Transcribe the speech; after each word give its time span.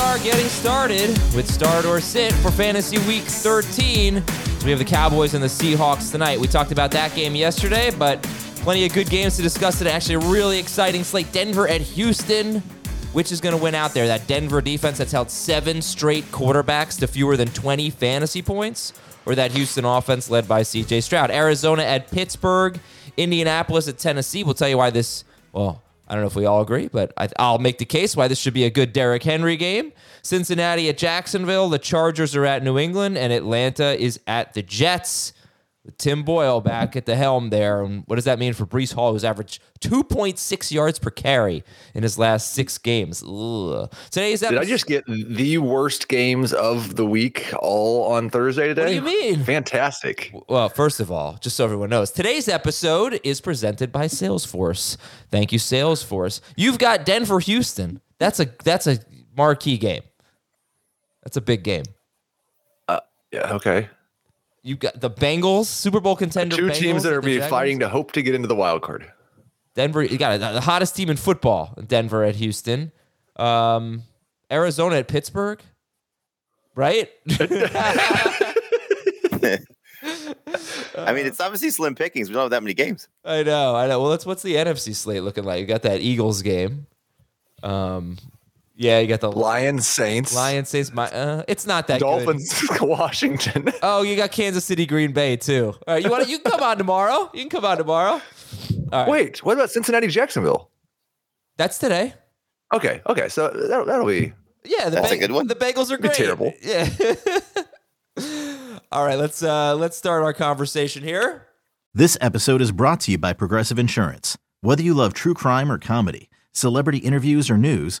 Are 0.00 0.18
getting 0.18 0.48
started 0.48 1.10
with 1.36 1.48
Start 1.48 1.84
or 1.84 2.00
Sit 2.00 2.32
for 2.32 2.50
Fantasy 2.50 2.98
Week 3.06 3.22
13. 3.22 4.26
So 4.26 4.64
we 4.64 4.70
have 4.70 4.78
the 4.78 4.84
Cowboys 4.84 5.34
and 5.34 5.42
the 5.44 5.46
Seahawks 5.46 6.10
tonight. 6.10 6.40
We 6.40 6.48
talked 6.48 6.72
about 6.72 6.90
that 6.92 7.14
game 7.14 7.34
yesterday, 7.36 7.90
but 7.96 8.22
plenty 8.56 8.86
of 8.86 8.94
good 8.94 9.10
games 9.10 9.36
to 9.36 9.42
discuss 9.42 9.78
today. 9.78 9.92
Actually, 9.92 10.14
a 10.14 10.18
really 10.20 10.58
exciting 10.58 11.04
slate. 11.04 11.30
Denver 11.32 11.68
at 11.68 11.80
Houston. 11.82 12.62
Which 13.12 13.30
is 13.30 13.40
going 13.40 13.56
to 13.56 13.62
win 13.62 13.74
out 13.74 13.92
there? 13.92 14.06
That 14.06 14.26
Denver 14.26 14.60
defense 14.60 14.98
that's 14.98 15.12
held 15.12 15.30
seven 15.30 15.82
straight 15.82 16.24
quarterbacks 16.32 16.98
to 17.00 17.06
fewer 17.06 17.36
than 17.36 17.48
20 17.48 17.90
fantasy 17.90 18.40
points, 18.40 18.92
or 19.26 19.34
that 19.34 19.52
Houston 19.52 19.84
offense 19.84 20.30
led 20.30 20.48
by 20.48 20.62
CJ 20.62 21.02
Stroud? 21.02 21.30
Arizona 21.30 21.82
at 21.82 22.10
Pittsburgh, 22.10 22.80
Indianapolis 23.16 23.86
at 23.86 23.98
Tennessee. 23.98 24.44
We'll 24.44 24.54
tell 24.54 24.68
you 24.68 24.78
why 24.78 24.90
this, 24.90 25.24
well, 25.52 25.82
I 26.10 26.14
don't 26.14 26.22
know 26.22 26.26
if 26.26 26.34
we 26.34 26.44
all 26.44 26.60
agree, 26.60 26.88
but 26.88 27.12
I, 27.16 27.28
will 27.52 27.60
make 27.60 27.78
the 27.78 27.84
case 27.84 28.16
why 28.16 28.26
this 28.26 28.40
should 28.40 28.52
be 28.52 28.64
a 28.64 28.70
good 28.70 28.92
Derrick 28.92 29.22
Henry 29.22 29.56
game. 29.56 29.92
Cincinnati 30.22 30.88
at 30.88 30.98
Jacksonville, 30.98 31.68
the 31.68 31.78
Chargers 31.78 32.34
are 32.34 32.44
at 32.44 32.64
New 32.64 32.76
England, 32.78 33.16
and 33.16 33.32
Atlanta 33.32 33.96
is 33.96 34.18
at 34.26 34.52
the 34.54 34.62
Jets. 34.62 35.32
Tim 35.98 36.22
Boyle 36.22 36.60
back 36.60 36.96
at 36.96 37.06
the 37.06 37.16
helm 37.16 37.50
there. 37.50 37.82
And 37.82 38.04
what 38.06 38.16
does 38.16 38.24
that 38.24 38.38
mean 38.38 38.52
for 38.52 38.66
Breece 38.66 38.92
Hall, 38.92 39.12
who's 39.12 39.24
averaged 39.24 39.62
2.6 39.80 40.70
yards 40.72 40.98
per 40.98 41.10
carry 41.10 41.64
in 41.94 42.02
his 42.02 42.18
last 42.18 42.52
six 42.52 42.78
games? 42.78 43.22
Ugh. 43.22 43.90
Today's 44.10 44.42
episode. 44.42 44.60
Did 44.60 44.66
I 44.66 44.68
just 44.68 44.86
get 44.86 45.04
the 45.06 45.58
worst 45.58 46.08
games 46.08 46.52
of 46.52 46.96
the 46.96 47.06
week 47.06 47.52
all 47.58 48.12
on 48.12 48.30
Thursday 48.30 48.68
today? 48.68 49.00
What 49.00 49.10
do 49.10 49.16
you 49.16 49.32
mean? 49.36 49.44
Fantastic. 49.44 50.32
Well, 50.48 50.68
first 50.68 51.00
of 51.00 51.10
all, 51.10 51.38
just 51.40 51.56
so 51.56 51.64
everyone 51.64 51.90
knows, 51.90 52.10
today's 52.10 52.48
episode 52.48 53.20
is 53.24 53.40
presented 53.40 53.92
by 53.92 54.06
Salesforce. 54.06 54.96
Thank 55.30 55.52
you, 55.52 55.58
Salesforce. 55.58 56.40
You've 56.56 56.78
got 56.78 57.04
Denver, 57.04 57.40
Houston. 57.40 58.00
That's 58.18 58.38
a 58.38 58.46
that's 58.64 58.86
a 58.86 58.98
marquee 59.36 59.78
game. 59.78 60.02
That's 61.24 61.36
a 61.36 61.40
big 61.40 61.62
game. 61.64 61.84
Uh, 62.88 63.00
yeah. 63.32 63.54
Okay. 63.54 63.88
You 64.62 64.76
got 64.76 65.00
the 65.00 65.10
Bengals, 65.10 65.66
Super 65.66 66.00
Bowl 66.00 66.16
contender. 66.16 66.56
Two 66.56 66.68
Bengals 66.68 66.74
teams 66.74 67.02
that 67.04 67.12
are 67.12 67.20
be 67.20 67.34
Jaguars. 67.34 67.50
fighting 67.50 67.78
to 67.80 67.88
hope 67.88 68.12
to 68.12 68.22
get 68.22 68.34
into 68.34 68.48
the 68.48 68.54
wild 68.56 68.82
card. 68.82 69.10
Denver, 69.74 70.02
you 70.02 70.18
got 70.18 70.34
it, 70.34 70.38
the 70.40 70.60
hottest 70.60 70.96
team 70.96 71.08
in 71.08 71.16
football. 71.16 71.78
Denver 71.86 72.24
at 72.24 72.36
Houston, 72.36 72.92
um, 73.36 74.02
Arizona 74.50 74.96
at 74.96 75.08
Pittsburgh, 75.08 75.62
right? 76.74 77.08
I 80.02 81.12
mean, 81.12 81.26
it's 81.26 81.40
obviously 81.40 81.70
slim 81.70 81.94
pickings. 81.94 82.28
We 82.28 82.34
don't 82.34 82.42
have 82.44 82.50
that 82.50 82.62
many 82.62 82.74
games. 82.74 83.08
I 83.24 83.42
know, 83.42 83.74
I 83.76 83.86
know. 83.86 84.00
Well, 84.00 84.10
that's 84.10 84.26
what's 84.26 84.42
the 84.42 84.56
NFC 84.56 84.94
slate 84.94 85.22
looking 85.22 85.44
like? 85.44 85.60
You 85.60 85.66
got 85.66 85.82
that 85.82 86.00
Eagles 86.00 86.42
game. 86.42 86.86
Um, 87.62 88.16
yeah, 88.80 88.98
you 88.98 89.06
got 89.08 89.20
the 89.20 89.30
Lions, 89.30 89.86
Saints, 89.86 90.34
Lions 90.34 90.70
Saints. 90.70 90.90
My, 90.90 91.04
uh, 91.10 91.42
it's 91.46 91.66
not 91.66 91.86
that 91.88 92.00
good. 92.00 92.06
Dolphins, 92.06 92.62
Washington. 92.80 93.68
Oh, 93.82 94.00
you 94.00 94.16
got 94.16 94.32
Kansas 94.32 94.64
City, 94.64 94.86
Green 94.86 95.12
Bay 95.12 95.36
too. 95.36 95.74
All 95.86 95.94
right, 95.94 96.02
you 96.02 96.10
want? 96.10 96.26
You 96.30 96.38
can 96.38 96.50
come 96.52 96.62
on 96.62 96.78
tomorrow. 96.78 97.30
You 97.34 97.40
can 97.42 97.50
come 97.50 97.66
on 97.66 97.76
tomorrow. 97.76 98.22
All 98.92 99.00
right, 99.02 99.08
Wait, 99.08 99.44
what 99.44 99.52
about 99.52 99.70
Cincinnati, 99.70 100.06
Jacksonville? 100.06 100.70
that's 101.58 101.76
today. 101.76 102.14
Okay, 102.72 103.02
okay, 103.06 103.28
so 103.28 103.48
that'll, 103.50 103.84
that'll 103.84 104.06
be 104.06 104.32
Yeah, 104.64 104.88
the, 104.88 104.96
That's 104.96 105.12
a 105.12 105.18
good 105.18 105.32
one. 105.32 105.46
the 105.46 105.54
Bengals 105.54 105.90
are 105.90 105.98
Be 105.98 106.08
great. 106.08 106.14
terrible. 106.14 106.52
Yeah. 106.62 106.88
All 108.92 109.04
right, 109.04 109.18
let's 109.18 109.42
uh 109.42 109.76
let's 109.76 109.96
start 109.96 110.22
our 110.22 110.32
conversation 110.32 111.02
here. 111.02 111.46
This 111.92 112.16
episode 112.20 112.60
is 112.62 112.72
brought 112.72 113.00
to 113.00 113.10
you 113.12 113.18
by 113.18 113.32
Progressive 113.34 113.78
Insurance. 113.78 114.38
Whether 114.62 114.82
you 114.82 114.94
love 114.94 115.12
true 115.14 115.34
crime 115.34 115.70
or 115.70 115.78
comedy, 115.78 116.28
celebrity 116.52 116.98
interviews 116.98 117.50
or 117.50 117.56
news, 117.58 118.00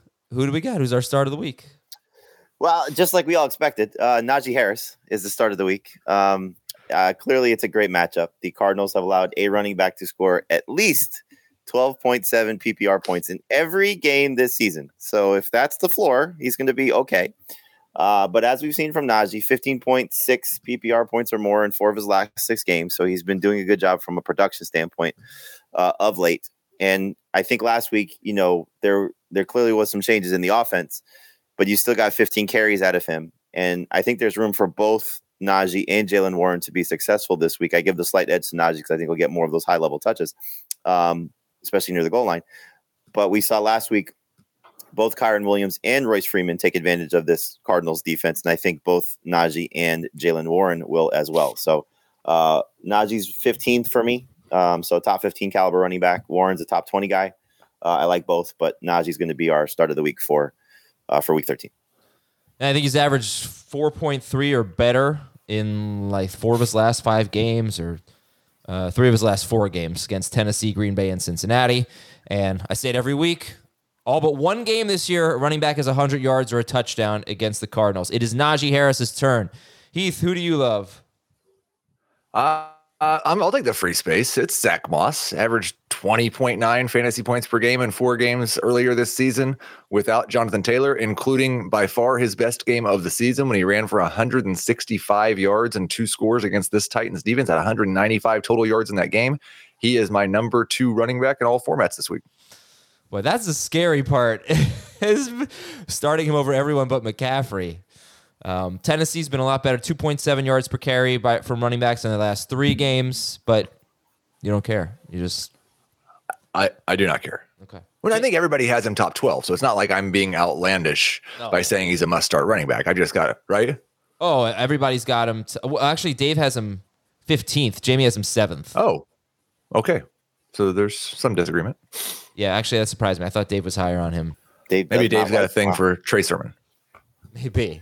Who 0.31 0.45
do 0.45 0.51
we 0.51 0.61
got? 0.61 0.77
Who's 0.77 0.93
our 0.93 1.01
start 1.01 1.27
of 1.27 1.31
the 1.31 1.37
week? 1.37 1.65
Well, 2.59 2.85
just 2.93 3.13
like 3.13 3.27
we 3.27 3.35
all 3.35 3.45
expected, 3.45 3.93
uh, 3.99 4.21
Najee 4.21 4.53
Harris 4.53 4.97
is 5.09 5.23
the 5.23 5.29
start 5.29 5.51
of 5.51 5.57
the 5.57 5.65
week. 5.65 5.89
Um, 6.07 6.55
uh, 6.93 7.13
clearly, 7.19 7.51
it's 7.51 7.63
a 7.63 7.67
great 7.67 7.89
matchup. 7.89 8.29
The 8.41 8.51
Cardinals 8.51 8.93
have 8.93 9.03
allowed 9.03 9.33
a 9.35 9.49
running 9.49 9.75
back 9.75 9.97
to 9.97 10.07
score 10.07 10.43
at 10.49 10.63
least 10.67 11.23
12.7 11.73 12.23
PPR 12.61 13.03
points 13.03 13.29
in 13.29 13.39
every 13.49 13.95
game 13.95 14.35
this 14.35 14.55
season. 14.55 14.89
So 14.97 15.33
if 15.33 15.51
that's 15.51 15.77
the 15.77 15.89
floor, 15.89 16.35
he's 16.39 16.55
going 16.55 16.67
to 16.67 16.73
be 16.73 16.93
okay. 16.93 17.33
Uh, 17.95 18.27
but 18.27 18.43
as 18.43 18.61
we've 18.61 18.75
seen 18.75 18.93
from 18.93 19.07
Najee, 19.07 19.43
15.6 19.45 20.09
PPR 20.67 21.09
points 21.09 21.33
or 21.33 21.39
more 21.39 21.65
in 21.65 21.71
four 21.71 21.89
of 21.89 21.95
his 21.95 22.05
last 22.05 22.31
six 22.37 22.63
games. 22.63 22.95
So 22.95 23.05
he's 23.05 23.23
been 23.23 23.39
doing 23.39 23.59
a 23.59 23.65
good 23.65 23.79
job 23.79 24.01
from 24.01 24.17
a 24.17 24.21
production 24.21 24.65
standpoint 24.65 25.15
uh, 25.73 25.93
of 25.99 26.17
late. 26.17 26.47
And 26.79 27.15
I 27.33 27.43
think 27.43 27.61
last 27.61 27.91
week, 27.91 28.17
you 28.21 28.33
know, 28.33 28.67
there 28.81 29.11
there 29.31 29.45
clearly 29.45 29.73
was 29.73 29.89
some 29.89 30.01
changes 30.01 30.31
in 30.31 30.41
the 30.41 30.49
offense, 30.49 31.01
but 31.57 31.67
you 31.67 31.77
still 31.77 31.95
got 31.95 32.13
15 32.13 32.47
carries 32.47 32.81
out 32.81 32.95
of 32.95 33.05
him. 33.05 33.31
And 33.53 33.87
I 33.91 34.01
think 34.01 34.19
there's 34.19 34.37
room 34.37 34.53
for 34.53 34.67
both 34.67 35.21
Najee 35.41 35.85
and 35.87 36.07
Jaylen 36.07 36.35
Warren 36.35 36.59
to 36.61 36.71
be 36.71 36.83
successful 36.83 37.35
this 37.35 37.59
week. 37.59 37.73
I 37.73 37.81
give 37.81 37.97
the 37.97 38.05
slight 38.05 38.29
edge 38.29 38.49
to 38.49 38.55
Najee 38.55 38.77
because 38.77 38.91
I 38.91 38.97
think 38.97 39.09
we'll 39.09 39.17
get 39.17 39.31
more 39.31 39.45
of 39.45 39.51
those 39.51 39.65
high 39.65 39.77
level 39.77 39.99
touches, 39.99 40.33
um, 40.85 41.31
especially 41.63 41.93
near 41.93 42.03
the 42.03 42.09
goal 42.09 42.25
line. 42.25 42.43
But 43.13 43.29
we 43.29 43.41
saw 43.41 43.59
last 43.59 43.89
week 43.89 44.13
both 44.93 45.15
Kyren 45.15 45.45
Williams 45.45 45.79
and 45.83 46.07
Royce 46.07 46.25
Freeman 46.25 46.57
take 46.57 46.75
advantage 46.75 47.13
of 47.13 47.25
this 47.25 47.59
Cardinals 47.63 48.01
defense, 48.01 48.41
and 48.43 48.51
I 48.51 48.55
think 48.55 48.83
both 48.83 49.17
Najee 49.25 49.69
and 49.73 50.09
Jaylen 50.17 50.47
Warren 50.47 50.87
will 50.87 51.11
as 51.13 51.31
well. 51.31 51.55
So 51.55 51.85
uh, 52.25 52.61
Najee's 52.87 53.27
15th 53.27 53.89
for 53.89 54.03
me, 54.03 54.27
um, 54.51 54.83
so 54.83 54.99
top 54.99 55.21
15 55.21 55.51
caliber 55.51 55.79
running 55.79 55.99
back. 55.99 56.27
Warren's 56.27 56.61
a 56.61 56.65
top 56.65 56.89
20 56.89 57.07
guy. 57.07 57.33
Uh, 57.83 57.97
I 57.97 58.05
like 58.05 58.25
both, 58.25 58.53
but 58.57 58.81
Najee's 58.83 59.17
going 59.17 59.29
to 59.29 59.35
be 59.35 59.49
our 59.49 59.67
start 59.67 59.89
of 59.89 59.95
the 59.95 60.03
week 60.03 60.21
for 60.21 60.53
uh, 61.09 61.21
for 61.21 61.35
week 61.35 61.45
13. 61.45 61.71
And 62.59 62.69
I 62.69 62.73
think 62.73 62.83
he's 62.83 62.95
averaged 62.95 63.47
4.3 63.47 64.53
or 64.53 64.63
better 64.63 65.19
in 65.47 66.09
like 66.09 66.29
four 66.29 66.53
of 66.53 66.59
his 66.59 66.75
last 66.75 67.03
five 67.03 67.31
games 67.31 67.79
or 67.79 67.99
uh, 68.67 68.91
three 68.91 69.07
of 69.07 69.13
his 69.13 69.23
last 69.23 69.47
four 69.47 69.67
games 69.67 70.05
against 70.05 70.31
Tennessee, 70.31 70.71
Green 70.71 70.95
Bay, 70.95 71.09
and 71.09 71.21
Cincinnati. 71.21 71.85
And 72.27 72.63
I 72.69 72.75
say 72.75 72.89
it 72.89 72.95
every 72.95 73.13
week. 73.13 73.55
All 74.05 74.21
but 74.21 74.35
one 74.35 74.63
game 74.63 74.87
this 74.87 75.09
year, 75.09 75.35
running 75.35 75.59
back 75.59 75.77
is 75.77 75.87
100 75.87 76.21
yards 76.21 76.53
or 76.53 76.59
a 76.59 76.63
touchdown 76.63 77.23
against 77.27 77.61
the 77.61 77.67
Cardinals. 77.67 78.09
It 78.11 78.23
is 78.23 78.33
Najee 78.33 78.71
Harris's 78.71 79.13
turn. 79.13 79.49
Heath, 79.91 80.21
who 80.21 80.33
do 80.33 80.39
you 80.39 80.57
love? 80.57 81.03
Uh, 82.33 82.69
uh, 83.01 83.19
I'm, 83.25 83.41
I'll 83.41 83.51
take 83.51 83.63
the 83.63 83.73
free 83.73 83.95
space. 83.95 84.37
It's 84.37 84.59
Zack 84.59 84.87
Moss, 84.87 85.33
averaged 85.33 85.75
20.9 85.89 86.89
fantasy 86.89 87.23
points 87.23 87.47
per 87.47 87.57
game 87.57 87.81
in 87.81 87.89
four 87.89 88.15
games 88.15 88.59
earlier 88.61 88.93
this 88.93 89.11
season 89.11 89.57
without 89.89 90.29
Jonathan 90.29 90.61
Taylor, 90.61 90.95
including 90.95 91.67
by 91.67 91.87
far 91.87 92.19
his 92.19 92.35
best 92.35 92.67
game 92.67 92.85
of 92.85 93.03
the 93.03 93.09
season 93.09 93.49
when 93.49 93.57
he 93.57 93.63
ran 93.63 93.87
for 93.87 93.99
165 93.99 95.39
yards 95.39 95.75
and 95.75 95.89
two 95.89 96.05
scores 96.05 96.43
against 96.43 96.71
this 96.71 96.87
Titans 96.87 97.23
defense 97.23 97.49
at 97.49 97.55
195 97.55 98.43
total 98.43 98.67
yards 98.67 98.91
in 98.91 98.95
that 98.97 99.09
game. 99.09 99.39
He 99.79 99.97
is 99.97 100.11
my 100.11 100.27
number 100.27 100.63
two 100.63 100.93
running 100.93 101.19
back 101.19 101.37
in 101.41 101.47
all 101.47 101.59
formats 101.59 101.95
this 101.95 102.07
week. 102.07 102.21
Boy, 103.09 103.21
that's 103.21 103.47
the 103.47 103.55
scary 103.55 104.03
part. 104.03 104.45
is 105.01 105.31
starting 105.87 106.27
him 106.27 106.35
over 106.35 106.53
everyone 106.53 106.87
but 106.87 107.03
McCaffrey. 107.03 107.79
Um, 108.43 108.79
Tennessee's 108.79 109.29
been 109.29 109.39
a 109.39 109.45
lot 109.45 109.61
better, 109.63 109.77
2.7 109.77 110.45
yards 110.45 110.67
per 110.67 110.77
carry 110.77 111.17
by, 111.17 111.41
from 111.41 111.61
running 111.61 111.79
backs 111.79 112.03
in 112.05 112.11
the 112.11 112.17
last 112.17 112.49
three 112.49 112.73
games, 112.73 113.39
but 113.45 113.71
you 114.41 114.49
don't 114.49 114.63
care. 114.63 114.97
You 115.09 115.19
just 115.19 115.55
I, 116.53 116.71
I 116.87 116.95
do 116.95 117.05
not 117.07 117.21
care. 117.21 117.45
okay. 117.63 117.79
When 118.01 118.13
I 118.13 118.19
think 118.19 118.33
everybody 118.35 118.65
has 118.65 118.85
him 118.85 118.95
top 118.95 119.13
12, 119.13 119.45
so 119.45 119.53
it's 119.53 119.61
not 119.61 119.75
like 119.75 119.91
I'm 119.91 120.11
being 120.11 120.35
outlandish 120.35 121.21
No. 121.39 121.51
by 121.51 121.61
saying 121.61 121.89
he's 121.89 122.01
a 122.01 122.07
must 122.07 122.25
start 122.25 122.47
running 122.47 122.65
back. 122.67 122.87
I 122.87 122.93
just 122.93 123.13
got 123.13 123.29
it, 123.29 123.37
right? 123.47 123.77
Oh, 124.19 124.45
everybody's 124.45 125.05
got 125.05 125.29
him. 125.29 125.43
T- 125.43 125.59
well, 125.63 125.83
actually, 125.83 126.15
Dave 126.15 126.37
has 126.37 126.57
him 126.57 126.81
15th. 127.27 127.79
Jamey 127.79 128.03
has 128.03 128.17
him 128.17 128.23
seventh. 128.23 128.75
Oh, 128.75 129.05
okay. 129.75 130.01
So 130.53 130.71
there's 130.71 130.97
some 130.97 131.35
disagreement. 131.35 131.77
Yeah, 132.35 132.55
actually, 132.55 132.79
that 132.79 132.87
surprised 132.87 133.19
me. 133.19 133.27
I 133.27 133.29
thought 133.29 133.49
Dave 133.49 133.65
was 133.65 133.75
higher 133.75 133.99
on 133.99 134.13
him. 134.13 134.35
Dave 134.67 134.89
Maybe 134.89 135.07
Dave's 135.07 135.31
got 135.31 135.43
a 135.43 135.47
thing 135.47 135.69
wow. 135.69 135.75
for 135.75 135.95
Trey 135.97 136.21
Sermon. 136.23 136.53
Maybe. 137.33 137.81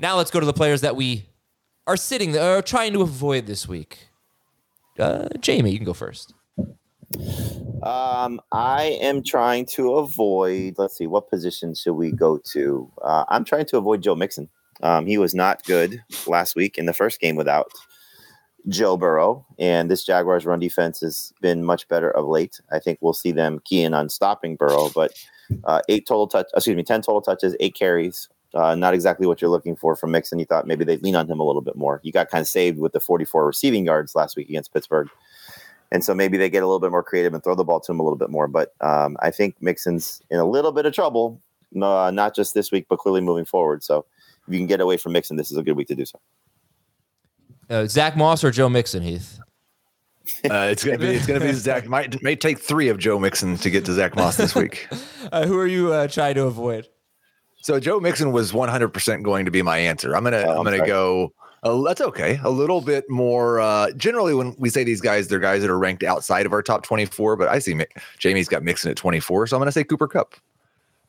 Now 0.00 0.16
let's 0.16 0.30
go 0.30 0.40
to 0.40 0.46
the 0.46 0.54
players 0.54 0.80
that 0.80 0.96
we 0.96 1.26
are 1.86 1.96
sitting 1.96 2.32
there, 2.32 2.56
are 2.56 2.62
trying 2.62 2.94
to 2.94 3.02
avoid 3.02 3.46
this 3.46 3.68
week. 3.68 4.08
Uh, 4.98 5.28
Jamey, 5.36 5.72
you 5.72 5.78
can 5.78 5.84
go 5.84 5.92
first. 5.92 6.32
Um, 7.82 8.40
I 8.50 8.98
am 9.02 9.22
trying 9.22 9.66
to 9.74 9.96
avoid. 9.96 10.76
Let's 10.78 10.96
see, 10.96 11.06
what 11.06 11.28
position 11.28 11.74
should 11.74 11.92
we 11.94 12.12
go 12.12 12.38
to? 12.52 12.90
Uh, 13.02 13.24
I'm 13.28 13.44
trying 13.44 13.66
to 13.66 13.76
avoid 13.76 14.02
Joe 14.02 14.14
Mixon. 14.14 14.48
Um, 14.82 15.04
he 15.04 15.18
was 15.18 15.34
not 15.34 15.64
good 15.64 16.02
last 16.26 16.56
week 16.56 16.78
in 16.78 16.86
the 16.86 16.94
first 16.94 17.20
game 17.20 17.36
without 17.36 17.70
Joe 18.68 18.96
Burrow, 18.96 19.44
and 19.58 19.90
this 19.90 20.04
Jaguars 20.04 20.46
run 20.46 20.60
defense 20.60 21.00
has 21.00 21.30
been 21.42 21.62
much 21.62 21.86
better 21.88 22.10
of 22.10 22.26
late. 22.26 22.58
I 22.72 22.78
think 22.78 23.00
we'll 23.02 23.12
see 23.12 23.32
them 23.32 23.60
key 23.66 23.82
in 23.82 23.92
on 23.92 24.08
stopping 24.08 24.56
Burrow, 24.56 24.88
but 24.94 25.12
uh, 25.64 25.82
eight 25.90 26.06
total 26.06 26.26
touch, 26.26 26.46
excuse 26.54 26.76
me, 26.76 26.84
ten 26.84 27.02
total 27.02 27.20
touches, 27.20 27.54
eight 27.60 27.74
carries. 27.74 28.30
Uh, 28.52 28.74
not 28.74 28.94
exactly 28.94 29.26
what 29.26 29.40
you're 29.40 29.50
looking 29.50 29.76
for 29.76 29.94
from 29.94 30.10
Mixon. 30.10 30.38
You 30.38 30.44
thought 30.44 30.66
maybe 30.66 30.84
they'd 30.84 31.02
lean 31.02 31.14
on 31.14 31.30
him 31.30 31.38
a 31.38 31.44
little 31.44 31.62
bit 31.62 31.76
more. 31.76 32.00
You 32.02 32.12
got 32.12 32.30
kind 32.30 32.42
of 32.42 32.48
saved 32.48 32.78
with 32.78 32.92
the 32.92 33.00
44 33.00 33.46
receiving 33.46 33.84
yards 33.84 34.14
last 34.14 34.36
week 34.36 34.48
against 34.48 34.72
Pittsburgh. 34.72 35.08
And 35.92 36.04
so 36.04 36.14
maybe 36.14 36.36
they 36.36 36.50
get 36.50 36.62
a 36.62 36.66
little 36.66 36.80
bit 36.80 36.90
more 36.90 37.02
creative 37.02 37.34
and 37.34 37.42
throw 37.42 37.54
the 37.54 37.64
ball 37.64 37.80
to 37.80 37.92
him 37.92 38.00
a 38.00 38.02
little 38.02 38.18
bit 38.18 38.30
more. 38.30 38.48
But 38.48 38.74
um, 38.80 39.16
I 39.20 39.30
think 39.30 39.56
Mixon's 39.60 40.22
in 40.30 40.38
a 40.38 40.44
little 40.44 40.72
bit 40.72 40.86
of 40.86 40.92
trouble, 40.92 41.40
uh, 41.80 42.10
not 42.12 42.34
just 42.34 42.54
this 42.54 42.70
week, 42.70 42.86
but 42.88 42.98
clearly 42.98 43.20
moving 43.20 43.44
forward. 43.44 43.82
So 43.82 44.04
if 44.46 44.52
you 44.52 44.58
can 44.58 44.66
get 44.66 44.80
away 44.80 44.96
from 44.96 45.12
Mixon, 45.12 45.36
this 45.36 45.50
is 45.50 45.56
a 45.56 45.62
good 45.62 45.76
week 45.76 45.88
to 45.88 45.94
do 45.94 46.04
so. 46.04 46.20
Uh, 47.68 47.86
Zack 47.86 48.16
Moss 48.16 48.42
or 48.42 48.50
Joe 48.50 48.68
Mixon, 48.68 49.02
Heath? 49.02 49.38
Uh, 50.44 50.68
it's 50.70 50.84
gonna 50.84 50.98
be 50.98 51.08
it's 51.08 51.26
gonna 51.26 51.40
be 51.40 51.52
Zack. 51.52 51.86
Might 51.88 52.22
may 52.22 52.36
take 52.36 52.58
three 52.58 52.88
of 52.88 52.98
Joe 52.98 53.18
Mixon 53.18 53.56
to 53.58 53.70
get 53.70 53.84
to 53.86 53.92
Zack 53.92 54.14
Moss 54.16 54.36
this 54.36 54.54
week. 54.54 54.88
Uh, 55.32 55.46
who 55.46 55.56
are 55.56 55.66
you 55.66 55.92
uh, 55.92 56.08
trying 56.08 56.34
to 56.34 56.46
avoid? 56.46 56.88
So 57.60 57.78
Joe 57.78 58.00
Mixon 58.00 58.32
was 58.32 58.52
100% 58.52 59.22
going 59.22 59.44
to 59.44 59.50
be 59.50 59.62
my 59.62 59.78
answer. 59.78 60.14
I'm 60.16 60.24
gonna 60.24 60.38
Oh, 60.46 60.50
I'm 60.52 60.58
I'm 60.58 60.64
gonna 60.64 60.78
sorry. 60.78 60.88
go. 60.88 61.32
Uh, 61.62 61.82
that's 61.82 62.00
okay. 62.00 62.40
A 62.42 62.48
little 62.50 62.80
bit 62.80 63.08
more. 63.10 63.60
Uh, 63.60 63.90
generally, 63.92 64.32
when 64.34 64.54
we 64.58 64.70
say 64.70 64.82
these 64.82 65.02
guys, 65.02 65.28
they're 65.28 65.38
guys 65.38 65.60
that 65.60 65.70
are 65.70 65.78
ranked 65.78 66.02
outside 66.02 66.46
of 66.46 66.52
our 66.54 66.62
top 66.62 66.82
24. 66.84 67.36
But 67.36 67.48
I 67.48 67.58
see 67.58 67.74
Mi- 67.74 67.86
Jamey's 68.18 68.48
got 68.48 68.62
Mixon 68.62 68.90
at 68.90 68.96
24, 68.96 69.46
so 69.48 69.56
I'm 69.56 69.60
gonna 69.60 69.72
say 69.72 69.84
Cooper 69.84 70.08
Kupp. 70.08 70.34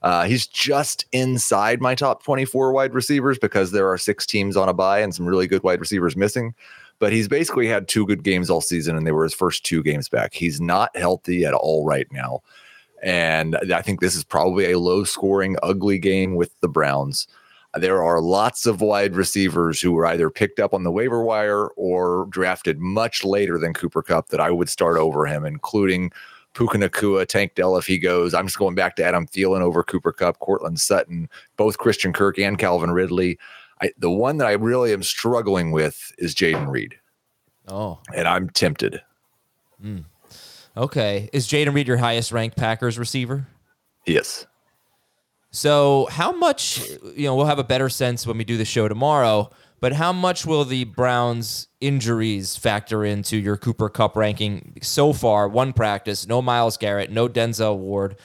Uh, 0.01 0.25
he's 0.25 0.47
just 0.47 1.05
inside 1.13 1.79
my 1.79 1.93
top 1.95 2.23
24 2.23 2.73
wide 2.73 2.93
receivers 2.93 3.37
because 3.37 3.71
there 3.71 3.87
are 3.89 3.97
six 3.99 4.25
teams 4.25 4.57
on 4.57 4.67
a 4.67 4.73
buy 4.73 4.99
and 4.99 5.13
some 5.13 5.25
really 5.27 5.45
good 5.47 5.61
wide 5.63 5.79
receivers 5.79 6.17
missing. 6.17 6.53
But 6.99 7.13
he's 7.13 7.27
basically 7.27 7.67
had 7.67 7.87
two 7.87 8.05
good 8.05 8.23
games 8.23 8.49
all 8.49 8.61
season, 8.61 8.97
and 8.97 9.07
they 9.07 9.11
were 9.11 9.23
his 9.23 9.33
first 9.33 9.63
two 9.63 9.81
games 9.83 10.09
back. 10.09 10.33
He's 10.33 10.59
not 10.59 10.95
healthy 10.97 11.45
at 11.45 11.53
all 11.53 11.85
right 11.85 12.07
now. 12.11 12.41
And 13.01 13.57
I 13.73 13.81
think 13.81 13.99
this 13.99 14.15
is 14.15 14.23
probably 14.23 14.71
a 14.71 14.79
low 14.79 15.03
scoring, 15.03 15.57
ugly 15.63 15.97
game 15.97 16.35
with 16.35 16.59
the 16.61 16.69
Browns. 16.69 17.27
There 17.73 18.03
are 18.03 18.19
lots 18.19 18.65
of 18.65 18.81
wide 18.81 19.15
receivers 19.15 19.79
who 19.79 19.93
were 19.93 20.05
either 20.05 20.29
picked 20.29 20.59
up 20.59 20.73
on 20.73 20.83
the 20.83 20.91
waiver 20.91 21.23
wire 21.23 21.67
or 21.77 22.27
drafted 22.29 22.79
much 22.79 23.23
later 23.23 23.57
than 23.57 23.73
Cooper 23.73 24.01
Kupp 24.03 24.27
that 24.27 24.41
I 24.41 24.51
would 24.51 24.67
start 24.69 24.97
over 24.97 25.25
him, 25.25 25.45
including 25.45 26.11
Puka 26.53 26.77
Nacua, 26.77 27.25
Tank 27.25 27.55
Dell 27.55 27.77
if 27.77 27.87
he 27.87 27.97
goes. 27.97 28.33
I'm 28.33 28.47
just 28.47 28.59
going 28.59 28.75
back 28.75 28.97
to 28.97 29.03
Adam 29.05 29.25
Thielen 29.25 29.61
over 29.61 29.83
Cooper 29.83 30.11
Kupp, 30.11 30.39
Courtland 30.39 30.81
Sutton, 30.81 31.29
both 31.55 31.77
Christian 31.77 32.11
Kirk 32.11 32.37
and 32.37 32.59
Calvin 32.59 32.91
Ridley. 32.91 33.39
I, 33.81 33.91
the 33.97 34.11
one 34.11 34.37
that 34.37 34.47
I 34.47 34.51
really 34.53 34.91
am 34.91 35.01
struggling 35.01 35.71
with 35.71 36.11
is 36.17 36.35
Jayden 36.35 36.69
Reed, 36.69 36.99
Oh, 37.67 37.99
and 38.13 38.27
I'm 38.27 38.49
tempted. 38.49 39.01
Hmm. 39.81 39.99
Okay. 40.75 41.29
Is 41.33 41.47
Jayden 41.47 41.73
Reed 41.73 41.87
your 41.87 41.97
highest 41.97 42.31
ranked 42.31 42.57
Packers 42.57 42.97
receiver? 42.97 43.47
Yes. 44.05 44.45
So, 45.51 46.07
how 46.09 46.31
much, 46.31 46.81
you 47.15 47.25
know, 47.25 47.35
we'll 47.35 47.45
have 47.45 47.59
a 47.59 47.63
better 47.63 47.89
sense 47.89 48.25
when 48.25 48.37
we 48.37 48.45
do 48.45 48.55
the 48.55 48.63
show 48.63 48.87
tomorrow, 48.87 49.49
but 49.81 49.91
how 49.91 50.13
much 50.13 50.45
will 50.45 50.63
the 50.63 50.85
Browns' 50.85 51.67
injuries 51.81 52.55
factor 52.55 53.03
into 53.03 53.35
your 53.35 53.57
Cooper 53.57 53.89
Kupp 53.89 54.15
ranking 54.15 54.77
so 54.81 55.11
far? 55.11 55.49
One 55.49 55.73
practice, 55.73 56.25
no 56.25 56.41
Myles 56.41 56.77
Garrett, 56.77 57.11
no 57.11 57.27
Denzel 57.27 57.77
Ward, 57.77 58.15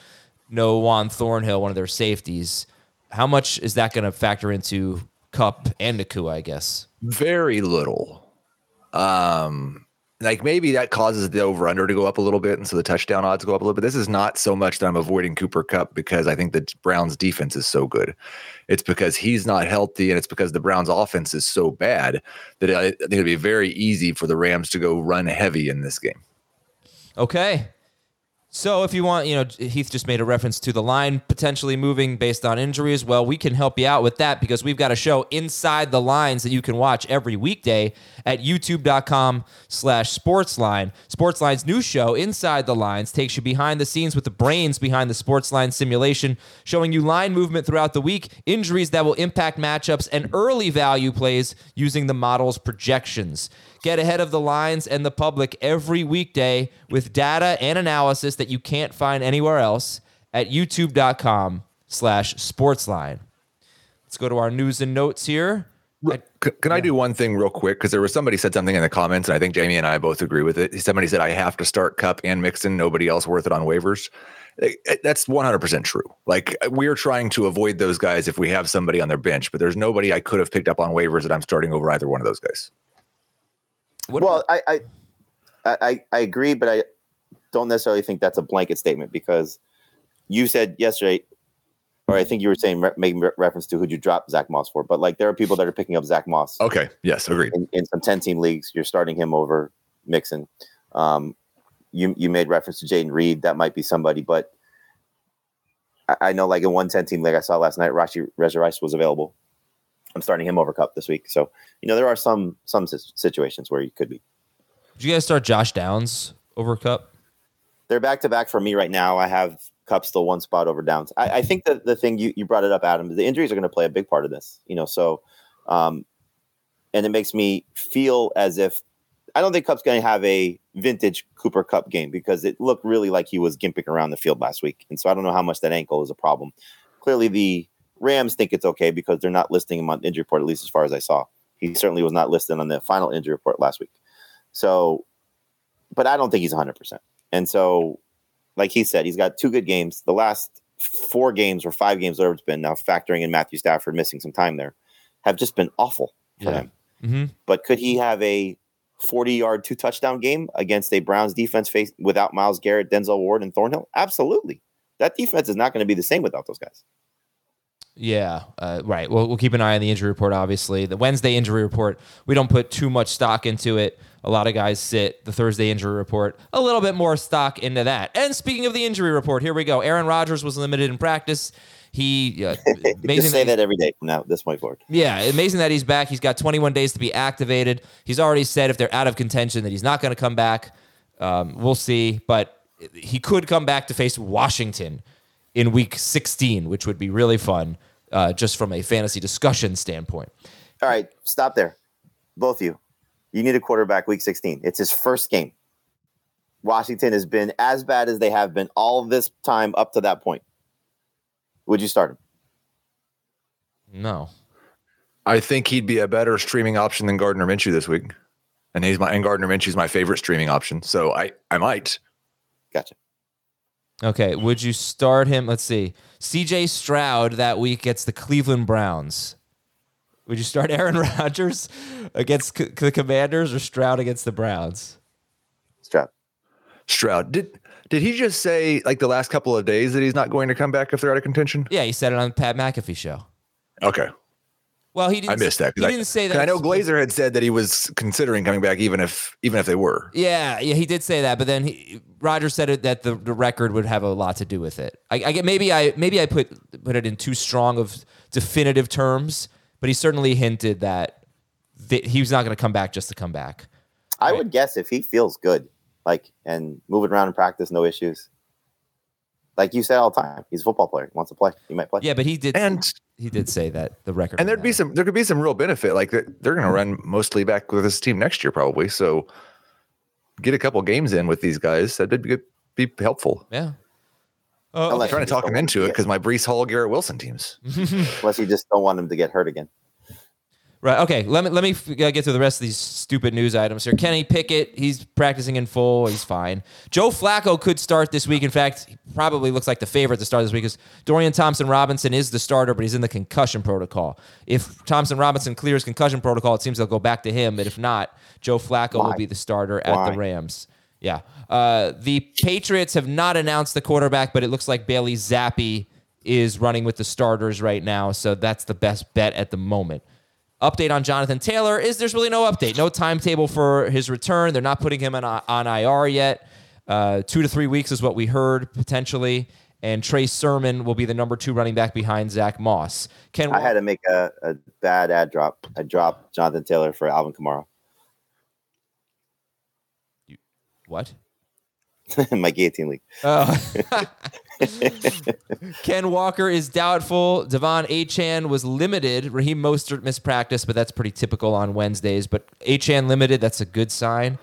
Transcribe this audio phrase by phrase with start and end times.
[0.49, 2.65] no Juan Thornhill, one of their safeties.
[3.11, 5.01] How much is that going to factor into
[5.31, 6.87] Kupp and Nacua, I guess?
[7.01, 8.31] very little.
[8.93, 9.85] Um,
[10.19, 12.75] like maybe that causes the over under to go up a little bit, and so
[12.75, 13.81] the touchdown odds go up a little bit.
[13.81, 17.15] This is not so much that I'm avoiding Cooper Kupp because I think the Browns
[17.15, 18.15] defense is so good.
[18.67, 22.21] It's because he's not healthy, and it's because the Browns offense is so bad
[22.59, 25.81] that I think it'd be very easy for the Rams to go run heavy in
[25.81, 26.21] this game.
[27.17, 27.67] Okay.
[28.57, 31.77] So if you want, you know, Heath just made a reference to the line potentially
[31.77, 33.05] moving based on injuries.
[33.05, 36.01] Well, we can help you out with that because we've got a show inside the
[36.01, 37.93] lines that you can watch every weekday
[38.25, 40.91] at youtube.com slash sportsline.
[41.07, 45.07] Sportsline's new show, Inside the Lines, takes you behind the scenes with the brains behind
[45.07, 50.09] the Sportsline simulation, showing you line movement throughout the week, injuries that will impact matchups,
[50.11, 53.51] and early value plays using the model's projections.
[53.83, 58.46] Get ahead of the lines and the public every weekday with data and analysis that
[58.49, 60.01] you can't find anywhere else
[60.33, 63.19] at youtube.com slash sportsline.
[64.05, 65.67] Let's go to our news and notes here.
[66.09, 67.79] I- C- Can I do one thing real quick?
[67.79, 69.97] Because there was somebody said something in the comments, and I think Jamey and I
[69.97, 70.79] both agree with it.
[70.81, 74.09] Somebody said I have to start Kupp and Mixon, nobody else worth it on waivers.
[75.03, 76.03] That's 100% true.
[76.25, 79.59] Like we're trying to avoid those guys if we have somebody on their bench, but
[79.59, 82.21] there's nobody I could have picked up on waivers that I'm starting over either one
[82.21, 82.71] of those guys.
[84.07, 84.79] what well, I, I,
[85.65, 86.83] I, I agree, but I
[87.51, 89.59] don't necessarily think that's a blanket statement because
[90.27, 91.23] you said yesterday,
[92.07, 94.49] or I think you were saying re- making re- reference to who'd you drop Zack
[94.49, 96.89] Moss for, but like there are people that are picking up Zack Moss Okay.
[97.03, 97.27] Yes.
[97.27, 97.53] Agreed.
[97.55, 98.71] in, in some ten team leagues.
[98.73, 99.71] You're starting him over
[100.05, 100.47] Mixon.
[100.93, 101.35] Um,
[101.91, 103.41] you you made reference to Jayden Reed.
[103.41, 104.53] That might be somebody, but
[106.07, 108.59] I, I know like in one 10 team league I saw last night, Rashi Reza
[108.59, 109.33] Rice was available.
[110.15, 111.29] I'm starting him over Kupp this week.
[111.29, 111.49] So
[111.81, 114.21] you know there are some some situations where you could be.
[114.97, 117.13] Did you guys start Josh Downs over Kupp?
[117.87, 119.17] They're back to back for me right now.
[119.17, 121.13] I have Kupp still one spot over Downs.
[121.17, 123.55] I, I think that the thing you, you brought it up, Adam, the injuries are
[123.55, 124.59] going to play a big part of this.
[124.67, 125.21] You know, so
[125.67, 126.05] um,
[126.93, 128.81] and it makes me feel as if
[129.35, 132.83] I don't think Kupp's going to have a vintage Cooper Kupp game because it looked
[132.83, 135.33] really like he was gimping around the field last week, and so I don't know
[135.33, 136.51] how much that ankle is a problem.
[136.99, 137.67] Clearly, the
[137.99, 140.63] Rams think it's okay because they're not listing him on the injury report, at least
[140.63, 141.25] as far as I saw.
[141.57, 143.89] He certainly was not listed on the final injury report last week.
[144.51, 145.05] So,
[145.95, 146.99] but I don't think he's 100%.
[147.31, 147.99] And so,
[148.55, 150.03] like he said, he's got two good games.
[150.05, 150.61] The last
[151.09, 154.31] four games or five games, whatever it's been, now factoring in Matthew Stafford missing some
[154.31, 154.75] time there,
[155.23, 156.59] have just been awful for Yeah.
[156.61, 156.71] him.
[157.03, 157.25] Mm-hmm.
[157.45, 158.57] But could he have a
[159.01, 163.43] 40 yard, two touchdown game against a Browns defense face without Myles Garrett, Denzel Ward,
[163.43, 163.89] and Thornhill?
[163.95, 164.61] Absolutely.
[164.99, 166.83] That defense is not going to be the same without those guys.
[167.99, 169.09] Yeah, uh, right.
[169.09, 170.31] Well, we'll keep an eye on the injury report.
[170.33, 173.99] Obviously, the Wednesday injury report we don't put too much stock into it.
[174.23, 175.23] A lot of guys sit.
[175.25, 178.11] The Thursday injury report a little bit more stock into that.
[178.15, 179.81] And speaking of the injury report, here we go.
[179.81, 181.51] Aaron Rodgers was limited in practice.
[181.91, 182.55] He uh,
[183.03, 184.83] amazing say that- that every day from now this point forward.
[184.89, 186.09] Yeah, amazing that he's back.
[186.09, 187.81] He's got 21 days to be activated.
[188.05, 190.75] He's already said if they're out of contention that he's not going to come back.
[191.19, 192.61] Um, we'll see, but
[192.93, 195.01] he could come back to face Washington
[195.55, 197.77] in Week 16, which would be really fun,
[198.11, 200.29] uh, just from a fantasy discussion standpoint.
[200.81, 201.77] All right, stop there.
[202.35, 202.79] Both of you.
[203.31, 204.61] You need a quarterback week 16.
[204.63, 205.51] It's his first game.
[206.63, 210.23] Washington has been as bad as they have been all this time up to that
[210.23, 210.41] point.
[211.65, 212.17] Would you start him?
[214.01, 214.29] No,
[215.25, 218.13] I think he'd be a better streaming option than Gardner Minshew this week.
[218.73, 220.81] And he's my and Gardner Minshew's my favorite streaming option.
[220.81, 221.99] So I I might.
[222.73, 222.95] Gotcha.
[224.03, 225.47] Okay, would you start him?
[225.47, 225.93] Let's see.
[226.19, 229.35] CJ Stroud that week gets the Cleveland Browns.
[230.27, 231.67] Would you start Aaron Rodgers
[232.13, 234.99] against c- the Commanders or Stroud against the Browns?
[235.81, 236.11] Strap.
[236.87, 237.31] Stroud.
[237.31, 240.47] Did did he just say like the last couple of days that he's not going
[240.49, 241.65] to come back if they're out of contention?
[241.71, 243.25] Yeah, he said it on the Pat McAfee show.
[243.81, 244.09] Okay.
[244.93, 245.33] Well, he didn't.
[245.33, 245.73] I missed that.
[245.75, 246.41] He 'cause I, didn't say 'cause that.
[246.41, 249.65] I know Glazer had said that he was considering coming back even if even if
[249.65, 250.11] they were.
[250.13, 253.33] Yeah, yeah, he did say that, but then he, Roger said it that the, the
[253.33, 254.99] record would have a lot to do with it.
[255.11, 256.49] I, I get maybe I maybe I put
[256.83, 261.23] put it in too strong of definitive terms, but he certainly hinted that
[261.89, 263.67] th- he was not going to come back just to come back.
[264.19, 265.67] I would guess if he feels good,
[266.05, 268.29] like, and moving around in practice, no issues.
[269.57, 271.05] Like you say all the time, he's a football player.
[271.11, 271.51] He wants to play.
[271.67, 272.01] He might play.
[272.03, 272.83] Yeah, but he did And
[273.17, 274.39] he did say that the record.
[274.39, 275.93] and there'd be some there could be some real benefit.
[275.95, 276.91] Like they're, they're going to mm-hmm.
[276.91, 278.87] run mostly back with this team next year probably.
[278.87, 279.27] So
[280.41, 281.97] get a couple games in with these guys.
[281.97, 282.41] That'd be good,
[282.75, 283.47] be helpful.
[283.51, 283.71] yeah.
[284.73, 287.17] Oh, Unless I'm trying to talk him into it because my Breece Hall, Garrett Wilson
[287.17, 287.57] teams.
[287.65, 289.67] Unless you just don't want him to get hurt again.
[290.79, 290.99] Right.
[290.99, 291.23] Okay.
[291.23, 293.93] Let me let me uh, get to the rest of these stupid news items here.
[293.93, 296.05] Kenny Pickett, he's practicing in full.
[296.05, 296.61] He's fine.
[296.91, 298.43] Joe Flacco could start this week.
[298.43, 301.67] In fact, he probably looks like the favorite to start this week because Dorian Thompson
[301.67, 304.19] Robinson is the starter, but he's in the concussion protocol.
[304.45, 307.55] If Thompson Robinson clears concussion protocol, it seems they'll go back to him.
[307.55, 310.11] But if not, Joe Flacco will be the starter at Why?
[310.11, 310.67] the Rams.
[310.99, 311.21] Yeah.
[311.49, 315.87] Uh, the Patriots have not announced the quarterback, but it looks like Bailey Zappe
[316.23, 318.11] is running with the starters right now.
[318.11, 320.03] So that's the best bet at the moment.
[320.61, 324.53] Update on Jonathan Taylor is there's really no update, no timetable for his return.
[324.53, 326.47] They're not putting him on, on IR yet.
[326.87, 329.49] Uh, two to three weeks is what we heard potentially.
[329.83, 333.07] And Trey Sermon will be the number two running back behind Zack Moss.
[333.31, 335.67] Ken, I had to make a, a bad ad drop.
[335.77, 337.65] I dropped Jonathan Taylor for Alvin Kamara.
[340.87, 341.13] what?
[342.31, 343.01] my guillotine league.
[343.23, 343.55] Uh,
[345.83, 347.45] Ken Walker is doubtful.
[347.47, 349.31] De'Von Achane was limited.
[349.31, 352.27] Raheem Mostert missed practice, but that's pretty typical on Wednesdays.
[352.27, 354.39] But Achane limited, that's a good sign.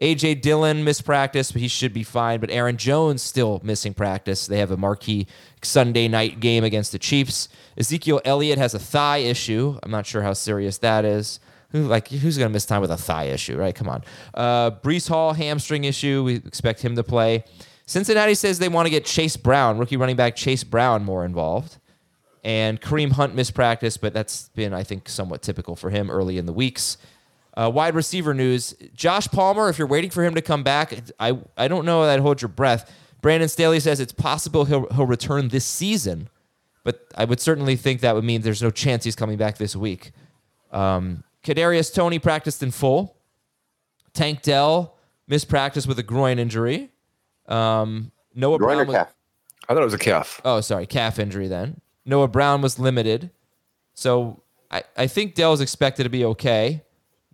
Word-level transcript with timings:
AJ 0.00 0.42
Dillon 0.42 0.84
missed 0.84 1.06
practice, 1.06 1.52
but 1.52 1.62
he 1.62 1.68
should 1.68 1.94
be 1.94 2.02
fine. 2.02 2.38
But 2.38 2.50
Aaron 2.50 2.76
Jones 2.76 3.22
still 3.22 3.60
missing 3.64 3.94
practice. 3.94 4.46
They 4.46 4.58
have 4.58 4.70
a 4.70 4.76
marquee 4.76 5.26
Sunday 5.62 6.06
night 6.06 6.38
game 6.38 6.64
against 6.64 6.92
the 6.92 6.98
Chiefs. 6.98 7.48
Ezekiel 7.78 8.20
Elliott 8.24 8.58
has 8.58 8.74
a 8.74 8.78
thigh 8.78 9.18
issue. 9.18 9.78
I'm 9.82 9.90
not 9.90 10.06
sure 10.06 10.22
how 10.22 10.34
serious 10.34 10.78
that 10.78 11.04
is. 11.04 11.40
Who 11.70 11.86
like 11.86 12.08
who's 12.08 12.36
gonna 12.36 12.50
miss 12.50 12.66
time 12.66 12.80
with 12.82 12.90
a 12.90 12.96
thigh 12.96 13.24
issue, 13.24 13.56
right? 13.56 13.74
Come 13.74 13.88
on. 13.88 14.04
Uh 14.34 14.70
Breece 14.70 15.08
Hall 15.08 15.32
hamstring 15.32 15.84
issue. 15.84 16.22
We 16.22 16.36
expect 16.36 16.82
him 16.82 16.94
to 16.96 17.02
play. 17.02 17.44
Cincinnati 17.86 18.34
says 18.34 18.58
they 18.58 18.68
want 18.68 18.86
to 18.86 18.90
get 18.90 19.04
Chase 19.04 19.36
Brown, 19.36 19.78
rookie 19.78 19.96
running 19.96 20.16
back 20.16 20.34
Chase 20.36 20.64
Brown, 20.64 21.04
more 21.04 21.24
involved. 21.24 21.78
And 22.42 22.80
Kareem 22.80 23.12
Hunt 23.12 23.34
missed 23.34 23.54
practice, 23.54 23.96
but 23.96 24.12
that's 24.12 24.48
been, 24.50 24.72
I 24.72 24.84
think, 24.84 25.08
somewhat 25.08 25.42
typical 25.42 25.74
for 25.74 25.90
him 25.90 26.10
early 26.10 26.38
in 26.38 26.46
the 26.46 26.52
weeks. 26.52 26.96
Uh, 27.56 27.70
wide 27.72 27.94
receiver 27.94 28.34
news: 28.34 28.74
Josh 28.94 29.26
Palmer. 29.28 29.68
If 29.68 29.78
you're 29.78 29.88
waiting 29.88 30.10
for 30.10 30.22
him 30.22 30.34
to 30.34 30.42
come 30.42 30.62
back, 30.62 30.94
I 31.18 31.38
I 31.56 31.68
don't 31.68 31.84
know 31.86 32.04
that 32.04 32.20
hold 32.20 32.42
your 32.42 32.48
breath. 32.48 32.92
Brandon 33.22 33.48
Staley 33.48 33.80
says 33.80 33.98
it's 33.98 34.12
possible 34.12 34.66
he'll 34.66 34.86
he'll 34.90 35.06
return 35.06 35.48
this 35.48 35.64
season, 35.64 36.28
but 36.84 37.06
I 37.16 37.24
would 37.24 37.40
certainly 37.40 37.74
think 37.74 38.00
that 38.02 38.14
would 38.14 38.24
mean 38.24 38.42
there's 38.42 38.62
no 38.62 38.70
chance 38.70 39.04
he's 39.04 39.16
coming 39.16 39.38
back 39.38 39.58
this 39.58 39.74
week. 39.74 40.12
Um, 40.70 41.24
Kadarius 41.42 41.92
Toney 41.92 42.18
practiced 42.18 42.62
in 42.62 42.70
full. 42.70 43.16
Tank 44.12 44.42
Dell 44.42 44.96
missed 45.26 45.48
practice 45.48 45.86
with 45.86 45.98
a 45.98 46.02
groin 46.02 46.38
injury. 46.38 46.90
Um, 47.48 48.12
Noah 48.34 48.58
Groin 48.58 48.76
Brown. 48.76 48.86
Was, 48.86 48.94
calf? 48.96 49.14
I 49.68 49.74
thought 49.74 49.82
it 49.82 49.84
was 49.86 49.94
a 49.94 49.98
calf. 49.98 50.40
oh, 50.44 50.60
sorry, 50.60 50.86
calf 50.86 51.18
injury. 51.18 51.48
Then 51.48 51.80
Noah 52.04 52.28
Brown 52.28 52.62
was 52.62 52.78
limited, 52.78 53.30
so 53.94 54.42
I 54.70 54.82
I 54.96 55.06
think 55.06 55.34
Dell 55.34 55.52
is 55.52 55.60
expected 55.60 56.04
to 56.04 56.10
be 56.10 56.24
okay. 56.24 56.82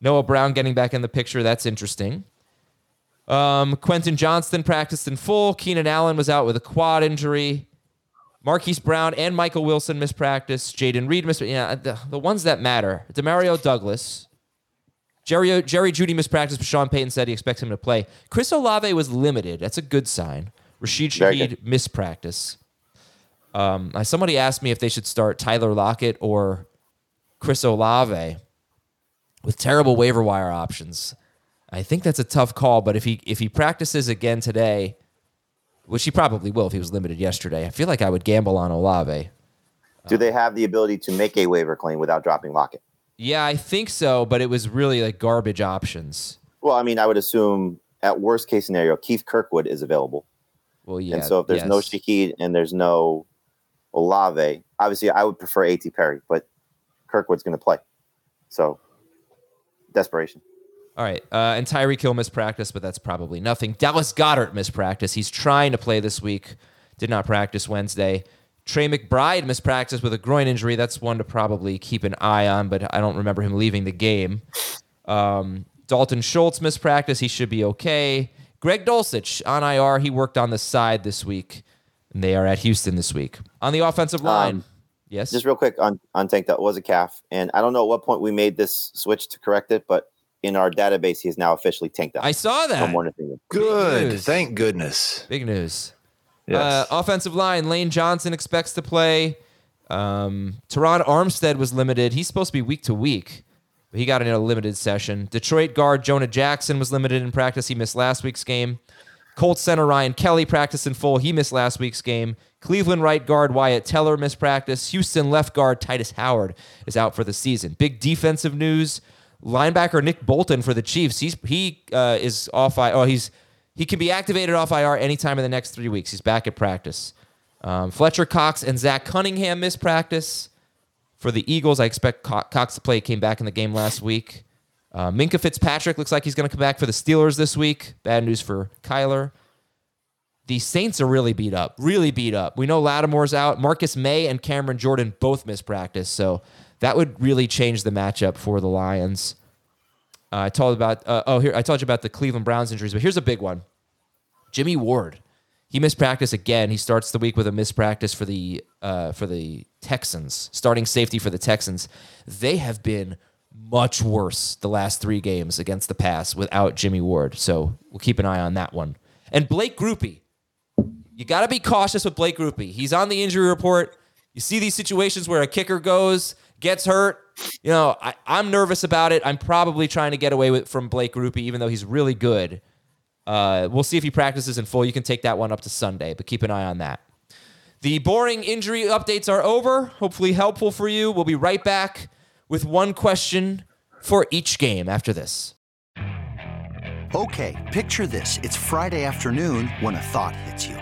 Noah 0.01 0.23
Brown 0.23 0.53
getting 0.53 0.75
back 0.75 0.95
in 0.95 1.03
the 1.03 1.09
picture. 1.09 1.43
That's 1.43 1.67
interesting. 1.67 2.25
Um, 3.29 3.77
Quentin 3.77 4.17
Johnston 4.17 4.63
practiced 4.63 5.07
in 5.07 5.17
full. 5.17 5.55
Keenan 5.55 5.87
Allen 5.87 6.17
was 6.17 6.29
out 6.29 6.45
with 6.45 6.57
a 6.57 6.61
quad 6.61 7.03
injury. 7.05 7.69
Marquise 8.45 8.81
Brown 8.81 9.15
and 9.15 9.37
Michael 9.37 9.65
Wilson 9.65 9.99
missed 10.01 10.17
practice. 10.17 10.73
Jayden 10.73 11.09
Reed 11.09 11.25
missed. 11.25 11.41
Yeah, 11.41 11.77
the, 11.77 11.99
the 12.11 12.19
ones 12.19 12.43
that 12.43 12.61
matter. 12.61 13.07
Demario 13.13 13.61
Douglas. 13.61 14.27
Jerry, 15.25 15.63
Jerry 15.63 15.93
Jeudy 15.93 16.15
missed 16.15 16.31
practice, 16.31 16.59
but 16.59 16.67
Sean 16.67 16.89
Payton 16.89 17.11
said 17.11 17.29
he 17.29 17.33
expects 17.33 17.63
him 17.63 17.69
to 17.71 17.77
play. 17.77 18.07
Chris 18.31 18.51
Olave 18.51 18.93
was 18.93 19.11
limited. 19.11 19.61
That's 19.61 19.79
a 19.79 19.83
good 19.83 20.09
sign. 20.09 20.51
Rashid 20.81 21.13
Shaheed 21.13 21.63
missed 21.63 21.93
practice. 21.93 22.57
Um, 23.55 23.93
somebody 24.03 24.37
asked 24.37 24.63
me 24.63 24.71
if 24.71 24.79
they 24.79 24.89
should 24.89 25.07
start 25.07 25.39
Tyler 25.39 25.73
Lockett 25.73 26.17
or 26.21 26.67
Chris 27.39 27.63
Olave 27.63 28.37
with 29.45 29.57
terrible 29.57 29.95
waiver 29.95 30.23
wire 30.23 30.51
options. 30.51 31.15
I 31.71 31.83
think 31.83 32.03
that's 32.03 32.19
a 32.19 32.25
tough 32.25 32.55
call, 32.55 32.83
but 32.83 32.97
if 32.97 33.05
he 33.05 33.21
if 33.27 33.39
he 33.39 33.49
practices 33.49 34.09
again 34.09 34.41
today, 34.41 34.97
which 35.87 36.05
he 36.05 36.11
probably 36.11 36.51
will 36.51 36.67
if 36.67 36.73
he 36.73 36.79
was 36.79 36.93
limited 36.93 37.19
yesterday, 37.19 37.65
I 37.67 37.71
feel 37.71 37.87
like 37.87 38.03
I 38.03 38.11
would 38.11 38.25
gamble 38.25 38.57
on 38.59 38.71
Olave. 38.71 39.31
Do 40.09 40.17
they 40.17 40.33
have 40.33 40.55
the 40.55 40.65
ability 40.65 40.99
to 40.99 41.13
make 41.13 41.37
a 41.37 41.47
waiver 41.47 41.77
claim 41.77 41.99
without 41.99 42.25
dropping 42.25 42.53
Lockett? 42.53 42.83
Yeah, 43.19 43.45
I 43.45 43.57
think 43.57 43.89
so, 43.89 44.27
but 44.27 44.41
it 44.41 44.51
was 44.51 44.69
really 44.69 45.03
like 45.03 45.19
garbage 45.19 45.61
options. 45.61 46.39
Well, 46.61 46.75
I 46.75 46.83
mean, 46.83 46.99
I 46.99 47.07
would 47.07 47.17
assume 47.17 47.79
at 48.03 48.21
worst 48.21 48.49
case 48.49 48.67
scenario, 48.67 48.97
Keith 48.97 49.25
Kirkwood 49.27 49.67
is 49.67 49.83
available. 49.83 50.27
Well, 50.85 51.01
yeah. 51.01 51.17
and 51.17 51.25
so 51.25 51.41
if 51.41 51.47
there's 51.47 51.65
no 51.65 51.77
yes. 51.77 51.89
Shaheed 51.89 52.33
and 52.41 52.55
there's 52.55 52.73
no 52.73 53.27
Olave, 53.95 54.65
obviously 54.79 55.11
I 55.11 55.23
would 55.25 55.39
prefer 55.39 55.65
A.T. 55.65 55.91
Perry, 55.91 56.21
but 56.29 56.49
Kirkwood's 57.07 57.43
going 57.43 57.57
to 57.57 57.63
play. 57.63 57.79
So 58.49 58.81
desperation. 59.93 60.41
All 60.97 61.05
right. 61.05 61.23
Uh, 61.33 61.55
and 61.57 61.67
Tyreek 61.67 62.01
Hill 62.01 62.15
missed 62.15 62.33
practice, 62.33 62.73
but 62.73 62.83
that's 62.83 62.99
probably 62.99 63.41
nothing. 63.41 63.73
Dallas 63.79 64.13
Goedert 64.13 64.53
missed 64.53 64.73
practice. 64.73 65.15
He's 65.15 65.31
trying 65.31 65.73
to 65.73 65.79
play 65.79 66.01
this 66.01 66.21
week. 66.21 66.57
Did 66.99 67.09
not 67.09 67.25
practice 67.25 67.69
Wednesday. 67.69 68.25
Trey 68.65 68.89
McBride 68.89 69.45
missed 69.45 69.65
practice 69.65 70.03
with 70.03 70.13
a 70.13 70.19
groin 70.19 70.47
injury. 70.47 70.77
That's 70.77 71.01
one 71.01 71.19
to 71.19 71.25
probably 71.25 71.79
keep 71.79 72.05
an 72.05 72.15
eye 72.21 72.47
on, 72.47 72.69
but 72.69 72.95
I 72.95 73.01
don't 73.01 73.17
remember 73.17 73.43
him 73.43 73.55
leaving 73.55 73.85
the 73.85 73.93
game. 73.93 74.43
Um, 75.07 75.67
Dalton 75.89 76.21
Schultz 76.21 76.61
missed 76.61 76.81
practice. 76.81 77.19
He 77.19 77.29
should 77.29 77.49
be 77.49 77.65
okay. 77.65 78.31
Greg 78.61 78.85
Dulcich 78.85 79.43
on 79.45 79.63
IR. 79.65 79.99
He 79.99 80.11
worked 80.11 80.39
on 80.39 80.51
the 80.51 80.59
side 80.59 81.03
this 81.03 81.25
week, 81.25 81.63
and 82.15 82.23
they 82.23 82.37
are 82.37 82.47
at 82.47 82.61
Houston 82.61 82.95
this 82.95 83.13
week. 83.13 83.39
On 83.61 83.73
the 83.73 83.81
offensive 83.81 84.23
line, 84.23 84.55
Um, 84.57 84.65
yes. 85.09 85.33
Just 85.33 85.45
real 85.45 85.57
quick 85.57 85.75
on, 85.81 85.99
on 86.15 86.29
Tank, 86.29 86.47
that 86.47 86.61
was 86.61 86.77
a 86.77 86.83
calf. 86.83 87.21
And 87.33 87.51
I 87.55 87.61
don't 87.61 87.73
know 87.73 87.83
at 87.83 87.89
what 87.89 88.05
point 88.05 88.21
we 88.21 88.31
made 88.31 88.57
this 88.57 88.93
switch 88.95 89.29
to 89.31 89.41
correct 89.41 89.73
it, 89.73 89.85
but 89.89 90.05
in 90.45 90.55
our 90.55 90.71
database, 90.71 91.21
he 91.21 91.29
is 91.29 91.37
now 91.37 91.53
officially 91.53 91.91
tanked 91.91 92.17
out. 92.17 92.25
I 92.25 92.31
saw 92.33 92.63
no 92.63 92.69
that. 92.69 92.91
more. 92.91 93.11
Good. 93.49 94.21
Thank 94.21 94.55
goodness. 94.55 95.27
Big 95.29 95.45
news. 95.47 95.93
Yes. 96.47 96.61
Uh, 96.61 96.87
offensive 96.91 97.35
line, 97.35 97.69
Lane 97.69 97.91
Johnson 97.91 98.33
expects 98.33 98.73
to 98.75 98.83
play. 98.83 99.39
Um, 99.91 100.63
Terron 100.69 101.05
Armstead 101.05 101.57
was 101.57 101.73
limited. 101.73 102.15
He's 102.15 102.27
supposed 102.27 102.49
to 102.49 102.53
be 102.53 102.63
week 102.63 102.83
to 102.85 102.95
week, 102.95 103.45
but 103.91 104.01
he 104.01 104.07
got 104.07 104.23
in 104.23 104.29
a 104.29 104.39
limited 104.39 104.77
session. 104.77 105.29
Detroit 105.31 105.75
guard 105.75 106.03
Jonah 106.03 106.27
Jackson 106.27 106.79
was 106.79 106.91
limited 106.91 107.23
in 107.23 107.31
practice. 107.31 107.69
He 107.69 107.75
missed 107.75 107.95
last 107.95 108.25
week's 108.25 108.43
game. 108.45 108.79
Colts 109.35 109.61
center 109.63 109.87
Ryan 109.87 110.13
Kelly 110.13 110.45
practiced 110.45 110.87
in 110.87 110.95
full. 110.95 111.19
He 111.19 111.33
missed 111.33 111.53
last 111.53 111.79
week's 111.79 112.03
game. 112.03 112.37
Cleveland 112.61 113.03
right 113.03 113.27
guard 113.27 113.55
Wyatt 113.55 113.85
Teller 113.85 114.17
missed 114.17 114.39
practice. 114.39 114.91
Houston 114.91 115.31
left 115.31 115.55
guard 115.55 115.81
Tytus 115.81 116.13
Howard 116.13 116.55
is 116.87 116.97
out 116.97 117.15
for 117.15 117.25
the 117.25 117.33
season. 117.33 117.75
Big 117.79 117.99
defensive 117.99 118.55
news: 118.55 119.01
linebacker 119.43 120.03
Nick 120.03 120.25
Bolton 120.25 120.63
for 120.63 120.75
the 120.75 120.83
Chiefs. 120.83 121.21
He's 121.21 121.37
he 121.45 121.83
uh, 121.93 122.19
is 122.21 122.51
off. 122.53 122.79
Oh 122.79 123.05
he's 123.05 123.31
he 123.75 123.85
can 123.87 123.99
be 123.99 124.11
activated 124.11 124.55
off 124.55 124.71
IR 124.71 124.97
anytime 124.97 125.39
in 125.39 125.43
the 125.43 125.49
next 125.49 125.71
three 125.71 125.89
weeks. 125.89 126.11
He's 126.11 126.21
back 126.21 126.47
at 126.47 126.57
practice. 126.57 127.15
Um, 127.63 127.91
Fletcher 127.91 128.27
Cox 128.27 128.63
and 128.63 128.79
Zach 128.79 129.05
Cunningham 129.05 129.61
missed 129.61 129.81
practice 129.81 130.49
for 131.17 131.31
the 131.31 131.51
Eagles. 131.53 131.81
I 131.81 131.85
expect 131.85 132.23
Co- 132.23 132.43
Cox 132.51 132.75
to 132.75 132.81
play. 132.81 133.01
Came 133.01 133.21
back 133.21 133.41
in 133.41 133.47
the 133.47 133.53
game 133.53 133.73
last 133.73 134.03
week. 134.03 134.45
Uh, 134.93 135.11
Minkah 135.11 135.41
Fitzpatrick 135.41 135.97
looks 135.97 136.13
like 136.13 136.25
he's 136.25 136.35
going 136.35 136.49
to 136.49 136.55
come 136.55 136.61
back 136.61 136.79
for 136.79 136.87
the 136.87 136.93
Steelers 136.93 137.37
this 137.39 137.57
week. 137.57 137.95
Bad 138.03 138.25
news 138.25 138.41
for 138.43 138.71
Kyler. 138.83 139.33
The 140.49 140.59
Saints 140.59 141.01
are 141.01 141.07
really 141.07 141.33
beat 141.33 141.55
up. 141.55 141.77
Really 141.79 142.11
beat 142.11 142.35
up. 142.35 142.59
We 142.59 142.67
know 142.67 142.83
Lattimore's 142.83 143.33
out. 143.33 143.61
Marcus 143.61 143.97
Maye 143.97 144.27
and 144.27 144.43
Cameron 144.43 144.77
Jordan 144.77 145.15
both 145.21 145.47
missed 145.47 145.65
practice, 145.65 146.09
so 146.09 146.43
that 146.81 146.97
would 146.97 147.19
really 147.23 147.47
change 147.47 147.85
the 147.85 147.91
matchup 147.91 148.37
for 148.37 148.61
the 148.61 148.67
Lions. 148.69 149.37
Uh, 150.33 150.41
I 150.41 150.49
told 150.49 150.77
about 150.77 151.07
uh, 151.07 151.23
oh 151.27 151.39
here 151.41 151.53
I 151.55 151.63
told 151.63 151.81
you 151.81 151.85
about 151.85 152.03
the 152.03 152.09
Cleveland 152.09 152.45
Browns 152.45 152.73
injuries, 152.73 152.93
but 152.93 153.03
here's 153.03 153.17
a 153.17 153.23
big 153.23 153.41
one. 153.41 153.63
Jimmy 154.51 154.77
Ward, 154.77 155.21
he 155.69 155.79
missed 155.79 155.99
practice 155.99 156.33
again. 156.33 156.71
He 156.71 156.77
starts 156.77 157.11
the 157.11 157.19
week 157.19 157.37
with 157.37 157.47
a 157.47 157.53
missed 157.53 157.77
practice 157.77 158.15
for 158.15 158.25
the 158.25 158.65
uh, 158.81 159.13
for 159.13 159.27
the 159.27 159.67
Texans, 159.81 160.49
starting 160.53 160.87
safety 160.87 161.19
for 161.19 161.31
the 161.31 161.39
Texans. 161.39 161.89
They 162.27 162.57
have 162.57 162.83
been 162.83 163.17
much 163.55 164.01
worse 164.01 164.55
the 164.57 164.69
last 164.69 165.03
three 165.03 165.21
games 165.21 165.59
against 165.59 165.89
the 165.89 165.95
pass 165.95 166.35
without 166.35 166.77
Jimmy 166.77 167.01
Ward. 167.01 167.37
So 167.37 167.79
we'll 167.91 167.99
keep 167.99 168.19
an 168.19 168.27
eye 168.27 168.41
on 168.41 168.55
that 168.55 168.73
one. 168.73 168.97
And 169.31 169.49
Blake 169.49 169.77
Grupe, 169.77 170.21
you 171.15 171.25
got 171.25 171.43
to 171.43 171.49
be 171.49 171.59
cautious 171.59 172.05
with 172.05 172.15
Blake 172.15 172.39
Grupe. 172.39 172.71
He's 172.71 172.93
on 172.93 173.09
the 173.09 173.23
injury 173.23 173.49
report. 173.49 173.97
You 174.35 174.41
see 174.41 174.59
these 174.59 174.75
situations 174.75 175.29
where 175.29 175.43
a 175.43 175.47
kicker 175.47 175.79
goes, 175.79 176.35
gets 176.61 176.87
hurt. 176.87 177.22
You 177.63 177.71
know, 177.71 177.97
I, 178.01 178.15
I'm 178.27 178.51
nervous 178.51 178.85
about 178.85 179.13
it. 179.13 179.23
I'm 179.25 179.39
probably 179.39 179.89
trying 179.89 180.11
to 180.13 180.17
get 180.17 180.33
away 180.33 180.51
with 180.51 180.69
from 180.69 180.89
Blake 180.89 181.15
Grupe, 181.15 181.39
even 181.39 181.61
though 181.61 181.69
he's 181.69 181.85
really 181.85 182.15
good. 182.15 182.61
Uh, 183.27 183.69
we'll 183.71 183.85
see 183.85 183.97
if 183.97 184.03
he 184.03 184.11
practices 184.11 184.59
in 184.59 184.65
full. 184.65 184.85
You 184.85 184.93
can 184.93 185.03
take 185.03 185.23
that 185.23 185.39
one 185.39 185.53
up 185.53 185.61
to 185.63 185.71
Sunday, 185.71 186.15
but 186.15 186.27
keep 186.27 186.43
an 186.43 186.51
eye 186.51 186.65
on 186.65 186.79
that. 186.79 187.01
The 187.83 187.99
boring 187.99 188.45
injury 188.45 188.83
updates 188.83 189.33
are 189.33 189.43
over. 189.43 189.87
Hopefully, 189.87 190.33
helpful 190.33 190.71
for 190.71 190.89
you. 190.89 191.11
We'll 191.11 191.25
be 191.25 191.35
right 191.35 191.63
back 191.63 192.09
with 192.49 192.65
one 192.65 192.95
question 192.95 193.65
for 194.01 194.27
each 194.31 194.59
game 194.59 194.89
after 194.89 195.13
this. 195.13 195.55
Okay, 197.15 197.57
picture 197.73 198.07
this. 198.07 198.39
It's 198.43 198.57
Friday 198.57 199.05
afternoon 199.05 199.69
when 199.81 199.95
a 199.95 200.01
thought 200.01 200.35
hits 200.35 200.67
you. 200.67 200.82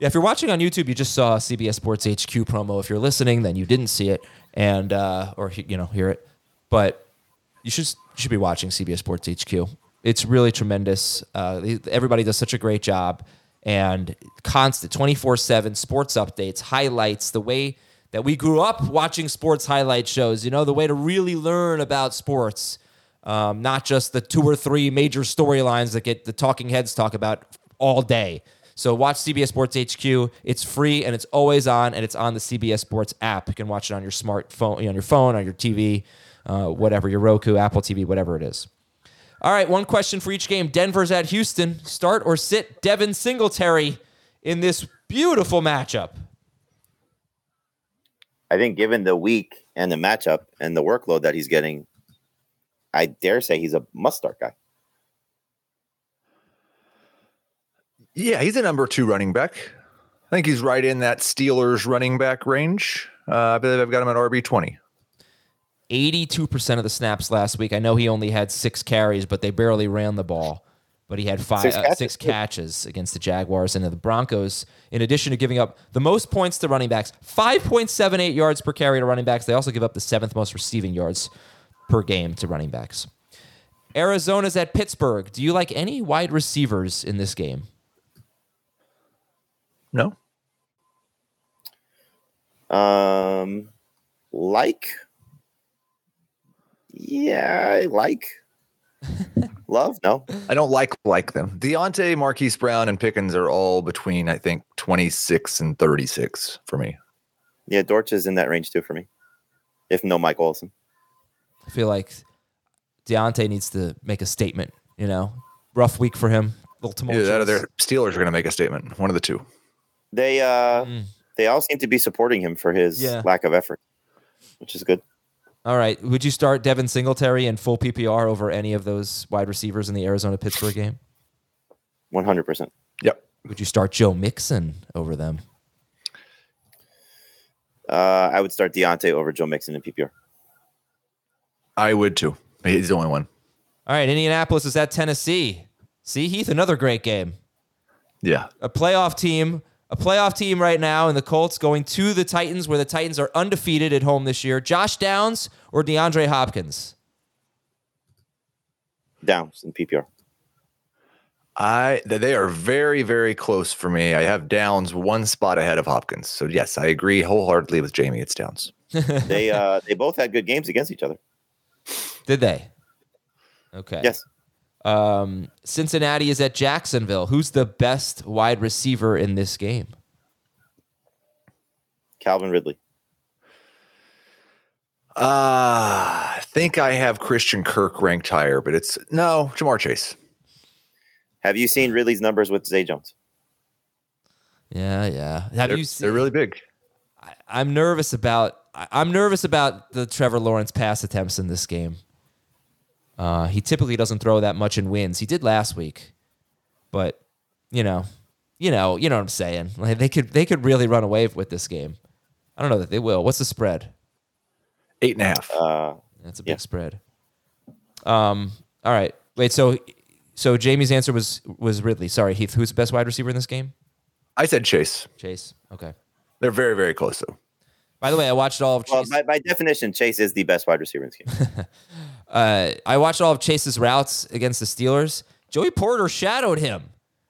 Yeah, 0.00 0.08
if 0.08 0.14
you're 0.14 0.22
watching 0.22 0.50
on 0.50 0.58
YouTube, 0.58 0.88
you 0.88 0.94
just 0.94 1.14
saw 1.14 1.36
CBS 1.36 1.74
Sports 1.74 2.04
HQ 2.04 2.46
promo. 2.46 2.80
If 2.80 2.90
you're 2.90 2.98
listening, 2.98 3.42
then 3.42 3.54
you 3.54 3.64
didn't 3.64 3.86
see 3.86 4.10
it, 4.10 4.20
and 4.52 4.92
uh, 4.92 5.34
or 5.36 5.52
you 5.54 5.76
know 5.76 5.86
hear 5.86 6.08
it, 6.08 6.26
but 6.68 7.06
you 7.62 7.70
should 7.70 7.86
you 7.86 8.16
should 8.16 8.30
be 8.30 8.36
watching 8.36 8.70
CBS 8.70 8.98
Sports 8.98 9.28
HQ. 9.28 9.68
It's 10.02 10.24
really 10.24 10.50
tremendous. 10.50 11.22
Uh, 11.34 11.76
everybody 11.90 12.24
does 12.24 12.36
such 12.36 12.52
a 12.52 12.58
great 12.58 12.82
job, 12.82 13.24
and 13.62 14.16
constant 14.42 14.92
24 14.92 15.36
seven 15.36 15.76
sports 15.76 16.14
updates, 16.14 16.60
highlights, 16.60 17.30
the 17.30 17.40
way 17.40 17.76
that 18.10 18.24
we 18.24 18.34
grew 18.34 18.60
up 18.60 18.82
watching 18.88 19.28
sports 19.28 19.66
highlight 19.66 20.08
shows. 20.08 20.44
You 20.44 20.50
know, 20.50 20.64
the 20.64 20.74
way 20.74 20.88
to 20.88 20.94
really 20.94 21.36
learn 21.36 21.80
about 21.80 22.14
sports, 22.14 22.80
um, 23.22 23.62
not 23.62 23.84
just 23.84 24.12
the 24.12 24.20
two 24.20 24.42
or 24.42 24.56
three 24.56 24.90
major 24.90 25.20
storylines 25.20 25.92
that 25.92 26.02
get 26.02 26.24
the 26.24 26.32
talking 26.32 26.68
heads 26.68 26.96
talk 26.96 27.14
about 27.14 27.56
all 27.78 28.02
day. 28.02 28.42
So 28.74 28.94
watch 28.94 29.16
CBS 29.16 29.48
Sports 29.48 29.76
HQ. 29.76 30.30
It's 30.42 30.64
free 30.64 31.04
and 31.04 31.14
it's 31.14 31.24
always 31.26 31.66
on, 31.68 31.94
and 31.94 32.04
it's 32.04 32.16
on 32.16 32.34
the 32.34 32.40
CBS 32.40 32.80
Sports 32.80 33.14
app. 33.20 33.48
You 33.48 33.54
can 33.54 33.68
watch 33.68 33.90
it 33.90 33.94
on 33.94 34.02
your 34.02 34.10
smartphone, 34.10 34.88
on 34.88 34.94
your 34.94 35.02
phone, 35.02 35.36
on 35.36 35.44
your 35.44 35.54
TV, 35.54 36.02
uh, 36.46 36.66
whatever, 36.66 37.08
your 37.08 37.20
Roku, 37.20 37.56
Apple 37.56 37.82
TV, 37.82 38.04
whatever 38.04 38.36
it 38.36 38.42
is. 38.42 38.66
All 39.42 39.52
right, 39.52 39.68
one 39.68 39.84
question 39.84 40.20
for 40.20 40.32
each 40.32 40.48
game. 40.48 40.68
Denver's 40.68 41.12
at 41.12 41.26
Houston. 41.26 41.84
Start 41.84 42.22
or 42.24 42.36
sit 42.36 42.80
Devin 42.80 43.14
Singletary 43.14 43.98
in 44.42 44.60
this 44.60 44.86
beautiful 45.08 45.60
matchup. 45.60 46.16
I 48.50 48.56
think 48.56 48.76
given 48.76 49.04
the 49.04 49.16
week 49.16 49.66
and 49.76 49.90
the 49.90 49.96
matchup 49.96 50.46
and 50.60 50.76
the 50.76 50.82
workload 50.82 51.22
that 51.22 51.34
he's 51.34 51.48
getting, 51.48 51.86
I 52.92 53.06
dare 53.06 53.40
say 53.40 53.58
he's 53.58 53.74
a 53.74 53.84
must 53.92 54.16
start 54.16 54.40
guy. 54.40 54.54
Yeah, 58.14 58.42
he's 58.42 58.56
a 58.56 58.62
number 58.62 58.86
two 58.86 59.06
running 59.06 59.32
back. 59.32 59.72
I 60.30 60.36
think 60.36 60.46
he's 60.46 60.62
right 60.62 60.84
in 60.84 61.00
that 61.00 61.18
Steelers 61.18 61.86
running 61.86 62.18
back 62.18 62.46
range. 62.46 63.08
Uh, 63.28 63.36
I 63.36 63.58
believe 63.58 63.80
I've 63.80 63.90
got 63.90 64.02
him 64.02 64.08
at 64.08 64.16
RB 64.16 64.42
twenty. 64.42 64.78
82% 65.90 66.78
of 66.78 66.82
the 66.82 66.90
snaps 66.90 67.30
last 67.30 67.58
week. 67.58 67.72
I 67.72 67.78
know 67.78 67.94
he 67.94 68.08
only 68.08 68.30
had 68.30 68.50
six 68.50 68.82
carries, 68.82 69.26
but 69.26 69.42
they 69.42 69.50
barely 69.50 69.86
ran 69.86 70.16
the 70.16 70.24
ball. 70.24 70.64
But 71.08 71.18
he 71.18 71.26
had 71.26 71.42
five, 71.42 71.60
six 71.60 71.76
catches, 71.76 71.90
uh, 71.90 71.94
six 71.94 72.16
catches 72.16 72.86
against 72.86 73.12
the 73.12 73.18
Jaguars 73.18 73.76
and 73.76 73.84
the 73.84 73.90
Broncos. 73.90 74.64
In 74.90 75.02
addition 75.02 75.30
to 75.30 75.36
giving 75.36 75.58
up 75.58 75.78
the 75.92 76.00
most 76.00 76.30
points 76.30 76.56
to 76.58 76.68
running 76.68 76.88
backs, 76.88 77.12
5.78 77.24 78.34
yards 78.34 78.62
per 78.62 78.72
carry 78.72 78.98
to 78.98 79.04
running 79.04 79.26
backs. 79.26 79.44
They 79.44 79.52
also 79.52 79.70
give 79.70 79.82
up 79.82 79.92
the 79.92 80.00
seventh 80.00 80.34
most 80.34 80.54
receiving 80.54 80.94
yards 80.94 81.28
per 81.90 82.02
game 82.02 82.34
to 82.36 82.46
running 82.46 82.70
backs. 82.70 83.06
Arizona's 83.94 84.56
at 84.56 84.72
Pittsburgh. 84.72 85.30
Do 85.30 85.42
you 85.42 85.52
like 85.52 85.70
any 85.72 86.00
wide 86.00 86.32
receivers 86.32 87.04
in 87.04 87.18
this 87.18 87.34
game? 87.34 87.64
No. 89.94 90.14
Um, 92.68 93.70
like 94.32 94.88
yeah, 96.96 97.80
I 97.82 97.86
like. 97.86 98.26
Love? 99.68 99.98
No. 100.04 100.24
I 100.48 100.54
don't 100.54 100.70
like 100.70 100.94
like 101.04 101.32
them. 101.32 101.58
Diontae, 101.58 102.16
Marquise 102.16 102.56
Brown, 102.56 102.88
and 102.88 102.98
Pickens 102.98 103.34
are 103.34 103.50
all 103.50 103.82
between, 103.82 104.28
I 104.28 104.38
think, 104.38 104.62
26 104.76 105.60
and 105.60 105.78
36 105.78 106.58
for 106.66 106.78
me. 106.78 106.96
Yeah, 107.66 107.82
Dortch 107.82 108.12
is 108.12 108.26
in 108.26 108.34
that 108.34 108.48
range 108.48 108.70
too 108.70 108.82
for 108.82 108.94
me. 108.94 109.08
If 109.90 110.04
no 110.04 110.18
Mike 110.18 110.40
Olson. 110.40 110.70
I 111.66 111.70
feel 111.70 111.88
like 111.88 112.12
Diontae 113.06 113.48
needs 113.48 113.70
to 113.70 113.96
make 114.02 114.22
a 114.22 114.26
statement, 114.26 114.72
you 114.96 115.06
know. 115.06 115.32
Rough 115.74 115.98
week 115.98 116.16
for 116.16 116.28
him. 116.28 116.52
A 116.64 116.86
little 116.86 116.92
tumultuous. 116.92 117.28
Yeah, 117.28 117.44
their 117.44 117.68
Steelers 117.80 118.10
are 118.10 118.14
going 118.14 118.26
to 118.26 118.32
make 118.32 118.46
a 118.46 118.50
statement. 118.50 118.98
One 118.98 119.10
of 119.10 119.14
the 119.14 119.20
two. 119.20 119.44
They 120.14 120.40
uh 120.40 120.84
mm. 120.84 121.04
they 121.36 121.46
all 121.46 121.60
seem 121.60 121.78
to 121.78 121.86
be 121.86 121.98
supporting 121.98 122.40
him 122.40 122.54
for 122.54 122.72
his 122.72 123.02
yeah. 123.02 123.22
lack 123.24 123.44
of 123.44 123.52
effort, 123.52 123.80
which 124.58 124.74
is 124.74 124.84
good. 124.84 125.02
All 125.64 125.78
right. 125.78 126.00
Would 126.02 126.24
you 126.24 126.30
start 126.30 126.62
Devin 126.62 126.88
Singletary 126.88 127.46
in 127.46 127.56
full 127.56 127.78
PPR 127.78 128.26
over 128.28 128.50
any 128.50 128.74
of 128.74 128.84
those 128.84 129.26
wide 129.30 129.48
receivers 129.48 129.88
in 129.88 129.94
the 129.94 130.04
Arizona 130.04 130.36
Pittsburgh 130.36 130.74
game? 130.74 130.98
100%. 132.12 132.68
Yep. 133.02 133.24
Would 133.48 133.58
you 133.58 133.66
start 133.66 133.90
Joe 133.90 134.12
Mixon 134.12 134.74
over 134.94 135.16
them? 135.16 135.40
Uh, 137.88 138.30
I 138.32 138.42
would 138.42 138.52
start 138.52 138.74
Diontae 138.74 139.12
over 139.12 139.32
Joe 139.32 139.46
Mixon 139.46 139.74
in 139.74 139.80
PPR. 139.80 140.10
I 141.78 141.94
would 141.94 142.16
too. 142.16 142.36
He's 142.62 142.88
the 142.88 142.94
only 142.94 143.08
one. 143.08 143.26
All 143.86 143.96
right. 143.96 144.08
Indianapolis 144.08 144.66
is 144.66 144.76
at 144.76 144.90
Tennessee. 144.90 145.64
See, 146.02 146.28
Heath, 146.28 146.48
another 146.48 146.76
great 146.76 147.02
game. 147.02 147.34
Yeah. 148.20 148.48
A 148.60 148.68
playoff 148.68 149.16
team 149.16 149.62
a 149.94 149.96
playoff 149.96 150.36
team 150.36 150.60
right 150.60 150.80
now 150.80 151.08
in 151.08 151.14
the 151.14 151.22
Colts 151.22 151.56
going 151.56 151.84
to 151.84 152.12
the 152.12 152.24
Titans, 152.24 152.66
where 152.66 152.78
the 152.78 152.84
Titans 152.84 153.18
are 153.18 153.30
undefeated 153.34 153.92
at 153.92 154.02
home 154.02 154.24
this 154.24 154.42
year. 154.42 154.60
Josh 154.60 154.96
Downs 154.96 155.48
or 155.70 155.84
DeAndre 155.84 156.26
Hopkins? 156.26 156.96
Downs 159.24 159.62
in 159.64 159.72
PPR. 159.72 160.06
I 161.56 162.02
they 162.04 162.34
are 162.34 162.48
very 162.48 163.02
very 163.02 163.34
close 163.34 163.72
for 163.72 163.88
me. 163.88 164.14
I 164.14 164.22
have 164.22 164.48
Downs 164.48 164.92
one 164.92 165.24
spot 165.24 165.56
ahead 165.56 165.78
of 165.78 165.86
Hopkins. 165.86 166.28
So 166.28 166.46
yes, 166.46 166.76
I 166.76 166.86
agree 166.86 167.22
wholeheartedly 167.22 167.80
with 167.80 167.92
Jamey. 167.92 168.20
It's 168.20 168.34
Downs. 168.34 168.72
they 168.90 169.52
uh 169.52 169.80
they 169.86 169.94
both 169.94 170.16
had 170.16 170.32
good 170.32 170.46
games 170.46 170.68
against 170.68 170.90
each 170.90 171.04
other. 171.04 171.16
Did 172.26 172.40
they? 172.40 172.68
Okay. 173.72 174.00
Yes. 174.02 174.24
Um, 174.84 175.48
Cincinnati 175.64 176.30
is 176.30 176.40
at 176.40 176.54
Jacksonville. 176.54 177.26
Who's 177.26 177.50
the 177.52 177.64
best 177.64 178.26
wide 178.26 178.60
receiver 178.60 179.16
in 179.16 179.34
this 179.34 179.56
game? 179.56 179.88
Calvin 182.20 182.50
Ridley. 182.50 182.78
Uh, 185.16 185.22
I 186.36 186.40
think 186.42 186.76
I 186.76 186.92
have 186.92 187.20
Christian 187.20 187.62
Kirk 187.62 188.02
ranked 188.02 188.28
higher, 188.28 188.60
but 188.60 188.74
it's 188.74 188.98
no 189.10 189.52
Ja'Marr 189.54 189.78
Chase. 189.78 190.16
Have 191.40 191.56
you 191.56 191.68
seen 191.68 191.92
Ridley's 191.92 192.20
numbers 192.20 192.50
with 192.50 192.66
Zay 192.66 192.84
Jones? 192.84 193.14
Yeah, 194.70 195.06
yeah. 195.06 195.40
Have 195.54 195.68
they're, 195.68 195.78
you 195.78 195.84
seen, 195.84 196.06
they're 196.06 196.12
really 196.12 196.30
big. 196.30 196.58
I, 197.22 197.60
am 197.60 197.72
nervous 197.72 198.12
about 198.12 198.56
I'm 198.74 199.12
nervous 199.12 199.44
about 199.44 199.92
the 199.92 200.04
Trevor 200.04 200.40
Lawrence 200.40 200.72
pass 200.72 201.04
attempts 201.04 201.38
in 201.38 201.46
this 201.46 201.66
game. 201.66 201.96
Uh, 203.18 203.46
he 203.46 203.60
typically 203.60 203.96
doesn't 203.96 204.18
throw 204.18 204.40
that 204.40 204.56
much 204.56 204.76
in 204.78 204.90
wins. 204.90 205.18
He 205.18 205.26
did 205.26 205.42
last 205.42 205.76
week, 205.76 206.12
but 206.90 207.20
you 207.70 207.84
know, 207.84 208.04
you 208.58 208.70
know, 208.70 208.96
you 208.96 209.08
know 209.08 209.16
what 209.16 209.22
I'm 209.22 209.28
saying. 209.28 209.70
Like 209.78 209.98
they 209.98 210.08
could 210.08 210.30
they 210.30 210.46
could 210.46 210.64
really 210.64 210.86
run 210.86 211.04
away 211.04 211.26
with 211.26 211.50
this 211.50 211.68
game. 211.68 211.96
I 212.56 212.62
don't 212.62 212.70
know 212.70 212.78
that 212.78 212.90
they 212.90 212.98
will. 212.98 213.22
What's 213.22 213.38
the 213.38 213.44
spread? 213.44 213.92
Eight 215.02 215.16
and 215.16 215.22
a 215.22 215.26
half. 215.26 215.50
Uh, 215.50 215.94
That's 216.22 216.40
a 216.40 216.42
big 216.42 216.52
yeah. 216.52 216.56
spread. 216.58 217.00
Um. 218.04 218.52
All 218.84 218.92
right. 218.92 219.14
Wait. 219.36 219.52
So, 219.52 219.78
so 220.34 220.56
Jamey's 220.56 220.92
answer 220.92 221.12
was 221.12 221.40
was 221.58 221.82
Ridley. 221.82 222.08
Sorry, 222.08 222.34
Heath. 222.34 222.54
Who's 222.54 222.70
the 222.70 222.74
best 222.74 222.92
wide 222.92 223.06
receiver 223.06 223.30
in 223.30 223.36
this 223.36 223.46
game? 223.46 223.72
I 224.36 224.46
said 224.46 224.64
Chase. 224.64 225.06
Chase. 225.16 225.54
Okay. 225.72 225.94
They're 226.40 226.50
very 226.50 226.74
very 226.74 226.94
close 226.94 227.20
though. 227.20 227.38
By 228.00 228.10
the 228.10 228.16
way, 228.16 228.28
I 228.28 228.32
watched 228.32 228.60
all 228.60 228.76
of 228.76 228.84
Chase. 228.84 229.08
Well, 229.10 229.22
by, 229.22 229.22
by 229.22 229.38
definition, 229.38 229.92
Chase 229.92 230.18
is 230.18 230.34
the 230.34 230.42
best 230.42 230.66
wide 230.66 230.80
receiver 230.80 231.04
in 231.04 231.10
this 231.10 231.36
game. 231.38 231.64
uh, 232.34 232.72
I 232.84 232.96
watched 232.96 233.20
all 233.20 233.32
of 233.32 233.38
Chase's 233.38 233.78
routes 233.78 234.26
against 234.26 234.58
the 234.58 234.66
Steelers. 234.66 235.22
Joey 235.50 235.70
Porter 235.70 236.08
shadowed 236.08 236.58
him. 236.58 236.82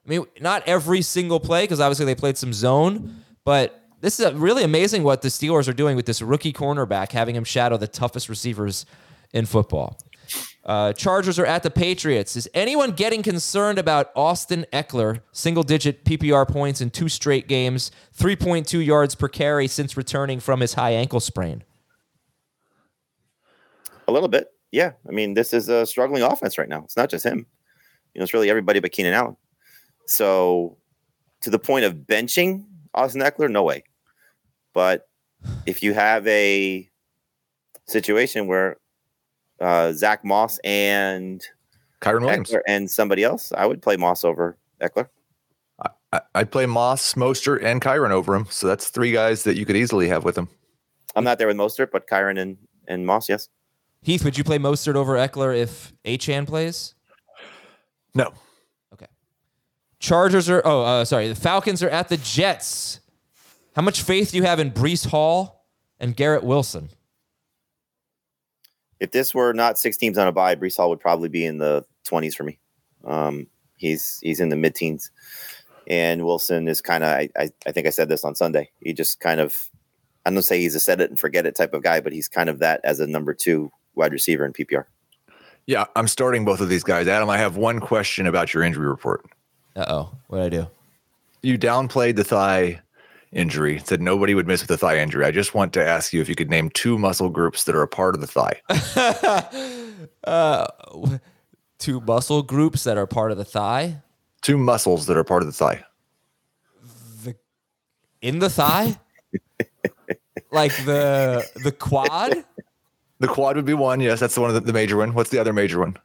I 0.07 0.09
mean, 0.09 0.25
not 0.41 0.63
every 0.67 1.03
single 1.03 1.39
play 1.39 1.65
because 1.65 1.79
obviously 1.79 2.07
they 2.07 2.15
played 2.15 2.39
some 2.39 2.55
zone, 2.55 3.23
but 3.45 3.83
this 4.01 4.19
is 4.19 4.33
really 4.33 4.65
amazing 4.65 5.03
what 5.03 5.21
the 5.21 5.29
Steelers 5.29 5.69
are 5.69 5.75
doing 5.75 5.95
with 5.95 6.07
this 6.07 6.23
rookie 6.23 6.55
cornerback, 6.55 7.13
having 7.13 7.37
him 7.37 7.45
shadow 7.45 7.77
the 7.77 7.87
toughest 7.87 8.31
receivers 8.31 8.87
in 9.35 9.45
football. 9.45 9.99
Uh, 10.65 10.95
Chargers 10.95 11.39
are 11.39 11.45
at 11.45 11.63
the 11.63 11.71
Patriots. 11.71 12.35
Is 12.35 12.49
anyone 12.55 12.93
getting 12.93 13.23
concerned 13.23 13.79
about 13.79 14.11
Austin 14.17 14.65
Ekeler? 14.73 15.21
single 15.33 15.63
digit 15.63 16.07
PPR 16.07 16.49
points 16.49 16.81
in 16.81 16.89
two 16.89 17.11
straight 17.11 17.47
games, 17.47 17.91
3.2 18.17 18.85
yards 18.85 19.15
per 19.15 19.29
carry 19.29 19.67
since 19.67 19.99
returning 19.99 20.41
from 20.41 20.61
his 20.61 20.75
high 20.75 20.93
ankle 20.93 21.21
sprain? 21.21 21.63
A 24.09 24.13
little 24.13 24.29
bit. 24.29 24.54
Yeah. 24.75 24.91
I 25.09 25.13
mean, 25.13 25.35
this 25.35 25.53
is 25.53 25.69
a 25.69 25.87
struggling 25.87 26.25
offense 26.25 26.59
right 26.59 26.69
now. 26.69 26.83
It's 26.83 26.97
not 26.97 27.09
just 27.09 27.25
him. 27.25 27.47
You 28.13 28.19
know, 28.19 28.25
it's 28.25 28.35
really 28.35 28.51
everybody 28.51 28.81
but 28.81 28.91
Keenan 28.91 29.15
Allen. 29.15 29.37
So 30.07 30.77
to 31.43 31.51
the 31.51 31.61
point 31.61 31.85
of 31.85 31.95
benching 31.95 32.65
Austin 32.93 33.23
Ekeler, 33.23 33.49
no 33.49 33.63
way. 33.63 33.85
But 34.73 35.09
if 35.65 35.81
you 35.81 35.95
have 35.95 36.27
a 36.27 36.91
situation 37.87 38.49
where 38.49 38.79
uh, 39.61 39.93
Zack 39.93 40.25
Moss 40.25 40.59
and 40.65 41.41
Kyren 42.01 42.23
Williams. 42.23 42.51
Ekeler 42.51 42.63
and 42.67 42.91
somebody 42.91 43.23
else, 43.23 43.53
I 43.53 43.67
would 43.67 43.81
play 43.81 43.97
Moss 43.97 44.25
over 44.25 44.59
Ekeler. 44.83 45.09
I, 46.13 46.21
I'd 46.35 46.51
play 46.51 46.67
Moss, 46.67 47.15
Mostert, 47.15 47.63
and 47.63 47.81
Kyren 47.81 48.11
over 48.11 48.35
him. 48.35 48.49
So 48.51 48.67
that's 48.67 48.89
three 48.89 49.13
guys 49.13 49.45
that 49.45 49.57
you 49.57 49.65
could 49.65 49.77
easily 49.77 50.09
have 50.09 50.25
with 50.25 50.37
him. 50.37 50.49
I'm 51.15 51.23
not 51.23 51.39
there 51.39 51.47
with 51.47 51.57
Mostert, 51.57 51.93
but 51.93 52.09
Kyren 52.09 52.41
and, 52.41 52.57
and 52.89 53.07
Moss, 53.07 53.29
yes. 53.29 53.49
Heath, 54.05 54.23
would 54.23 54.37
you 54.37 54.45
play 54.45 54.59
Mostert 54.59 54.97
over 54.97 55.15
Ekeler 55.15 55.57
if 55.57 55.95
Achane 56.05 56.47
plays? 56.47 56.95
No. 58.15 58.35
Okay. 58.93 59.07
Chargers 59.99 60.51
are. 60.51 60.61
Oh, 60.63 60.83
uh, 60.83 61.05
sorry. 61.07 61.29
The 61.29 61.35
Falcons 61.35 61.83
are 61.83 61.89
at 61.89 62.11
the 62.11 62.19
Jets. 62.19 63.01
How 63.75 63.81
much 63.81 64.03
faith 64.03 64.31
do 64.31 64.37
you 64.37 64.43
have 64.43 64.61
in 64.61 64.71
Breece 64.71 65.07
Hall 65.07 65.67
and 65.99 66.15
Garrett 66.15 66.45
Wilson? 66.45 66.91
If 69.01 69.11
this 69.11 69.35
were 69.35 69.55
not 69.55 69.79
six 69.79 69.97
teams 69.97 70.19
on 70.19 70.29
a 70.29 70.33
bye, 70.33 70.55
Breece 70.55 70.77
Hall 70.77 70.91
would 70.91 71.01
probably 71.01 71.31
be 71.31 71.47
in 71.47 71.57
the 71.57 71.85
20s 72.07 72.35
for 72.35 72.45
me. 72.45 72.59
Um, 73.05 73.47
he's 73.79 74.19
he's 74.23 74.39
in 74.39 74.51
the 74.51 74.57
mid 74.57 74.75
teens, 74.75 75.11
and 75.89 76.27
Wilson 76.27 76.69
is 76.69 76.83
kind 76.83 77.05
of. 77.05 77.09
I, 77.09 77.31
I 77.39 77.49
I 77.67 77.73
think 77.73 77.87
I 77.87 77.91
said 77.91 78.11
this 78.11 78.23
on 78.23 78.35
Sunday. 78.35 78.71
He 78.83 78.93
just 78.93 79.19
kind 79.21 79.41
of. 79.41 79.71
I 80.27 80.31
don't 80.31 80.43
say 80.43 80.61
he's 80.61 80.75
a 80.75 80.81
set 80.81 81.01
it 81.01 81.09
and 81.09 81.19
forget 81.19 81.47
it 81.47 81.57
type 81.57 81.73
of 81.73 81.83
guy, 81.83 82.01
but 82.01 82.13
he's 82.13 82.29
kind 82.29 82.51
of 82.51 82.59
that 82.59 82.83
as 82.85 83.01
a 83.01 83.07
number 83.07 83.33
two 83.33 83.71
wide 83.97 84.13
receiver 84.13 84.45
in 84.45 84.53
PPR. 84.53 84.85
Yeah, 85.67 85.85
I'm 85.97 86.09
starting 86.09 86.45
both 86.45 86.61
of 86.61 86.69
these 86.69 86.85
guys. 86.85 87.09
Adam, 87.09 87.31
I 87.31 87.39
have 87.39 87.57
one 87.57 87.81
question 87.81 88.27
about 88.27 88.53
your 88.53 88.63
injury 88.63 88.87
report. 88.87 89.25
Uh 89.75 89.85
oh. 89.89 90.11
What 90.29 90.39
did 90.39 90.47
I 90.47 90.63
do? 90.63 90.67
You 91.43 91.59
downplayed 91.59 92.17
the 92.17 92.25
thigh 92.25 92.81
injury, 93.33 93.81
said 93.85 94.01
nobody 94.01 94.35
would 94.35 94.47
miss 94.47 94.61
with 94.61 94.69
the 94.69 94.79
thigh 94.79 94.99
injury. 94.99 95.25
I 95.25 95.31
just 95.31 95.55
want 95.55 95.73
to 95.75 95.85
ask 95.85 96.13
you 96.13 96.21
if 96.21 96.29
you 96.29 96.35
could 96.35 96.51
name 96.51 96.71
two 96.71 96.99
muscle 96.99 97.29
groups 97.31 97.65
that 97.65 97.75
are 97.75 97.83
a 97.83 97.89
part 97.89 98.15
of 98.15 98.21
the 98.21 98.27
thigh. 98.27 98.61
uh, 100.25 100.67
two 101.79 102.01
muscle 102.01 102.43
groups 102.43 102.85
that 102.85 102.97
are 102.97 103.07
part 103.07 103.31
of 103.33 103.37
the 103.39 103.45
thigh. 103.45 104.03
two 104.43 104.57
muscles 104.59 105.07
that 105.07 105.17
are 105.17 105.25
part 105.25 105.43
of 105.43 105.47
the 105.47 105.53
thigh. 105.53 105.83
The, 107.25 107.35
In 108.23 108.39
the 108.39 108.51
thigh? 108.51 108.97
like 110.53 110.75
the 110.85 111.45
the 111.65 111.73
quad? 111.73 112.45
The 113.21 113.29
quad 113.29 113.57
would 113.57 113.65
be 113.65 113.75
one. 113.75 114.01
Yes, 114.01 114.21
that's 114.21 114.35
the 114.35 114.41
one 114.41 114.51
of 114.51 114.55
the, 114.55 114.61
the 114.61 114.73
major 114.73 114.97
one. 114.97 115.15
What's 115.15 115.31
the 115.31 115.39
other 115.39 115.53
major 115.53 115.79
one? 115.81 115.97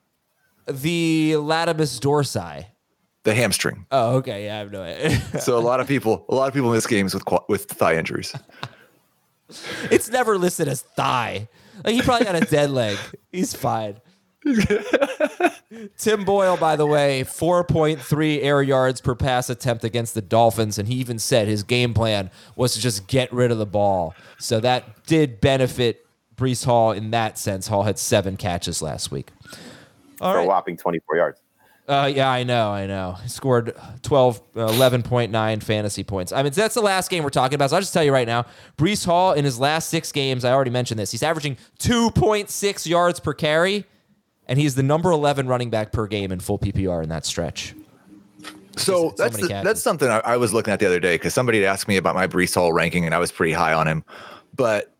The 0.68 1.34
latimus 1.34 2.00
dorsi. 2.00 2.66
The 3.24 3.34
hamstring. 3.34 3.86
Oh, 3.92 4.18
okay. 4.18 4.46
Yeah, 4.46 4.56
I 4.56 4.60
have 4.60 4.72
no 4.72 4.82
idea. 4.84 5.22
So 5.40 5.58
a 5.58 5.60
lot 5.60 5.80
of 5.80 5.88
people, 5.88 6.26
a 6.30 6.36
lot 6.36 6.48
of 6.48 6.54
people 6.54 6.72
miss 6.72 6.88
games 6.88 7.14
with 7.14 7.26
qua- 7.26 7.44
with 7.50 7.66
thigh 7.66 7.98
injuries. 7.98 8.34
it's 9.92 10.10
never 10.10 10.38
listed 10.38 10.68
as 10.68 10.82
thigh. 10.82 11.50
Like 11.84 11.96
he 11.96 12.02
probably 12.02 12.26
got 12.26 12.36
a 12.36 12.46
dead 12.46 12.70
leg. 12.70 12.98
He's 13.32 13.54
fine. 13.54 13.98
Tim 15.98 16.24
Boyle, 16.24 16.58
by 16.58 16.76
the 16.76 16.86
way, 16.86 17.24
4.3 17.24 18.44
air 18.44 18.62
yards 18.62 19.02
per 19.02 19.16
pass 19.16 19.50
attempt 19.50 19.84
against 19.84 20.14
the 20.14 20.22
Dolphins. 20.22 20.78
And 20.80 20.88
he 20.88 20.96
even 20.96 21.20
said 21.20 21.48
his 21.48 21.64
game 21.64 21.94
plan 21.94 22.32
was 22.56 22.74
to 22.74 22.82
just 22.82 23.08
get 23.08 23.32
rid 23.34 23.52
of 23.52 23.58
the 23.58 23.66
ball. 23.66 24.16
So 24.38 24.60
that 24.62 25.06
did 25.06 25.42
benefit 25.42 26.06
Breece 26.40 26.66
Hall 26.66 26.92
in 26.92 27.12
that 27.12 27.38
sense. 27.38 27.68
Hall 27.68 27.84
had 27.84 28.00
seven 28.00 28.38
catches 28.38 28.82
last 28.82 29.12
week. 29.12 29.32
All 30.22 30.34
for 30.34 30.40
a 30.40 30.46
whopping 30.46 30.78
24 30.78 31.16
yards. 31.16 31.40
Uh, 31.90 32.06
yeah, 32.06 32.30
I 32.30 32.44
know, 32.44 32.70
I 32.70 32.86
know. 32.86 33.14
He 33.24 33.30
scored 33.30 33.76
12, 34.04 34.42
uh, 34.56 34.60
11.9 34.68 35.64
fantasy 35.64 36.04
points. 36.04 36.32
I 36.32 36.44
mean, 36.44 36.52
that's 36.52 36.76
the 36.76 36.82
last 36.82 37.10
game 37.10 37.24
we're 37.24 37.32
talking 37.32 37.56
about. 37.56 37.72
So 37.72 37.78
I'll 37.78 37.82
just 37.82 37.96
tell 37.96 38.04
you 38.04 38.14
right 38.14 38.28
now, 38.28 38.46
Breece 38.78 39.04
Hall 39.06 39.34
in 39.34 39.44
his 39.44 39.60
last 39.60 39.90
six 39.90 40.12
games, 40.12 40.46
I 40.46 40.52
already 40.52 40.70
mentioned 40.70 41.00
this, 41.00 41.10
he's 41.10 41.24
averaging 41.24 41.58
2.6 41.80 42.86
yards 42.86 43.20
per 43.20 43.34
carry, 43.34 43.86
and 44.48 44.60
he's 44.60 44.76
the 44.76 44.84
number 44.84 45.10
11 45.10 45.48
running 45.48 45.72
back 45.72 45.92
per 45.92 46.06
game 46.06 46.32
in 46.32 46.40
full 46.40 46.60
PPR 46.60 47.02
in 47.02 47.10
that 47.10 47.26
stretch. 47.26 47.74
So 48.78 49.10
so 49.10 49.16
that's 49.18 49.38
the, 49.38 49.48
that's 49.48 49.82
something 49.82 50.08
I, 50.08 50.20
I 50.20 50.38
was 50.38 50.54
looking 50.54 50.72
at 50.72 50.80
the 50.80 50.86
other 50.86 51.00
day 51.00 51.16
because 51.16 51.34
somebody 51.34 51.60
had 51.60 51.68
asked 51.68 51.88
me 51.88 51.98
about 51.98 52.14
my 52.14 52.28
Breece 52.28 52.54
Hall 52.54 52.72
ranking, 52.72 53.06
and 53.06 53.16
I 53.16 53.18
was 53.18 53.32
pretty 53.32 53.54
high 53.54 53.74
on 53.74 53.88
him. 53.88 54.06
But 54.56 54.94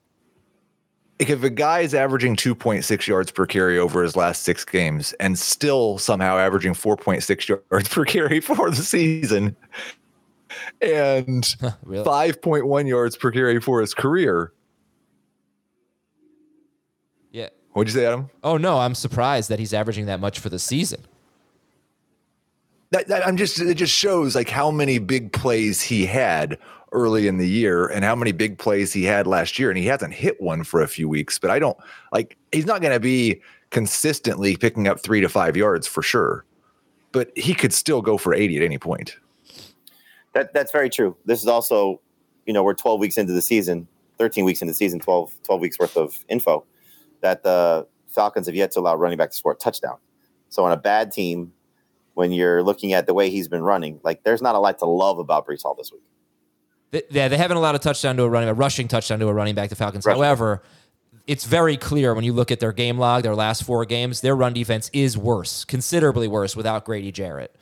if 1.20 1.44
a 1.44 1.50
guy 1.50 1.82
is 1.82 1.94
averaging 1.94 2.36
2.6 2.38 3.06
yards 3.08 3.30
per 3.32 3.46
carry 3.46 3.78
over 3.78 4.02
his 4.02 4.16
last 4.16 4.44
six 4.44 4.64
games 4.64 5.14
and 5.20 5.38
still 5.38 5.98
somehow 5.98 6.38
averaging 6.38 6.74
4.6 6.74 7.48
yards 7.72 7.90
per 7.90 8.06
carry 8.06 8.40
for 8.40 8.70
the 8.70 8.78
season 8.78 9.56
and 10.82 11.56
Really? 11.84 12.06
5.1 12.06 12.88
yards 12.88 13.18
per 13.18 13.32
carry 13.32 13.60
for 13.60 13.82
his 13.82 13.94
career, 13.94 14.54
Yeah. 17.32 17.50
what'd 17.74 17.94
you 17.94 18.00
say, 18.00 18.06
Adam? 18.06 18.30
Oh, 18.44 18.58
no, 18.58 18.80
I'm 18.80 18.96
surprised 18.96 19.50
that 19.50 19.60
he's 19.60 19.74
averaging 19.74 20.06
that 20.08 20.20
much 20.20 20.40
for 20.40 20.50
the 20.50 20.60
season. 20.60 21.02
That, 22.92 23.08
that 23.10 23.28
I'm 23.28 23.38
just 23.38 23.60
it 23.62 23.76
just 23.76 23.94
shows 23.94 24.36
like 24.36 24.50
how 24.50 24.72
many 24.72 24.98
big 24.98 25.32
plays 25.32 25.80
he 25.80 26.08
had 26.08 26.58
early 26.92 27.28
in 27.28 27.38
the 27.38 27.48
year 27.48 27.88
and 27.88 28.04
how 28.04 28.16
many 28.16 28.32
big 28.32 28.58
plays 28.58 28.92
he 28.92 29.04
had 29.04 29.28
last 29.28 29.60
year 29.60 29.70
and 29.70 29.78
he 29.78 29.86
hasn't 29.86 30.14
hit 30.14 30.40
one 30.42 30.64
for 30.64 30.82
a 30.82 30.88
few 30.88 31.08
weeks 31.08 31.38
but 31.38 31.52
I 31.52 31.60
don't 31.60 31.78
like 32.12 32.38
he's 32.52 32.66
not 32.66 32.82
going 32.82 32.94
to 32.94 33.00
be 33.00 33.42
consistently 33.70 34.58
picking 34.58 34.88
up 34.88 35.00
3 35.00 35.22
to 35.22 35.30
5 35.30 35.56
yards 35.56 35.86
for 35.86 36.02
sure 36.02 36.46
but 37.12 37.32
he 37.36 37.54
could 37.54 37.74
still 37.74 38.02
go 38.02 38.18
for 38.18 38.34
80 38.34 38.58
at 38.58 38.64
any 38.64 38.78
point. 38.78 39.18
That 40.34 40.54
that's 40.54 40.72
very 40.72 40.90
true. 40.90 41.16
This 41.26 41.42
is 41.42 41.48
also, 41.48 42.02
you 42.46 42.54
know, 42.54 42.64
we're 42.64 42.76
12 42.76 43.00
weeks 43.00 43.18
into 43.18 43.34
the 43.34 43.42
season, 43.42 43.88
13 44.18 44.46
weeks 44.46 44.62
into 44.62 44.72
the 44.72 44.78
season, 44.78 45.00
12 45.00 45.34
12 45.44 45.62
weeks 45.62 45.80
worth 45.80 45.98
of 45.98 46.24
info 46.30 46.66
that 47.22 47.44
the 47.44 47.88
Falcons 48.08 48.48
have 48.48 48.56
yet 48.56 48.72
to 48.72 48.80
allow 48.80 48.96
running 48.96 49.18
back 49.18 49.32
to 49.32 49.36
score 49.36 49.54
a 49.54 49.56
touchdown. 49.56 49.98
So 50.50 50.64
on 50.64 50.72
a 50.72 50.78
bad 50.78 51.12
team, 51.12 51.52
when 52.14 52.32
you're 52.32 52.64
looking 52.64 52.94
at 52.94 53.08
the 53.08 53.14
way 53.14 53.30
he's 53.30 53.48
been 53.48 53.64
running, 53.64 54.00
like 54.04 54.24
there's 54.24 54.42
not 54.42 54.56
a 54.56 54.60
lot 54.60 54.78
to 54.80 54.86
love 54.86 55.20
about 55.20 55.48
Breece 55.48 55.64
Hall 55.64 55.76
this 55.76 55.92
week. 55.92 56.04
Th- 56.92 57.06
Yeah, 57.10 57.28
they 57.28 57.38
haven't 57.38 57.58
allowed 57.58 57.76
a 57.76 57.80
touchdown 57.80 58.18
to 58.18 58.24
a 58.24 58.30
running, 58.30 58.50
a 58.50 58.54
rushing 58.54 58.88
touchdown 58.88 59.20
to 59.20 59.28
a 59.28 59.34
running 59.34 59.56
back. 59.56 59.70
The 59.70 59.76
Falcons. 59.76 60.06
However, 60.06 60.62
it's 61.28 61.46
very 61.46 61.78
clear 61.78 62.14
when 62.16 62.24
you 62.24 62.34
look 62.34 62.52
at 62.52 62.60
their 62.60 62.72
game 62.72 62.98
log, 62.98 63.24
their 63.24 63.36
last 63.36 63.64
four 63.64 63.86
games, 63.86 64.22
their 64.22 64.36
run 64.36 64.54
defense 64.54 64.90
is 64.94 65.18
worse, 65.18 65.64
considerably 65.66 66.28
worse, 66.28 66.56
without 66.56 66.86
Grady 66.86 67.12
Jarrett. 67.12 67.56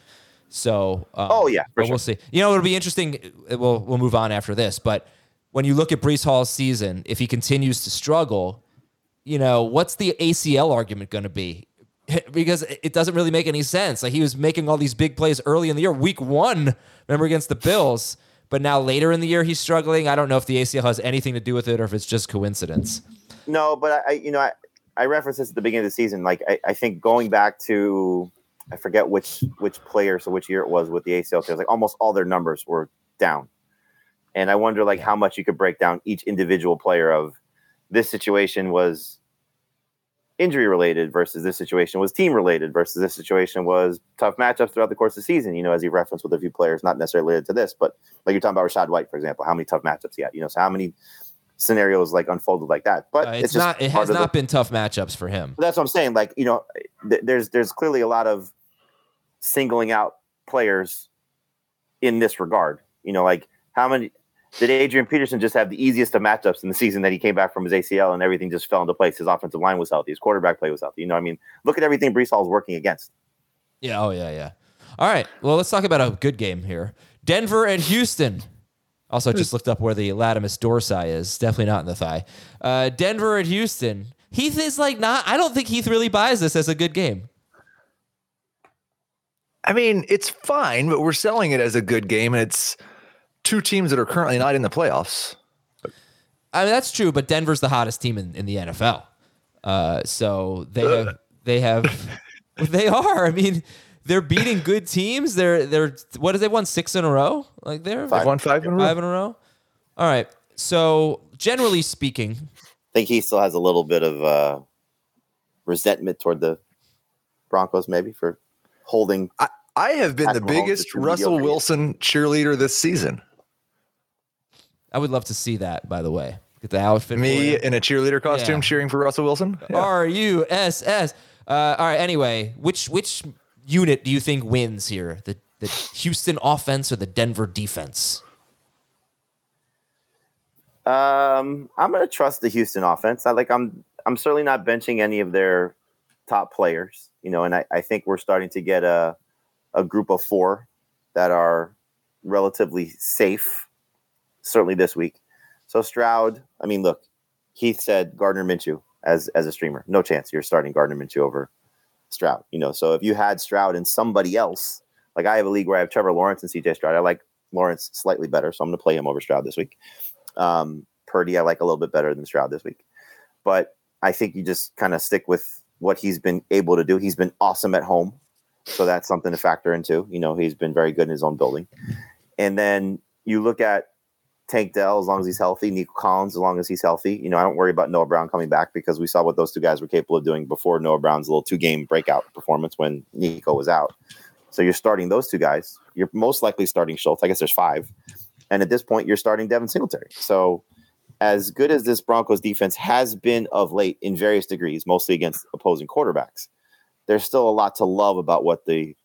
So, 0.50 1.08
um, 1.14 1.28
Oh, 1.30 1.48
yeah, 1.48 1.64
for 1.64 1.70
but 1.76 1.82
sure. 1.86 1.92
we'll 1.92 2.00
see. 2.00 2.18
You 2.32 2.42
know, 2.42 2.52
it'll 2.52 2.64
be 2.64 2.76
interesting. 2.76 3.20
We'll 3.50 3.80
we'll 3.80 3.98
move 3.98 4.16
on 4.16 4.32
after 4.32 4.56
this, 4.56 4.80
but 4.80 5.08
when 5.52 5.66
you 5.66 5.74
look 5.74 5.92
at 5.92 6.02
Breece 6.02 6.24
Hall's 6.24 6.50
season, 6.50 7.04
if 7.06 7.20
he 7.20 7.28
continues 7.28 7.84
to 7.84 7.90
struggle, 7.90 8.64
you 9.26 9.40
know, 9.40 9.64
what's 9.64 9.96
the 9.96 10.16
ACL 10.20 10.72
argument 10.74 11.10
going 11.10 11.24
to 11.24 11.30
be? 11.30 11.68
because 12.32 12.62
it 12.64 12.94
doesn't 12.94 13.16
really 13.16 13.32
make 13.32 13.48
any 13.48 13.64
sense. 13.64 14.02
Like 14.04 14.14
he 14.14 14.22
was 14.22 14.38
making 14.38 14.70
all 14.70 14.78
these 14.78 14.94
big 14.94 15.18
plays 15.18 15.42
early 15.46 15.70
in 15.70 15.76
the 15.76 15.82
year, 15.82 15.92
week 15.92 16.22
one, 16.22 16.74
remember 17.10 17.26
against 17.26 17.50
the 17.50 17.56
Bills, 17.56 18.16
but 18.50 18.62
now 18.62 18.80
later 18.80 19.12
in 19.12 19.20
the 19.20 19.28
year 19.28 19.44
he's 19.44 19.60
struggling. 19.60 20.08
I 20.08 20.16
don't 20.16 20.30
know 20.30 20.38
if 20.38 20.46
the 20.46 20.62
ACL 20.62 20.84
has 20.84 21.00
anything 21.02 21.34
to 21.34 21.40
do 21.40 21.54
with 21.54 21.68
it 21.68 21.80
or 21.80 21.84
if 21.84 21.94
it's 21.94 22.06
just 22.06 22.30
coincidence. 22.30 23.02
No, 23.46 23.76
but 23.76 24.04
I, 24.08 24.14
you 24.14 24.32
know, 24.32 24.40
I, 24.40 24.52
I 24.98 25.06
referenced 25.06 25.40
this 25.40 25.50
at 25.50 25.56
the 25.56 25.62
beginning 25.62 25.86
of 25.86 25.92
the 25.92 25.96
season. 25.96 26.24
Like 26.24 26.42
I, 26.48 26.60
I 26.66 26.74
think 26.74 27.02
going 27.02 27.30
back 27.30 27.60
to 27.60 28.32
I 28.72 28.78
forget 28.78 29.10
which 29.10 29.44
which 29.60 29.80
player, 29.86 30.20
so 30.20 30.32
which 30.32 30.50
year 30.50 30.62
it 30.62 30.70
was 30.70 30.90
with 30.90 31.04
the 31.04 31.12
ACL 31.12 31.46
tears, 31.46 31.58
like 31.58 31.70
almost 31.70 31.96
all 32.00 32.14
their 32.14 32.26
numbers 32.26 32.66
were 32.68 32.90
down. 33.18 33.48
And 34.36 34.52
I 34.52 34.56
wonder 34.56 34.84
like 34.84 35.00
how 35.00 35.16
much 35.16 35.38
you 35.38 35.46
could 35.46 35.58
break 35.58 35.80
down 35.80 36.02
each 36.06 36.24
individual 36.24 36.78
player 36.78 37.12
of 37.12 37.34
this 37.90 38.10
situation 38.10 38.72
was 38.72 39.17
injury 40.40 40.68
related 40.68 41.12
versus 41.12 41.44
this 41.44 41.58
situation 41.58 42.00
was 42.00 42.12
team 42.12 42.32
related 42.32 42.72
versus 42.72 43.02
this 43.02 43.14
situation 43.16 43.66
was 43.66 44.00
tough 44.20 44.38
matchups 44.38 44.72
throughout 44.72 44.90
the 44.90 44.96
course 44.96 45.14
of 45.14 45.16
the 45.16 45.22
season. 45.24 45.56
You 45.56 45.64
know, 45.64 45.72
as 45.72 45.84
you 45.84 45.90
referenced 45.90 46.24
with 46.24 46.34
a 46.34 46.40
few 46.40 46.52
players, 46.52 46.84
not 46.84 46.98
necessarily 46.98 47.28
related 47.28 47.46
to 47.48 47.54
this, 47.54 47.74
but 47.74 47.98
like 48.26 48.34
you're 48.34 48.40
talking 48.40 48.52
about 48.58 48.70
Rachaad 48.70 48.90
White, 48.90 49.10
for 49.10 49.18
example, 49.18 49.46
how 49.46 49.54
many 49.54 49.66
tough 49.66 49.82
matchups 49.82 50.14
he 50.16 50.22
had. 50.22 50.32
You 50.34 50.42
know, 50.42 50.48
so 50.48 50.60
how 50.60 50.70
many 50.70 50.94
scenarios 51.58 52.14
like 52.14 52.28
unfolded 52.28 52.70
like 52.70 52.84
that. 52.84 53.08
But 53.12 53.28
Uh, 53.28 53.32
it's, 53.32 53.44
it's, 53.46 53.56
not. 53.56 53.82
It 53.82 53.90
has 53.92 54.10
of 54.10 54.14
the- 54.16 54.20
not 54.22 54.32
been 54.34 54.46
tough 54.48 54.70
matchups 54.70 55.16
for 55.16 55.28
him. 55.28 55.56
that's 55.58 55.76
what 55.76 55.82
I'm 55.82 55.88
saying. 55.88 56.14
Like, 56.14 56.34
you 56.38 56.46
know, 56.46 56.64
th- 57.10 57.22
there's 57.24 57.50
there's 57.50 57.72
clearly 57.72 58.02
a 58.02 58.08
lot 58.08 58.28
of 58.28 58.52
singling 59.40 59.92
out 59.92 60.16
players 60.48 61.10
in 62.02 62.20
this 62.20 62.40
regard. 62.40 62.80
You 63.04 63.14
know, 63.14 63.24
like 63.24 63.48
how 63.72 63.88
many 63.90 64.12
did 64.60 64.70
Adrian 64.70 65.06
Peterson 65.06 65.40
just 65.40 65.54
have 65.54 65.70
the 65.70 65.84
easiest 65.84 66.16
of 66.16 66.22
matchups 66.22 66.64
in 66.64 66.70
the 66.70 66.76
season 66.76 67.02
that 67.04 67.12
he 67.12 67.20
came 67.20 67.36
back 67.36 67.54
from 67.54 67.64
his 67.64 67.74
ACL 67.74 68.14
and 68.14 68.24
everything 68.24 68.50
just 68.50 68.70
fell 68.70 68.82
into 68.82 68.94
place? 68.94 69.18
His 69.18 69.28
offensive 69.28 69.62
line 69.62 69.78
was 69.78 69.90
healthy, 69.90 70.12
his 70.12 70.20
quarterback 70.20 70.60
play 70.60 70.72
was 70.72 70.82
healthy. 70.82 71.02
You 71.02 71.08
know, 71.08 71.16
what 71.16 71.20
I 71.20 71.24
mean, 71.24 71.38
look 71.64 71.78
at 71.78 71.84
everything 71.84 72.14
Breece 72.14 72.30
Hall 72.30 72.44
is 72.44 72.48
working 72.48 72.76
against. 72.76 73.12
Yeah. 73.82 74.02
Oh 74.02 74.10
yeah. 74.10 74.32
Yeah. 74.32 74.52
All 75.00 75.08
right. 75.08 75.28
Well, 75.42 75.56
let's 75.58 75.70
talk 75.70 75.84
about 75.84 76.02
a 76.02 76.18
good 76.20 76.38
game 76.38 76.64
here. 76.64 76.94
Denver 77.24 77.66
and 77.66 77.82
Houston. 77.84 78.44
Also, 79.10 79.32
just 79.32 79.54
looked 79.54 79.70
up 79.70 79.80
where 79.80 79.94
the 79.94 80.10
latimus 80.10 80.58
dorsi 80.58 81.08
is. 81.08 81.38
Definitely 81.38 81.66
not 81.66 81.82
in 81.82 81.86
the 81.86 81.96
thigh. 81.96 82.26
Uh, 82.60 82.90
Denver 82.90 83.38
and 83.38 83.48
Houston. 83.48 84.08
Heath 84.32 84.60
is 84.60 84.78
like 84.78 85.00
not. 85.00 85.26
I 85.26 85.38
don't 85.38 85.54
think 85.54 85.70
Heath 85.70 85.88
really 85.88 86.10
buys 86.10 86.42
this 86.42 86.56
as 86.58 86.68
a 86.68 86.76
good 86.76 86.94
game. 86.94 87.30
I 89.64 89.74
mean, 89.74 90.06
it's 90.10 90.30
fine, 90.30 90.90
but 90.90 91.02
we're 91.02 91.14
selling 91.14 91.52
it 91.52 91.60
as 91.60 91.76
a 91.76 91.82
good 91.82 92.08
game, 92.10 92.34
and 92.34 92.42
it's 92.42 92.76
two 93.48 93.62
teams 93.62 93.92
that 93.92 93.98
are 93.98 94.06
currently 94.06 94.38
not 94.38 94.56
in 94.56 94.62
the 94.62 94.70
playoffs. 94.70 95.38
I 96.52 96.64
mean, 96.64 96.74
that's 96.74 96.92
true, 96.92 97.14
but 97.14 97.28
Denver's 97.28 97.62
the 97.62 97.70
hottest 97.70 98.02
team 98.02 98.18
in, 98.18 98.36
in 98.36 98.46
the 98.46 98.58
NFL. 98.58 99.04
Uh, 99.64 100.02
so 100.04 100.68
they 100.72 100.82
have, 100.84 101.18
they 101.46 101.60
have, 101.62 102.10
they 102.58 102.88
are. 102.88 103.26
I 103.26 103.32
mean, 103.32 103.64
they're 104.04 104.22
beating 104.22 104.60
good 104.60 104.86
teams. 104.86 105.36
They're 105.36 105.66
they're 105.66 105.96
what 106.20 106.36
have 106.36 106.42
they 106.42 106.48
won 106.50 106.66
six 106.66 106.94
in 106.96 107.06
a 107.06 107.10
row? 107.10 107.46
Like 107.64 107.84
they're 107.84 108.08
They've 108.08 108.26
won 108.26 108.40
five 108.40 108.66
in 108.66 108.72
a 108.72 108.76
row. 108.76 108.80
five 108.80 108.98
in 108.98 109.04
a 109.04 109.08
row. 109.08 109.38
All 109.98 110.08
right. 110.08 110.28
So 110.56 111.22
generally 111.38 111.82
speaking, 111.82 112.32
I 112.34 112.68
think 112.94 113.08
he 113.08 113.22
still 113.22 113.40
has 113.40 113.54
a 113.54 113.60
little 113.60 113.84
bit 113.84 114.04
of 114.04 114.24
uh, 114.24 114.60
resentment 115.66 116.20
toward 116.20 116.42
the 116.42 116.58
Broncos, 117.50 117.88
maybe 117.88 118.12
for 118.12 118.40
holding. 118.84 119.30
I, 119.40 119.50
I 119.76 119.90
have 119.92 120.16
been 120.16 120.34
the 120.34 120.42
biggest 120.42 120.94
Russell. 120.96 121.40
Wilson 121.40 121.94
cheerleader 121.96 122.58
this 122.58 122.76
season. 122.76 123.22
I 124.92 125.00
would 125.00 125.12
love 125.12 125.26
to 125.26 125.34
see 125.34 125.58
that. 125.58 125.88
By 125.90 126.02
the 126.02 126.12
way, 126.12 126.38
get 126.62 126.72
the 126.72 126.80
outfit. 126.80 127.20
Me 127.20 127.62
in 127.62 127.74
a 127.74 127.80
cheerleader 127.82 128.22
costume 128.22 128.56
Yeah. 128.56 128.62
cheering 128.62 128.90
for 128.90 129.00
Russell 129.00 129.26
Wilson. 129.26 129.58
Yeah. 129.70 129.78
R 129.78 130.06
U 130.08 130.46
S 130.50 130.82
S. 130.86 131.14
Uh, 131.48 131.76
all 131.78 131.86
right. 131.86 131.98
Anyway, 131.98 132.54
which 132.58 132.90
which 132.90 133.24
unit 133.66 134.04
do 134.04 134.12
you 134.12 134.20
think 134.20 134.44
wins 134.44 134.88
here? 134.88 135.20
The 135.26 135.38
the 135.60 135.68
Houston 135.68 136.38
offense 136.42 136.92
or 136.92 136.96
the 136.98 137.06
Denver 137.08 137.48
defense? 137.48 138.22
Um, 140.86 141.70
I'm 141.78 141.92
going 141.92 142.02
to 142.02 142.08
trust 142.08 142.42
the 142.42 142.50
Houston 142.50 142.84
offense. 142.84 143.26
I 143.26 143.32
like. 143.32 143.52
I'm. 143.52 143.84
I'm 144.06 144.16
certainly 144.16 144.44
not 144.44 144.66
benching 144.66 145.02
any 145.02 145.20
of 145.20 145.34
their 145.34 145.76
top 146.30 146.54
players. 146.54 147.10
You 147.24 147.30
know, 147.32 147.44
and 147.44 147.54
I, 147.54 147.66
I 147.72 147.82
think 147.82 148.06
we're 148.06 148.18
starting 148.18 148.50
to 148.50 148.62
get 148.62 148.84
a 148.86 149.18
a 149.74 149.84
group 149.84 150.10
of 150.10 150.22
four 150.22 150.68
that 151.14 151.30
are 151.32 151.74
relatively 152.24 152.94
safe. 153.00 153.67
Certainly 154.48 154.76
this 154.76 154.96
week. 154.96 155.20
So 155.68 155.82
Stroud. 155.82 156.42
I 156.62 156.68
mean, 156.68 156.82
look, 156.82 157.02
Keith 157.56 157.82
said 157.82 158.16
Gardner 158.16 158.44
Minshew 158.44 158.82
as 159.04 159.28
as 159.30 159.46
a 159.46 159.52
streamer. 159.52 159.84
No 159.88 160.02
chance 160.02 160.32
you're 160.32 160.42
starting 160.42 160.72
Gardner 160.72 160.96
Minshew 160.96 161.22
over 161.22 161.50
Stroud. 162.10 162.44
You 162.52 162.60
know, 162.60 162.72
so 162.72 162.94
if 162.94 163.04
you 163.04 163.14
had 163.14 163.42
Stroud 163.42 163.76
and 163.76 163.88
somebody 163.88 164.36
else, 164.36 164.82
like 165.16 165.26
I 165.26 165.38
have 165.38 165.46
a 165.46 165.50
league 165.50 165.68
where 165.68 165.78
I 165.78 165.82
have 165.82 165.90
Trevor 165.90 166.14
Lawrence 166.14 166.44
and 166.44 166.52
CJ 166.52 166.76
Stroud. 166.76 166.96
I 166.96 167.00
like 167.00 167.22
Lawrence 167.52 167.90
slightly 167.94 168.28
better, 168.28 168.52
so 168.52 168.64
I'm 168.64 168.70
going 168.70 168.78
to 168.78 168.84
play 168.84 168.96
him 168.96 169.08
over 169.08 169.22
Stroud 169.22 169.46
this 169.46 169.58
week. 169.58 169.78
Um, 170.36 170.86
Purdy, 171.08 171.38
I 171.38 171.42
like 171.42 171.62
a 171.62 171.66
little 171.66 171.78
bit 171.78 171.92
better 171.92 172.14
than 172.14 172.26
Stroud 172.26 172.52
this 172.52 172.64
week, 172.64 172.86
but 173.44 173.76
I 174.02 174.12
think 174.12 174.36
you 174.36 174.44
just 174.44 174.76
kind 174.76 174.94
of 174.94 175.02
stick 175.02 175.28
with 175.28 175.62
what 175.80 175.98
he's 175.98 176.20
been 176.20 176.44
able 176.52 176.76
to 176.76 176.84
do. 176.84 176.98
He's 176.98 177.16
been 177.16 177.34
awesome 177.42 177.74
at 177.74 177.84
home, 177.84 178.14
so 178.66 178.86
that's 178.86 179.08
something 179.08 179.32
to 179.32 179.38
factor 179.38 179.74
into. 179.74 180.08
You 180.10 180.20
know, 180.20 180.36
he's 180.36 180.54
been 180.54 180.74
very 180.74 180.92
good 180.92 181.04
in 181.04 181.10
his 181.10 181.24
own 181.24 181.38
building, 181.38 181.68
and 182.38 182.58
then 182.58 183.00
you 183.26 183.42
look 183.42 183.60
at 183.62 183.88
Tank 184.48 184.74
Dell 184.74 185.00
as 185.00 185.06
long 185.08 185.20
as 185.20 185.26
he's 185.26 185.38
healthy, 185.38 185.72
Nico 185.72 185.94
Collins 185.96 186.36
as 186.36 186.40
long 186.40 186.60
as 186.60 186.68
he's 186.68 186.82
healthy. 186.82 187.16
You 187.16 187.30
know, 187.30 187.38
I 187.38 187.44
don't 187.44 187.56
worry 187.56 187.72
about 187.72 187.92
Noah 187.92 188.06
Brown 188.06 188.30
coming 188.30 188.50
back 188.50 188.74
because 188.74 189.00
we 189.00 189.08
saw 189.08 189.22
what 189.24 189.36
those 189.36 189.52
two 189.52 189.60
guys 189.60 189.82
were 189.82 189.88
capable 189.88 190.16
of 190.18 190.24
doing 190.24 190.46
before 190.46 190.80
Noah 190.80 191.00
Brown's 191.00 191.28
little 191.28 191.44
two 191.44 191.58
game 191.58 191.86
breakout 191.86 192.26
performance 192.34 192.78
when 192.78 193.06
Nico 193.14 193.54
was 193.54 193.68
out. 193.68 193.94
So 194.50 194.62
you're 194.62 194.74
starting 194.74 195.10
those 195.10 195.28
two 195.28 195.38
guys. 195.38 195.78
You're 195.96 196.10
most 196.14 196.42
likely 196.42 196.66
starting 196.66 196.96
Schultz. 196.96 197.24
I 197.24 197.28
guess 197.28 197.40
there's 197.40 197.52
five. 197.52 197.92
And 198.50 198.62
at 198.62 198.70
this 198.70 198.82
point, 198.82 199.08
you're 199.08 199.18
starting 199.18 199.48
Devin 199.48 199.68
Singletary. 199.68 200.08
So 200.12 200.64
as 201.20 201.52
good 201.52 201.72
as 201.72 201.84
this 201.84 202.00
Broncos 202.00 202.40
defense 202.40 202.76
has 202.76 203.16
been 203.16 203.48
of 203.52 203.74
late 203.74 203.98
in 204.02 204.16
various 204.16 204.46
degrees, 204.46 204.86
mostly 204.86 205.16
against 205.16 205.46
opposing 205.54 205.88
quarterbacks, 205.88 206.48
there's 207.08 207.24
still 207.24 207.50
a 207.50 207.52
lot 207.52 207.76
to 207.76 207.86
love 207.86 208.18
about 208.18 208.44
what 208.44 208.66
the 208.66 208.96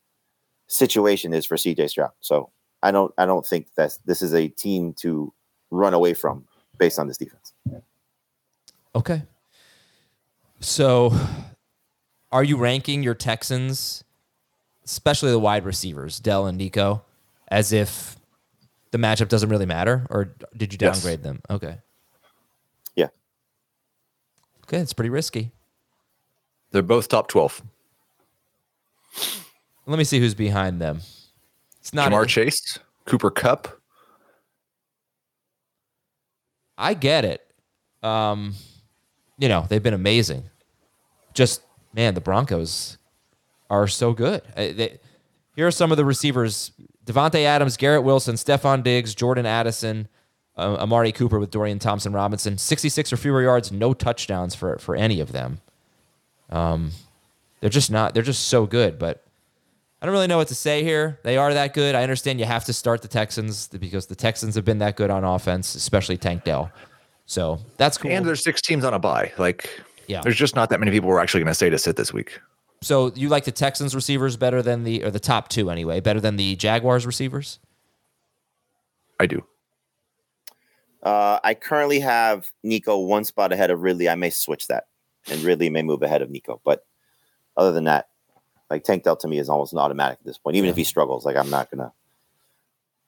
situation 0.69 1.33
is 1.33 1.45
for 1.45 1.57
CJ 1.57 1.91
Stroud. 1.91 2.13
So 2.21 2.51
I 2.83 2.91
don't 2.91 3.13
I 3.19 3.27
don't 3.27 3.47
think 3.47 3.75
that 3.77 3.97
this 4.05 4.23
is 4.23 4.35
a 4.35 4.49
team 4.49 4.93
to 5.01 5.33
run 5.71 5.95
away 5.95 6.15
from 6.15 6.45
based 6.79 6.99
on 6.99 7.07
this 7.09 7.17
defense. 7.17 7.53
Okay. 8.95 9.23
So, 10.61 11.13
are 12.31 12.45
you 12.45 12.57
ranking 12.57 13.03
your 13.03 13.15
Texans, 13.15 14.05
especially 14.85 15.31
the 15.31 15.39
wide 15.39 15.65
receivers, 15.65 16.21
Dell 16.21 16.47
and 16.47 16.57
Nico, 16.57 17.03
as 17.49 17.73
if 17.73 18.17
the 18.93 18.99
matchup 18.99 19.29
doesn't 19.29 19.49
really 19.49 19.67
matter, 19.67 20.07
or 20.11 20.35
did 20.57 20.73
you 20.73 20.79
Yes. 20.81 20.97
downgrade 21.03 21.23
them? 21.25 21.41
Okay. 21.51 21.79
Yeah. 22.95 23.09
Okay, 24.65 24.79
it's 24.79 24.93
pretty 24.93 25.11
risky. 25.11 25.51
They're 26.71 26.83
both 26.83 27.09
top 27.09 27.27
12. 27.29 27.63
Let 29.87 29.99
me 29.99 30.05
see 30.05 30.21
who's 30.21 30.35
behind 30.35 30.81
them. 30.81 31.01
It's 31.83 31.93
not. 31.93 32.13
Ja'Marr 32.13 32.29
Chase, 32.29 32.79
Cooper 33.07 33.29
Kupp. 33.29 33.67
I 36.79 36.95
get 36.95 37.25
it. 37.25 37.43
Um, 38.05 38.55
you 39.37 39.49
know, 39.49 39.67
they've 39.69 39.83
been 39.83 39.93
amazing. 39.93 40.45
Just 41.35 41.63
man, 41.93 42.15
the 42.15 42.21
Broncos 42.21 42.99
are 43.69 43.89
so 43.89 44.13
good. 44.13 44.43
Uh, 44.57 44.71
they, 44.73 45.01
here 45.57 45.67
are 45.67 45.73
some 45.73 45.91
of 45.91 45.97
the 45.97 46.05
receivers: 46.05 46.71
Davante 47.05 47.45
Adams, 47.45 47.77
Garrett 47.77 48.05
Wilson, 48.05 48.37
Stefon 48.37 48.85
Diggs, 48.85 49.13
Jordan 49.13 49.45
Addison, 49.45 50.07
uh, 50.57 50.77
Amari 50.77 51.11
Cooper 51.11 51.41
with 51.41 51.51
Dorian 51.51 51.81
Thompson 51.81 52.13
Robinson. 52.13 52.59
Sixty-six 52.59 53.13
or 53.13 53.17
fewer 53.17 53.43
yards, 53.43 53.73
no 53.73 53.93
touchdowns 53.93 54.55
for 54.55 54.79
for 54.79 54.95
any 54.95 55.19
of 55.19 55.33
them. 55.33 55.61
Um, 56.49 56.93
they're 57.61 57.71
just 57.71 57.91
not. 57.91 58.15
They're 58.15 58.23
just 58.23 58.47
so 58.47 58.67
good, 58.67 59.01
but. 59.01 59.25
I 60.03 60.07
don't 60.07 60.13
really 60.15 60.27
know 60.27 60.37
what 60.39 60.49
to 60.49 60.55
say 60.57 60.83
here. 60.83 61.21
They 61.23 61.37
are 61.37 61.55
that 61.55 61.75
good. 61.75 61.95
I 61.95 62.03
understand 62.03 62.41
you 62.41 62.45
have 62.45 62.65
to 62.65 62.73
start 62.73 63.03
the 63.03 63.09
Texans 63.09 63.69
because 63.69 64.07
the 64.07 64.17
Texans 64.17 64.57
have 64.57 64.65
been 64.65 64.79
that 64.79 64.97
good 64.97 65.11
on 65.11 65.23
offense, 65.23 65.77
especially 65.77 66.17
Tank 66.17 66.43
Dell. 66.43 66.73
So 67.27 67.61
that's 67.77 67.99
cool. 67.99 68.11
And 68.11 68.27
there's 68.27 68.43
six 68.43 68.61
teams 68.61 68.85
on 68.85 68.95
a 68.95 68.99
bye. 68.99 69.33
Like, 69.39 69.71
Yeah. 70.09 70.21
there's 70.21 70.35
just 70.35 70.57
not 70.57 70.71
that 70.71 70.81
many 70.81 70.91
people 70.91 71.09
we're 71.09 71.21
actually 71.21 71.43
going 71.43 71.53
to 71.53 71.55
say 71.55 71.71
to 71.71 71.79
sit 71.79 71.95
this 71.95 72.13
week. 72.13 72.41
So 72.81 73.13
you 73.15 73.29
like 73.29 73.45
the 73.45 73.53
Texans 73.53 73.95
receivers 73.95 74.37
better 74.37 74.61
than 74.61 74.83
the 74.83 75.05
or 75.05 75.13
the 75.13 75.21
top 75.21 75.49
two 75.49 75.71
anyway, 75.71 76.01
better 76.01 76.21
than 76.21 76.35
the 76.35 76.57
Jaguars 76.57 77.07
receivers? 77.07 77.61
I 79.21 79.27
do. 79.27 79.47
Uh, 81.01 81.39
I 81.45 81.55
currently 81.55 82.01
have 82.01 82.51
Nico 82.65 82.99
one 82.99 83.23
spot 83.23 83.53
ahead 83.53 83.71
of 83.71 83.83
Ridley. 83.83 84.09
I 84.09 84.17
may 84.17 84.31
switch 84.31 84.67
that, 84.67 84.87
and 85.31 85.41
Ridley 85.43 85.71
may 85.71 85.83
move 85.83 86.03
ahead 86.03 86.23
of 86.23 86.31
Nico. 86.31 86.61
But 86.65 86.85
other 87.57 87.71
than 87.71 87.85
that, 87.85 88.09
like 88.73 88.85
Tank 88.85 89.05
Dell 89.05 89.17
to 89.17 89.29
me 89.29 89.39
is 89.39 89.49
almost 89.49 89.73
an 89.73 89.79
automatic 89.79 90.19
at 90.21 90.27
this 90.27 90.39
point. 90.39 90.57
Even 90.57 90.71
if 90.71 90.77
he 90.77 90.85
struggles, 90.85 91.27
like 91.27 91.37
I'm 91.37 91.51
not 91.51 91.71
gonna 91.71 91.93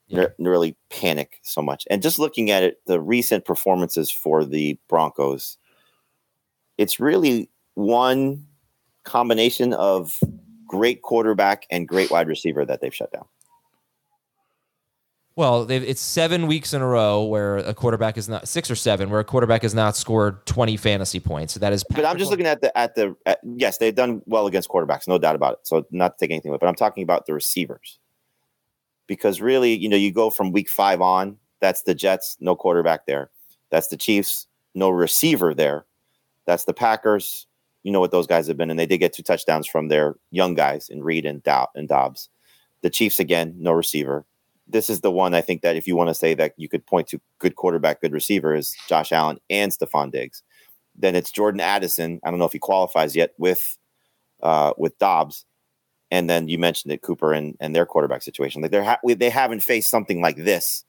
Yeah. 0.08 0.26
really 0.38 0.76
panic 0.90 1.40
so 1.42 1.62
much. 1.62 1.86
And 1.90 2.02
just 2.02 2.18
looking 2.18 2.50
at 2.50 2.62
it, 2.62 2.80
the 2.86 3.00
recent 3.00 3.46
performances 3.46 4.10
for 4.10 4.44
the 4.44 4.78
Broncos, 4.88 5.56
it's 6.76 7.00
really 7.00 7.48
one 7.74 8.46
combination 9.04 9.72
of 9.72 10.20
great 10.66 11.00
quarterback 11.00 11.66
and 11.70 11.88
great 11.88 12.10
wide 12.10 12.28
receiver 12.28 12.66
that 12.66 12.82
they've 12.82 12.94
shut 12.94 13.10
down. 13.12 13.24
Well, 15.36 15.64
they've, 15.64 15.82
it's 15.82 16.00
seven 16.00 16.46
weeks 16.46 16.72
in 16.72 16.80
a 16.80 16.86
row 16.86 17.24
where 17.24 17.56
a 17.56 17.74
quarterback 17.74 18.16
is 18.16 18.28
not 18.28 18.46
six 18.46 18.70
or 18.70 18.76
seven 18.76 19.10
where 19.10 19.18
a 19.18 19.24
quarterback 19.24 19.62
has 19.62 19.74
not 19.74 19.96
scored 19.96 20.46
twenty 20.46 20.76
fantasy 20.76 21.18
points. 21.18 21.54
So 21.54 21.60
that 21.60 21.72
is. 21.72 21.84
But 21.90 22.04
I'm 22.04 22.18
just 22.18 22.30
looking 22.30 22.46
at 22.46 22.60
the 22.60 22.76
at 22.78 22.94
the 22.94 23.16
at, 23.26 23.40
yes, 23.42 23.78
they've 23.78 23.94
done 23.94 24.22
well 24.26 24.46
against 24.46 24.68
quarterbacks, 24.68 25.08
no 25.08 25.18
doubt 25.18 25.34
about 25.34 25.54
it. 25.54 25.58
So 25.64 25.86
not 25.90 26.18
to 26.18 26.24
take 26.24 26.30
anything 26.30 26.50
away, 26.50 26.58
but 26.60 26.68
I'm 26.68 26.76
talking 26.76 27.02
about 27.02 27.26
the 27.26 27.34
receivers 27.34 27.98
because 29.08 29.40
really, 29.40 29.76
you 29.76 29.88
know, 29.88 29.96
you 29.96 30.12
go 30.12 30.30
from 30.30 30.52
week 30.52 30.68
five 30.68 31.00
on. 31.00 31.36
That's 31.60 31.82
the 31.82 31.94
Jets, 31.94 32.36
no 32.40 32.54
quarterback 32.54 33.06
there. 33.06 33.30
That's 33.70 33.88
the 33.88 33.96
Chiefs, 33.96 34.46
no 34.74 34.90
receiver 34.90 35.52
there. 35.52 35.84
That's 36.46 36.64
the 36.64 36.74
Packers. 36.74 37.48
You 37.82 37.90
know 37.90 38.00
what 38.00 38.12
those 38.12 38.28
guys 38.28 38.46
have 38.46 38.56
been, 38.56 38.70
and 38.70 38.78
they 38.78 38.86
did 38.86 38.98
get 38.98 39.12
two 39.12 39.24
touchdowns 39.24 39.66
from 39.66 39.88
their 39.88 40.14
young 40.30 40.54
guys 40.54 40.88
in 40.88 41.02
Reed 41.02 41.26
and 41.26 41.42
Dow 41.42 41.68
and 41.74 41.88
Dobbs. 41.88 42.28
The 42.82 42.90
Chiefs 42.90 43.18
again, 43.18 43.56
no 43.58 43.72
receiver. 43.72 44.24
This 44.66 44.88
is 44.88 45.00
the 45.00 45.10
one 45.10 45.34
I 45.34 45.40
think 45.40 45.62
that 45.62 45.76
if 45.76 45.86
you 45.86 45.94
want 45.94 46.08
to 46.08 46.14
say 46.14 46.34
that 46.34 46.54
you 46.56 46.68
could 46.68 46.86
point 46.86 47.08
to 47.08 47.20
good 47.38 47.54
quarterback, 47.56 48.00
good 48.00 48.12
receiver 48.12 48.54
is 48.54 48.74
Josh 48.88 49.12
Allen 49.12 49.38
and 49.50 49.72
Stefon 49.72 50.10
Diggs 50.10 50.42
then 50.96 51.14
it's 51.14 51.30
Jordan 51.30 51.60
Addison. 51.60 52.20
I 52.24 52.30
don't 52.30 52.38
know 52.38 52.44
if 52.44 52.52
he 52.52 52.58
qualifies 52.58 53.16
yet 53.16 53.32
with 53.38 53.76
uh, 54.42 54.72
with 54.76 54.98
Dobbs, 54.98 55.44
and 56.10 56.28
then 56.28 56.48
you 56.48 56.58
mentioned 56.58 56.92
it, 56.92 57.02
Cooper 57.02 57.32
and 57.32 57.56
and 57.60 57.74
their 57.74 57.86
quarterback 57.86 58.22
situation. 58.22 58.62
Like 58.62 58.70
they're 58.70 58.84
ha- 58.84 59.00
they 59.04 59.30
haven't 59.30 59.62
faced 59.62 59.90
something 59.90 60.20
like 60.20 60.36
this. 60.36 60.84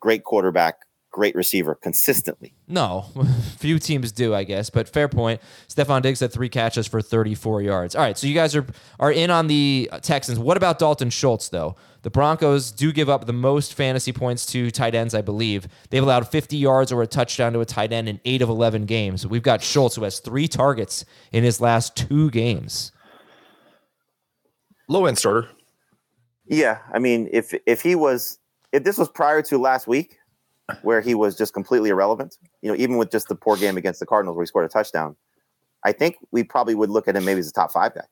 Great 0.00 0.24
quarterback, 0.24 0.80
great 1.12 1.34
receiver 1.34 1.74
consistently. 1.74 2.54
No, 2.66 3.06
few 3.58 3.78
teams 3.78 4.12
do, 4.12 4.34
I 4.34 4.44
guess. 4.44 4.70
But 4.70 4.88
fair 4.88 5.08
point. 5.08 5.40
Stefon 5.68 6.02
Diggs 6.02 6.20
had 6.20 6.32
three 6.32 6.48
catches 6.48 6.86
for 6.86 7.00
34 7.00 7.62
yards. 7.62 7.94
All 7.94 8.02
right, 8.02 8.18
so 8.18 8.26
you 8.26 8.34
guys 8.34 8.56
are 8.56 8.66
are 8.98 9.12
in 9.12 9.30
on 9.30 9.46
the 9.46 9.90
Texans. 10.02 10.38
What 10.38 10.56
about 10.56 10.78
Dalton 10.78 11.10
Schultz 11.10 11.48
though? 11.48 11.76
The 12.04 12.10
Broncos 12.10 12.70
do 12.70 12.92
give 12.92 13.08
up 13.08 13.24
the 13.24 13.32
most 13.32 13.72
fantasy 13.72 14.12
points 14.12 14.44
to 14.52 14.70
tight 14.70 14.94
ends, 14.94 15.14
I 15.14 15.22
believe. 15.22 15.66
They've 15.88 16.02
allowed 16.02 16.28
50 16.28 16.54
yards 16.54 16.92
or 16.92 17.00
a 17.00 17.06
touchdown 17.06 17.54
to 17.54 17.60
a 17.60 17.64
tight 17.64 17.94
end 17.94 18.10
in 18.10 18.20
eight 18.26 18.42
of 18.42 18.50
11 18.50 18.84
games. 18.84 19.26
We've 19.26 19.42
got 19.42 19.62
Schultz 19.62 19.96
who 19.96 20.04
has 20.04 20.20
three 20.20 20.46
targets 20.46 21.06
in 21.32 21.44
his 21.44 21.62
last 21.62 21.96
two 21.96 22.30
games. 22.30 22.92
Low 24.86 25.06
end 25.06 25.16
starter. 25.16 25.48
Yeah, 26.46 26.80
I 26.92 26.98
mean, 26.98 27.26
if 27.32 27.54
if 27.64 27.80
he 27.80 27.94
was 27.94 28.38
if 28.70 28.84
this 28.84 28.98
was 28.98 29.08
prior 29.08 29.40
to 29.40 29.56
last 29.56 29.86
week, 29.86 30.18
where 30.82 31.00
he 31.00 31.14
was 31.14 31.38
just 31.38 31.54
completely 31.54 31.88
irrelevant, 31.88 32.36
you 32.60 32.70
know, 32.70 32.76
even 32.76 32.98
with 32.98 33.10
just 33.10 33.28
the 33.28 33.34
poor 33.34 33.56
game 33.56 33.78
against 33.78 33.98
the 33.98 34.04
Cardinals 34.04 34.36
where 34.36 34.44
he 34.44 34.46
scored 34.46 34.66
a 34.66 34.68
touchdown, 34.68 35.16
I 35.86 35.92
think 35.92 36.16
we 36.32 36.44
probably 36.44 36.74
would 36.74 36.90
look 36.90 37.08
at 37.08 37.16
him 37.16 37.24
maybe 37.24 37.40
as 37.40 37.48
a 37.48 37.52
top 37.52 37.72
five 37.72 37.94
guy. 37.94 38.04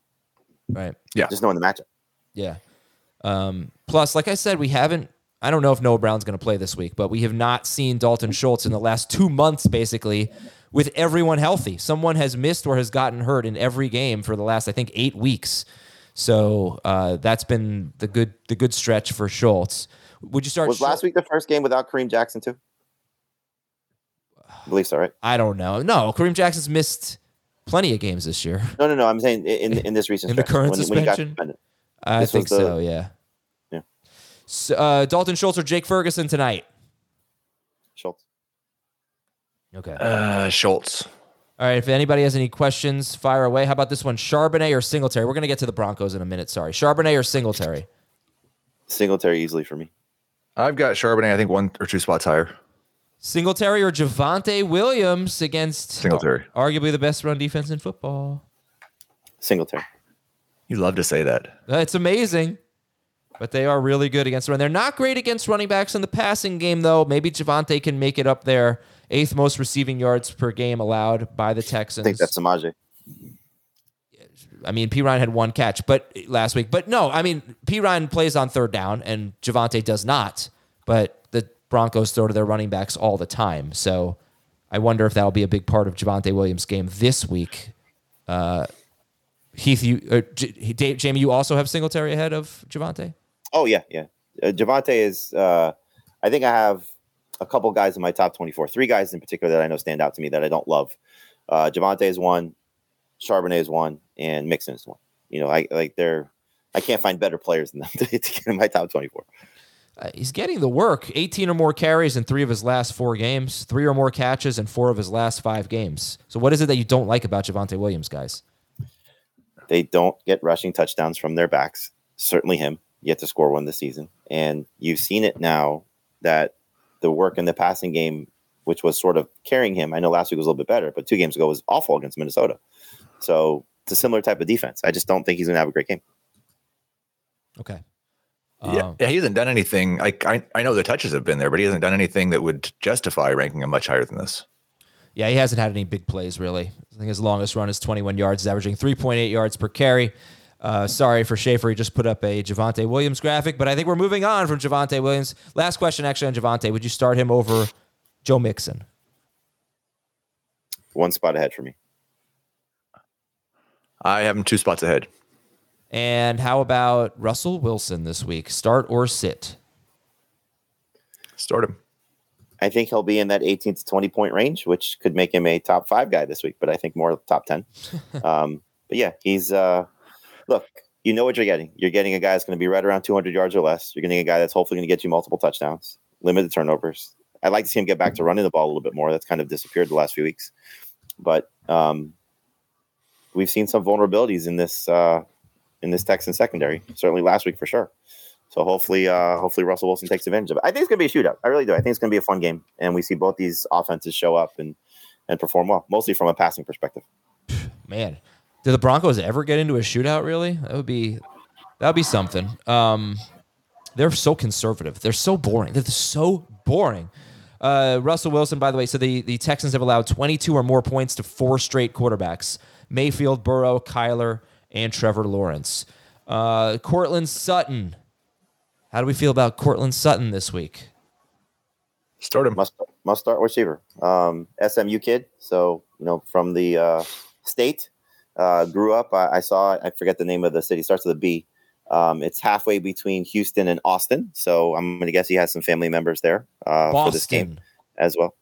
Right. 0.71 0.95
Yeah. 1.15 1.27
Just 1.29 1.43
knowing 1.43 1.57
the 1.57 1.61
matchup. 1.61 1.83
Yeah. 2.33 2.57
Um, 3.25 3.71
plus, 3.87 4.15
like 4.15 4.29
I 4.29 4.35
said, 4.35 4.59
we 4.59 4.69
haven't. 4.69 5.11
I 5.41 5.51
don't 5.51 5.63
know 5.63 5.73
if 5.73 5.81
Noah 5.81 5.99
Brown's 5.99 6.23
going 6.25 6.39
to 6.39 6.43
play 6.43 6.57
this 6.57 6.77
week, 6.77 6.95
but 6.95 7.09
we 7.09 7.23
have 7.23 7.35
not 7.35 7.67
seen 7.67 7.99
Dalton 7.99 8.31
Schultz 8.31 8.65
in 8.65 8.71
the 8.71 8.79
last 8.79 9.11
two 9.11 9.29
months, 9.29 9.67
basically, 9.67 10.31
with 10.71 10.91
everyone 10.95 11.39
healthy. 11.39 11.79
Someone 11.79 12.15
has 12.17 12.37
missed 12.37 12.67
or 12.67 12.77
has 12.77 12.91
gotten 12.91 13.21
hurt 13.21 13.45
in 13.45 13.57
every 13.57 13.89
game 13.89 14.23
for 14.23 14.37
the 14.37 14.45
last, 14.45 14.69
I 14.69 14.73
think, 14.73 14.93
eight 14.95 15.17
weeks. 15.17 15.65
So 16.15 16.79
uh, 16.85 17.17
that's 17.17 17.45
been 17.45 17.93
the 17.99 18.07
good 18.07 18.35
the 18.49 18.55
good 18.55 18.75
stretch 18.75 19.13
for 19.13 19.29
Schultz. 19.29 19.89
Would 20.23 20.45
you 20.47 20.51
start? 20.51 20.69
Was 20.69 20.81
last 20.81 21.03
week 21.03 21.15
the 21.15 21.23
first 21.23 21.49
game 21.49 21.63
without 21.63 21.91
Kareem 21.91 22.09
Jackson 22.09 22.41
too? 22.41 22.57
I 24.49 24.69
believe 24.69 24.87
so, 24.87 24.99
right? 24.99 25.13
I 25.23 25.37
don't 25.37 25.57
know. 25.57 25.83
No, 25.83 26.13
Kareem 26.13 26.35
Jackson's 26.35 26.69
missed 26.69 27.19
plenty 27.67 27.95
of 27.95 28.01
games 28.01 28.25
this 28.25 28.45
year. 28.45 28.63
No, 28.79 28.87
no, 28.87 28.95
no. 28.95 29.07
I'm 29.07 29.19
saying 29.19 29.47
in 29.47 29.79
in 29.79 29.95
this 29.95 30.09
recent 30.11 30.31
In 30.31 30.37
the 30.37 30.45
current 30.45 30.71
when, 30.71 30.79
when 30.79 30.87
suspension? 30.87 31.29
suspended. 31.31 31.57
I 32.05 32.27
think 32.27 32.49
the- 32.49 32.57
so. 32.57 32.79
Yeah. 32.79 33.09
Yeah. 33.71 33.81
So, 34.47 34.75
uh, 34.75 35.05
Dalton 35.07 35.35
Schultz 35.37 35.59
or 35.59 35.63
Jake 35.63 35.87
Ferguson 35.87 36.29
tonight? 36.29 36.65
Schultz. 37.95 38.25
Okay. 39.75 39.97
Uh, 39.99 40.49
Schultz. 40.49 41.03
All 41.59 41.67
right. 41.69 41.79
If 41.79 41.89
anybody 41.89 42.23
has 42.23 42.35
any 42.37 42.49
questions, 42.49 43.15
fire 43.15 43.45
away. 43.45 43.65
How 43.67 43.73
about 43.73 43.89
this 43.91 44.05
one? 44.05 44.17
Charbonnet 44.17 44.77
or 44.77 44.81
Singletary? 44.81 45.25
We're 45.25 45.35
going 45.35 45.43
to 45.43 45.49
get 45.49 45.59
to 45.59 45.67
the 45.67 45.73
Broncos 45.73 46.15
in 46.15 46.21
a 46.23 46.25
minute. 46.27 46.51
Sorry. 46.51 46.73
Charbonnet 46.73 47.19
or 47.19 47.23
Singletary? 47.23 47.87
Singletary 48.87 49.41
easily 49.43 49.65
for 49.65 49.77
me. 49.77 49.91
I've 50.57 50.77
got 50.77 50.97
Charbonnet. 50.97 51.33
I 51.33 51.37
think 51.37 51.49
one 51.49 51.71
or 51.81 51.87
two 51.87 51.99
spots 51.99 52.25
higher. 52.27 52.55
Singletary 53.19 53.83
or 53.83 53.93
Javonte 53.93 54.69
Williams 54.69 55.41
against 55.41 55.93
Singletary. 55.93 56.45
arguably 56.57 56.91
the 56.91 56.99
best 56.99 57.23
run 57.25 57.39
defense 57.39 57.71
in 57.71 57.79
football? 57.79 58.43
Singletary. 59.39 59.85
You 60.69 60.77
love 60.77 60.95
to 60.97 61.05
say 61.05 61.23
that. 61.23 61.61
It's 61.69 61.95
amazing. 61.95 62.59
But 63.39 63.51
they 63.51 63.67
are 63.67 63.81
really 63.81 64.09
good 64.09 64.27
against 64.27 64.47
the 64.47 64.53
run. 64.53 64.61
They're 64.61 64.69
not 64.69 64.97
great 64.97 65.19
against 65.19 65.49
running 65.49 65.69
backs 65.69 65.95
in 65.95 66.01
the 66.01 66.07
passing 66.07 66.59
game, 66.59 66.83
though. 66.83 67.05
Maybe 67.05 67.31
Javonte 67.31 67.83
can 67.83 67.99
make 67.99 68.19
it 68.19 68.27
up 68.27 68.45
there. 68.45 68.81
Eighth 69.11 69.35
most 69.35 69.59
receiving 69.59 69.99
yards 69.99 70.31
per 70.31 70.53
game 70.53 70.81
allowed 70.81 71.37
by 71.37 71.53
the 71.53 71.63
Texans. 71.63 72.07
I 72.07 72.11
think 72.11 72.19
that's 72.19 72.39
Samaje. 72.39 72.73
I 74.65 74.73
mean, 74.73 74.89
Perine 74.91 75.19
had 75.19 75.31
one 75.31 75.53
catch, 75.53 75.85
but 75.87 76.17
last 76.29 76.55
week. 76.55 76.71
But 76.71 76.89
no, 76.89 77.11
I 77.11 77.23
mean, 77.23 77.43
Perine 77.67 78.11
plays 78.11 78.37
on 78.37 78.49
third 78.49 78.71
down, 78.71 79.03
and 79.03 79.33
Javonte 79.43 79.83
does 79.83 80.05
not. 80.05 80.49
But 80.87 81.25
the 81.33 81.49
Broncos 81.69 82.13
throw 82.13 82.29
to 82.29 82.35
their 82.35 82.45
running 82.45 82.71
backs 82.71 82.97
all 82.97 83.17
the 83.17 83.27
time. 83.27 83.73
So 83.73 84.19
I 84.71 84.79
wonder 84.79 85.05
if 85.05 85.15
that'll 85.15 85.33
be 85.33 85.43
a 85.43 85.49
big 85.49 85.67
part 85.67 85.89
of 85.89 85.95
Javonte 85.95 86.33
Williams' 86.33 86.65
game 86.65 86.89
this 86.93 87.29
week. 87.29 87.71
Uh, 88.29 88.67
Heath, 89.55 89.83
you, 89.83 90.01
uh, 90.11 90.23
J- 90.35 90.73
Dave, 90.73 90.97
Jamey, 90.97 91.19
you 91.19 91.31
also 91.31 91.57
have 91.57 91.69
Singletary 91.69 92.13
ahead 92.13 92.33
of 92.33 92.65
Javonte. 92.69 93.15
Oh 93.53 93.67
yeah, 93.67 93.83
yeah. 93.91 94.07
Uh, 94.43 94.47
Javonte 94.47 94.95
is. 94.95 95.33
Uh, 95.35 95.73
I 96.23 96.31
think 96.31 96.45
I 96.45 96.51
have 96.51 96.87
a 97.41 97.47
couple 97.47 97.71
guys 97.73 97.97
in 97.97 98.03
my 98.03 98.13
top 98.13 98.35
twenty-four. 98.37 98.69
Three 98.69 98.87
guys 98.87 99.13
in 99.13 99.21
particular 99.21 99.53
that 99.53 99.63
I 99.63 99.67
know 99.67 99.77
stand 99.77 100.01
out 100.01 100.15
to 100.15 100.23
me 100.23 100.31
that 100.31 100.43
I 100.43 100.49
don't 100.49 100.67
love. 100.67 100.97
Uh, 101.49 101.71
Javonte 101.71 102.03
is 102.03 102.19
one, 102.19 102.55
Charbonnet 103.21 103.59
is 103.59 103.69
one, 103.69 104.01
and 104.17 104.49
Mixon 104.49 104.75
is 104.75 104.87
one. 104.87 104.99
You 105.29 105.41
know, 105.41 105.49
I 105.49 105.67
like 105.71 105.97
they're. 105.97 106.31
I 106.75 106.81
can't 106.81 107.03
find 107.03 107.21
better 107.21 107.37
players 107.37 107.73
than 107.73 107.81
them 107.81 107.91
to, 107.99 108.07
to 108.07 108.19
get 108.19 108.47
in 108.47 108.57
my 108.57 108.69
top 108.69 108.91
twenty-four. 108.91 109.25
Uh, 109.99 110.09
he's 110.15 110.33
getting 110.33 110.61
the 110.61 110.69
work. 110.69 111.11
18 111.15 111.51
or 111.51 111.55
more 111.55 111.75
carries 111.75 112.17
in 112.17 112.25
three 112.25 112.43
of 112.43 112.49
his 112.49 112.65
last 112.65 112.95
four 112.95 113.15
games, 113.15 113.65
three 113.65 113.85
or 113.85 113.93
more 113.93 114.11
catches 114.11 114.59
in 114.59 114.67
four 114.67 114.89
of 114.89 114.97
his 114.97 115.11
last 115.11 115.43
five 115.43 115.69
games. 115.69 116.17
So, 116.29 116.41
what 116.41 116.55
is 116.55 116.63
it 116.63 116.67
that 116.67 116.77
you 116.77 116.85
don't 116.85 117.07
like 117.07 117.27
about 117.27 117.45
Javonte 117.45 117.79
Williams, 117.79 118.09
guys? 118.09 118.43
They 119.73 119.83
don't 119.83 120.23
get 120.27 120.43
rushing 120.43 120.75
touchdowns 120.75 121.17
from 121.17 121.35
their 121.35 121.49
backs. 121.49 121.93
Certainly 122.17 122.59
him. 122.59 122.79
Yet 123.01 123.21
to 123.21 123.27
score 123.27 123.51
one 123.51 123.65
this 123.65 123.79
season, 123.79 124.11
and 124.31 124.67
you've 124.79 124.99
seen 124.99 125.25
it 125.25 125.41
now 125.41 125.85
that 126.21 126.57
the 127.01 127.11
work 127.11 127.39
in 127.39 127.47
the 127.47 127.55
passing 127.55 127.91
game, 127.91 128.31
which 128.65 128.85
was 128.85 129.01
sort 129.01 129.17
of 129.17 129.31
carrying 129.45 129.75
him. 129.75 129.95
I 129.95 129.99
know 129.99 130.11
last 130.11 130.31
week 130.31 130.37
was 130.37 130.47
a 130.47 130.51
little 130.51 130.59
bit 130.59 130.69
better, 130.69 130.93
but 130.95 131.07
two 131.07 131.17
games 131.17 131.37
ago 131.37 131.49
was 131.49 131.63
awful 131.69 131.97
against 131.97 132.19
Minnesota. 132.19 132.59
So 133.21 133.65
it's 133.85 133.93
a 133.93 133.97
similar 133.97 134.21
type 134.21 134.43
of 134.43 134.47
defense. 134.47 134.83
I 134.85 134.91
just 134.91 135.09
don't 135.09 135.25
think 135.25 135.39
he's 135.39 135.47
going 135.47 135.55
to 135.55 135.61
have 135.61 135.69
a 135.69 135.73
great 135.73 135.89
game. 135.89 136.03
Okay. 137.59 137.83
Yeah, 138.63 138.89
Um, 138.89 138.97
yeah, 139.01 139.09
he 139.09 139.17
hasn't 139.17 139.35
done 139.35 139.49
anything. 139.49 139.97
Like 139.97 140.27
I, 140.27 140.45
I 140.55 140.63
know 140.63 140.75
the 140.75 140.83
touches 140.83 141.15
have 141.15 141.25
been 141.25 141.39
there, 141.39 141.49
but 141.49 141.61
he 141.61 141.65
hasn't 141.65 141.81
done 141.81 141.95
anything 141.95 142.29
that 142.31 142.43
would 142.43 142.71
justify 142.81 143.33
ranking 143.33 143.63
him 143.63 143.71
much 143.71 143.87
higher 143.87 144.05
than 144.05 144.19
this. 144.19 144.47
Yeah, 145.15 145.29
he 145.29 145.37
hasn't 145.37 145.59
had 145.61 145.71
any 145.71 145.85
big 145.85 146.07
plays 146.07 146.41
really. 146.41 146.71
I 146.93 146.97
think 146.97 147.09
his 147.09 147.21
longest 147.21 147.57
run 147.57 147.69
is 147.69 147.79
21 147.81 148.19
yards, 148.19 148.43
he's 148.43 148.47
averaging 148.47 148.77
3.8 148.77 149.31
yards 149.31 149.57
per 149.57 149.69
carry. 149.69 150.13
Uh, 150.61 150.87
sorry 150.87 151.25
for 151.25 151.37
Schaefer, 151.37 151.69
he 151.71 151.75
just 151.75 151.93
put 151.93 152.07
up 152.07 152.23
a 152.25 152.43
Javonte 152.43 152.89
Williams 152.89 153.19
graphic, 153.21 153.59
but 153.59 153.67
I 153.67 153.75
think 153.75 153.89
we're 153.89 153.97
moving 153.97 154.25
on 154.25 154.47
from 154.47 154.61
Javonte 154.61 155.03
Williams. 155.03 155.35
Last 155.57 155.79
question, 155.79 156.05
actually, 156.05 156.29
on 156.29 156.35
Javonte: 156.35 156.71
Would 156.71 156.85
you 156.85 156.91
start 156.91 157.19
him 157.19 157.33
over 157.33 157.67
Joe 158.23 158.39
Mixon? 158.39 158.85
One 160.93 161.11
spot 161.11 161.37
ahead 161.37 161.53
for 161.53 161.63
me. 161.63 161.75
I 164.03 164.21
have 164.21 164.37
him 164.37 164.45
two 164.45 164.59
spots 164.59 164.83
ahead. 164.83 165.09
And 165.91 166.41
how 166.41 166.61
about 166.61 167.13
Russell 167.21 167.61
Wilson 167.61 168.05
this 168.05 168.25
week? 168.25 168.49
Start 168.49 168.87
or 168.89 169.07
sit? 169.07 169.57
Start 171.37 171.65
him. 171.65 171.77
I 172.63 172.71
think 172.71 172.89
he'll 172.89 173.03
be 173.03 173.19
in 173.19 173.27
that 173.29 173.43
18 173.43 173.75
to 173.75 173.85
20 173.85 174.09
point 174.09 174.33
range, 174.33 174.67
which 174.67 174.99
could 175.01 175.17
make 175.17 175.35
him 175.35 175.47
a 175.47 175.59
top 175.59 175.89
five 175.89 176.11
guy 176.11 176.25
this 176.25 176.45
week, 176.45 176.57
but 176.61 176.71
I 176.71 176.77
think 176.77 176.95
more 176.95 177.21
top 177.27 177.45
10. 177.47 177.65
um, 178.25 178.63
but 178.89 178.99
yeah, 178.99 179.13
he's, 179.23 179.53
uh, 179.53 179.85
look, 180.47 180.65
you 181.03 181.13
know 181.13 181.25
what 181.25 181.37
you're 181.37 181.45
getting. 181.45 181.73
You're 181.75 181.91
getting 181.91 182.15
a 182.15 182.21
guy 182.21 182.33
that's 182.33 182.45
going 182.45 182.57
to 182.57 182.61
be 182.61 182.69
right 182.69 182.85
around 182.85 183.03
200 183.03 183.35
yards 183.35 183.57
or 183.57 183.63
less. 183.63 183.93
You're 183.95 184.03
getting 184.03 184.21
a 184.21 184.25
guy 184.25 184.39
that's 184.39 184.53
hopefully 184.53 184.79
going 184.79 184.89
to 184.89 184.93
get 184.93 185.03
you 185.03 185.11
multiple 185.11 185.39
touchdowns, 185.39 185.99
limited 186.23 186.53
turnovers. 186.53 187.17
I'd 187.43 187.49
like 187.49 187.65
to 187.65 187.69
see 187.69 187.81
him 187.81 187.85
get 187.85 187.99
back 187.99 188.15
to 188.15 188.25
running 188.25 188.45
the 188.45 188.51
ball 188.51 188.67
a 188.67 188.69
little 188.69 188.81
bit 188.81 188.95
more. 188.95 189.11
That's 189.11 189.27
kind 189.27 189.41
of 189.41 189.49
disappeared 189.49 189.89
the 189.89 189.97
last 189.97 190.15
few 190.15 190.23
weeks. 190.23 190.53
But 191.19 191.51
um, 191.69 192.13
we've 193.35 193.51
seen 193.51 193.67
some 193.67 193.85
vulnerabilities 193.85 194.47
in 194.47 194.55
this 194.55 194.89
uh, 194.89 195.23
in 195.83 195.91
this 195.91 196.05
Texan 196.05 196.33
secondary. 196.33 196.83
Certainly 196.95 197.23
last 197.23 197.45
week 197.45 197.59
for 197.59 197.67
sure. 197.67 197.91
So 198.53 198.65
hopefully, 198.65 199.09
uh, 199.09 199.39
hopefully 199.39 199.65
Russell 199.65 199.89
Wilson 199.89 200.09
takes 200.09 200.27
advantage 200.27 200.51
of 200.51 200.59
it. 200.59 200.61
I 200.63 200.71
think 200.71 200.83
it's 200.83 200.91
to 200.91 200.97
be 200.99 201.07
a 201.07 201.09
shootout. 201.09 201.37
I 201.43 201.49
really 201.49 201.65
do. 201.65 201.73
I 201.73 201.77
think 201.77 201.89
it's 201.89 201.99
to 202.01 202.09
be 202.09 202.19
a 202.19 202.23
fun 202.23 202.39
game, 202.39 202.63
and 202.79 202.95
we 202.95 203.01
see 203.01 203.15
both 203.15 203.37
these 203.37 203.67
offenses 203.73 204.15
show 204.15 204.37
up 204.37 204.53
and 204.59 204.77
and 205.29 205.41
perform 205.41 205.69
well, 205.69 205.87
mostly 205.91 206.13
from 206.13 206.29
a 206.29 206.35
passing 206.35 206.65
perspective. 206.65 207.03
Man, 207.89 208.19
do 208.63 208.71
the 208.71 208.79
Broncos 208.79 209.19
ever 209.19 209.43
get 209.45 209.59
into 209.59 209.77
a 209.77 209.81
shootout? 209.81 210.25
Really? 210.25 210.53
That 210.53 210.73
would 210.73 210.87
be 210.87 211.19
that 211.81 211.87
would 211.87 211.97
be 211.97 212.03
something. 212.03 212.49
Um, 212.67 213.17
they're 213.97 214.11
so 214.11 214.35
conservative. 214.35 215.01
They're 215.01 215.13
so 215.13 215.39
boring. 215.39 215.73
They're 215.73 215.85
so 215.85 216.47
boring. 216.67 217.11
Uh, 217.59 218.01
Russell 218.03 218.33
Wilson, 218.33 218.59
by 218.59 218.71
the 218.71 218.77
way, 218.77 218.87
so 218.87 218.99
the, 218.99 219.23
the 219.23 219.39
Texans 219.39 219.73
have 219.73 219.83
allowed 219.83 220.07
22 220.07 220.55
or 220.55 220.63
more 220.63 220.83
points 220.83 221.15
to 221.15 221.23
four 221.23 221.59
straight 221.59 221.93
quarterbacks 221.93 222.59
Mayfield, 222.91 223.45
Burrow, 223.45 223.79
Kyler, 223.79 224.41
and 224.71 224.93
Trevor 224.93 225.25
Lawrence. 225.25 225.87
Uh, 226.27 226.79
Courtland 226.79 227.29
Sutton. 227.29 227.97
How 228.93 229.01
do 229.01 229.07
we 229.07 229.15
feel 229.15 229.31
about 229.31 229.57
Courtland 229.57 229.95
Sutton 229.95 230.33
this 230.33 230.53
week? 230.53 230.91
Start 232.21 232.47
him. 232.47 232.55
Must 232.55 232.75
must 233.05 233.23
start 233.23 233.41
receiver. 233.41 233.81
Um, 234.03 234.47
SMU 234.67 234.99
kid, 234.99 235.27
so 235.39 235.83
you 235.99 236.07
know 236.07 236.23
from 236.27 236.53
the 236.53 236.77
uh, 236.77 237.05
state. 237.43 237.89
Uh, 238.37 238.65
grew 238.65 238.93
up. 238.95 239.13
I, 239.13 239.29
I 239.29 239.41
saw. 239.41 239.79
I 239.83 239.91
forget 239.91 240.19
the 240.19 240.25
name 240.25 240.45
of 240.45 240.53
the 240.53 240.63
city. 240.63 240.83
Starts 240.83 241.05
with 241.05 241.17
a 241.17 241.19
B. 241.19 241.47
Um, 241.91 242.23
it's 242.23 242.39
halfway 242.41 242.79
between 242.79 243.25
Houston 243.25 243.67
and 243.67 243.81
Austin, 243.85 244.31
so 244.35 244.77
I'm 244.77 244.99
going 244.99 245.07
to 245.07 245.13
guess 245.13 245.27
he 245.27 245.35
has 245.35 245.53
some 245.53 245.63
family 245.63 245.89
members 245.89 246.21
there 246.21 246.47
uh, 246.67 246.93
for 246.93 247.11
this 247.11 247.27
game 247.27 247.59
as 247.99 248.15
well. 248.17 248.35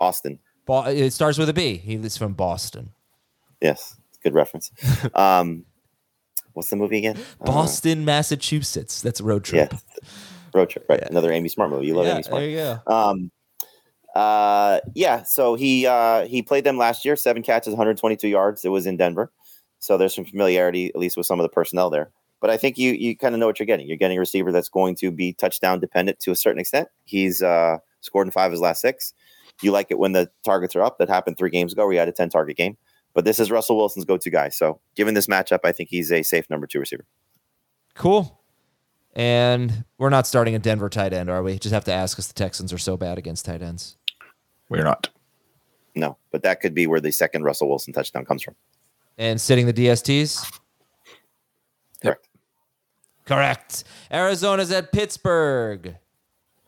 Austin. 0.00 0.38
Bo- 0.66 0.84
it 0.84 1.10
starts 1.12 1.38
with 1.38 1.48
a 1.48 1.54
B. 1.54 1.76
He's 1.76 2.16
from 2.16 2.34
Boston. 2.34 2.90
Yes, 3.60 3.96
good 4.22 4.34
reference. 4.34 4.70
um, 5.14 5.64
what's 6.54 6.70
the 6.70 6.76
movie 6.76 6.98
again? 6.98 7.16
Uh, 7.40 7.44
Boston, 7.46 8.04
Massachusetts. 8.04 9.02
That's 9.02 9.20
a 9.20 9.24
road 9.24 9.48
yeah, 9.52 9.66
trip. 9.66 9.80
road 10.54 10.70
trip. 10.70 10.86
Right, 10.88 11.02
another 11.02 11.32
Amy 11.32 11.48
Smart 11.48 11.70
movie. 11.70 11.86
You 11.86 11.94
love 11.94 12.06
Yeah, 12.06 12.14
Amy 12.14 12.22
Smart. 12.22 12.40
there 12.40 12.48
you 12.50 12.56
go. 12.56 12.80
Um, 12.86 13.30
Uh, 14.14 14.80
yeah. 14.94 15.22
So 15.22 15.54
he 15.54 15.86
uh, 15.86 16.26
he 16.26 16.42
played 16.42 16.64
them 16.64 16.76
last 16.76 17.04
year. 17.04 17.16
Seven 17.16 17.42
catches, 17.42 17.72
122 17.72 18.28
yards. 18.28 18.64
It 18.64 18.68
was 18.68 18.86
in 18.86 18.96
Denver, 18.98 19.32
so 19.78 19.96
there's 19.96 20.14
some 20.14 20.24
familiarity 20.26 20.88
at 20.88 20.96
least 20.96 21.16
with 21.16 21.24
some 21.26 21.40
of 21.40 21.44
the 21.44 21.48
personnel 21.48 21.88
there. 21.88 22.10
But 22.40 22.50
I 22.50 22.56
think 22.58 22.76
you 22.76 22.92
you 22.92 23.16
kind 23.16 23.34
of 23.34 23.38
know 23.38 23.46
what 23.46 23.58
you're 23.58 23.66
getting. 23.66 23.86
You're 23.88 23.96
getting 23.96 24.18
a 24.18 24.20
receiver 24.20 24.52
that's 24.52 24.68
going 24.68 24.96
to 24.96 25.10
be 25.10 25.32
touchdown 25.32 25.80
dependent 25.80 26.20
to 26.20 26.30
a 26.30 26.36
certain 26.36 26.60
extent. 26.60 26.88
He's 27.04 27.42
uh, 27.42 27.78
scored 28.00 28.26
in 28.26 28.32
five 28.32 28.46
of 28.46 28.52
his 28.52 28.60
last 28.60 28.82
six. 28.82 29.14
You 29.62 29.70
like 29.70 29.86
it 29.90 29.98
when 29.98 30.12
the 30.12 30.28
targets 30.44 30.74
are 30.76 30.82
up. 30.82 30.98
That 30.98 31.08
happened 31.08 31.38
three 31.38 31.50
games 31.50 31.72
ago. 31.72 31.86
We 31.86 31.96
had 31.96 32.08
a 32.08 32.12
10 32.12 32.30
target 32.30 32.56
game. 32.56 32.76
But 33.14 33.24
this 33.24 33.38
is 33.38 33.50
Russell 33.50 33.76
Wilson's 33.76 34.04
go 34.04 34.16
to 34.16 34.30
guy. 34.30 34.48
So 34.48 34.80
given 34.94 35.14
this 35.14 35.26
matchup, 35.26 35.60
I 35.64 35.72
think 35.72 35.88
he's 35.88 36.10
a 36.10 36.22
safe 36.22 36.48
number 36.48 36.66
two 36.66 36.80
receiver. 36.80 37.04
Cool. 37.94 38.40
And 39.14 39.84
we're 39.98 40.08
not 40.10 40.26
starting 40.26 40.54
a 40.54 40.58
Denver 40.58 40.88
tight 40.88 41.12
end, 41.12 41.28
are 41.28 41.42
we? 41.42 41.58
Just 41.58 41.74
have 41.74 41.84
to 41.84 41.92
ask 41.92 42.16
because 42.16 42.28
the 42.28 42.34
Texans 42.34 42.72
are 42.72 42.78
so 42.78 42.96
bad 42.96 43.18
against 43.18 43.44
tight 43.44 43.60
ends. 43.60 43.96
We're 44.70 44.84
not. 44.84 45.10
No, 45.94 46.16
but 46.30 46.42
that 46.42 46.60
could 46.60 46.74
be 46.74 46.86
where 46.86 47.00
the 47.00 47.12
second 47.12 47.42
Russell 47.42 47.68
Wilson 47.68 47.92
touchdown 47.92 48.24
comes 48.24 48.42
from. 48.42 48.54
And 49.18 49.38
sitting 49.38 49.66
the 49.66 49.74
DSTs? 49.74 50.60
Correct. 52.00 52.28
Correct. 53.26 53.84
Arizona's 54.10 54.72
at 54.72 54.92
Pittsburgh. 54.92 55.96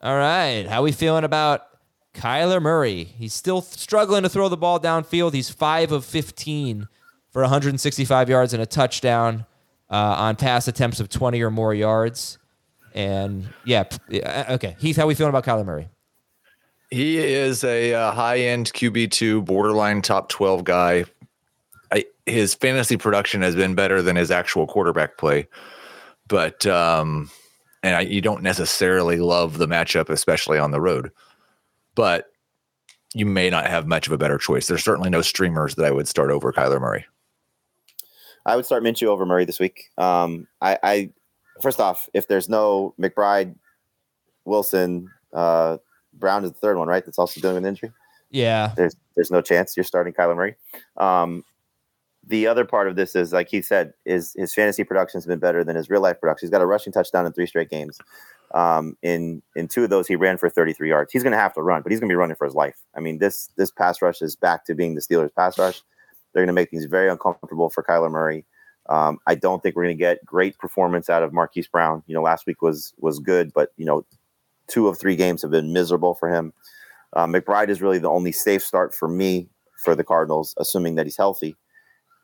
All 0.03 0.17
right. 0.17 0.67
How 0.69 0.83
we 0.83 0.93
feeling 0.93 1.25
about 1.25 1.63
Kyler 2.15 2.63
Murray? 2.63 3.05
He's 3.05 3.35
still 3.35 3.61
struggling 3.61 4.23
to 4.23 4.29
throw 4.29 4.49
the 4.49 4.57
ball 4.57 4.81
downfield. 4.81 5.35
He's 5.35 5.51
5 5.51 5.93
of 5.93 6.05
15 6.05 6.89
for 7.31 7.43
165 7.43 8.29
yards 8.29 8.55
and 8.55 8.63
a 8.63 8.67
touchdown 8.67 9.45
uh, 9.91 9.95
on 9.95 10.37
pass 10.37 10.69
attempts 10.69 11.01
of 11.01 11.09
20 11.09 11.43
or 11.43 11.51
more 11.51 11.75
yards. 11.75 12.39
And 12.95 13.49
yeah, 13.65 13.85
okay. 14.49 14.77
Heath, 14.79 14.97
how 14.97 15.07
we 15.07 15.15
feeling 15.15 15.31
about 15.31 15.45
Kyler 15.45 15.67
Murray? 15.67 15.89
He 16.91 17.19
is 17.19 17.65
a 17.65 17.93
uh, 17.93 18.13
high 18.13 18.39
end 18.39 18.73
QB2, 18.73 19.45
borderline 19.45 20.01
top 20.01 20.29
12 20.29 20.63
guy. 20.63 21.05
I, 21.93 22.05
his 22.25 22.55
fantasy 22.55 22.97
production 22.97 23.43
has 23.43 23.57
been 23.57 23.75
better 23.75 24.01
than 24.01 24.15
his 24.15 24.31
actual 24.31 24.69
quarterback 24.69 25.19
play. 25.19 25.49
But, 26.29 26.65
um, 26.67 27.31
and 27.83 27.97
I, 27.97 28.01
you 28.03 28.21
don't 28.21 28.43
necessarily 28.43 29.17
love 29.17 29.59
the 29.59 29.67
matchup, 29.67 30.09
especially 30.09 30.59
on 30.59 30.71
the 30.71 30.81
road. 30.81 31.11
But 31.95 32.31
you 33.15 33.27
may 33.27 33.49
not 33.49 33.67
have 33.67 33.87
much 33.87 34.07
of 34.07 34.13
a 34.13 34.19
better 34.19 34.39
choice. 34.39 34.67
There's 34.67 34.85
certainly 34.85 35.11
no 35.11 35.23
streamers 35.23 35.77
that 35.77 35.87
I 35.87 35.91
would 35.91 36.09
start 36.09 36.31
over 36.31 36.53
Kyler 36.53 36.81
Murray. 36.81 37.07
I 38.47 38.57
would 38.57 38.67
start 38.67 38.83
Minshew 38.83 39.07
over 39.07 39.25
Murray 39.25 39.45
this 39.45 39.61
week. 39.61 39.91
Um, 39.97 40.47
I, 40.61 40.79
I 40.83 41.11
first 41.63 41.81
off, 41.81 42.09
if 42.13 42.29
there's 42.29 42.49
no 42.49 42.95
McBride, 43.01 43.55
Wilson, 44.45 45.11
uh, 45.33 45.79
Brown 46.13 46.45
is 46.45 46.53
the 46.53 46.59
third 46.59 46.77
one, 46.77 46.89
right? 46.89 47.05
That's 47.05 47.19
also 47.19 47.41
dealing 47.41 47.57
with 47.57 47.67
injury. 47.67 47.93
Yeah. 48.31 48.73
There's 48.77 48.97
there's 49.15 49.31
no 49.31 49.41
chance 49.41 49.77
you're 49.77 49.85
starting 49.85 50.13
Kyler 50.13 50.37
Murray. 50.37 50.57
Um, 50.97 51.45
the 52.27 52.47
other 52.47 52.65
part 52.65 52.89
of 52.89 52.97
this 52.97 53.15
is, 53.15 53.33
like 53.33 53.49
he 53.49 53.63
said, 53.63 53.93
is 54.05 54.35
his 54.37 54.55
fantasy 54.55 54.83
production 54.83 55.19
has 55.19 55.27
been 55.27 55.39
better 55.39 55.63
than 55.63 55.77
his 55.77 55.91
real 55.91 56.01
life 56.01 56.21
production. 56.21 56.47
He's 56.47 56.51
got 56.51 56.63
a 56.63 56.67
rushing 56.67 56.93
touchdown 56.93 57.27
in 57.27 57.33
three 57.33 57.47
straight 57.47 57.71
games. 57.71 57.99
Um, 58.55 58.97
in 59.03 59.43
in 59.57 59.67
two 59.67 59.83
of 59.85 59.91
those, 59.91 60.07
he 60.07 60.15
ran 60.15 60.39
for 60.39 60.49
33 60.49 60.89
yards. 60.89 61.13
He's 61.13 61.25
going 61.25 61.33
to 61.33 61.39
have 61.39 61.55
to 61.55 61.63
run, 61.63 61.83
but 61.83 61.91
he's 61.91 61.99
going 61.99 62.09
to 62.09 62.13
be 62.13 62.17
running 62.17 62.37
for 62.37 62.47
his 62.47 62.55
life. 62.55 62.77
I 62.97 63.01
mean, 63.01 63.19
this 63.19 63.51
this 63.57 63.73
pass 63.73 64.01
rush 64.01 64.23
is 64.23 64.37
back 64.37 64.65
to 64.67 64.75
being 64.75 64.95
the 64.95 65.01
Steelers' 65.01 65.35
pass 65.35 65.59
rush. 65.59 65.83
They're 66.33 66.43
going 66.43 66.55
to 66.55 66.61
make 66.61 66.71
things 66.71 66.85
very 66.85 67.11
uncomfortable 67.11 67.69
for 67.69 67.83
Kyler 67.83 68.11
Murray. 68.11 68.47
Um, 68.89 69.19
I 69.27 69.35
don't 69.35 69.63
think 69.63 69.75
we're 69.75 69.85
going 69.85 69.97
to 69.97 70.03
get 70.03 70.25
great 70.25 70.57
performance 70.59 71.11
out 71.11 71.23
of 71.23 71.33
Marquise 71.33 71.67
Brown. 71.67 72.03
You 72.07 72.15
know, 72.15 72.23
last 72.23 72.47
week 72.47 72.63
was 72.63 72.95
was 72.99 73.19
good, 73.19 73.53
but 73.53 73.73
you 73.77 73.85
know, 73.85 74.07
two 74.69 74.87
of 74.87 74.99
three 74.99 75.17
games 75.17 75.43
have 75.43 75.51
been 75.51 75.73
miserable 75.73 76.15
for 76.15 76.29
him. 76.29 76.53
Uh, 77.13 77.27
McBride 77.27 77.69
is 77.69 77.83
really 77.83 77.99
the 77.99 78.11
only 78.11 78.33
safe 78.33 78.63
start 78.63 78.95
for 78.95 79.09
me 79.09 79.49
for 79.83 79.97
the 79.97 80.05
Cardinals, 80.05 80.55
assuming 80.59 80.95
that 80.95 81.07
he's 81.07 81.17
healthy. 81.17 81.57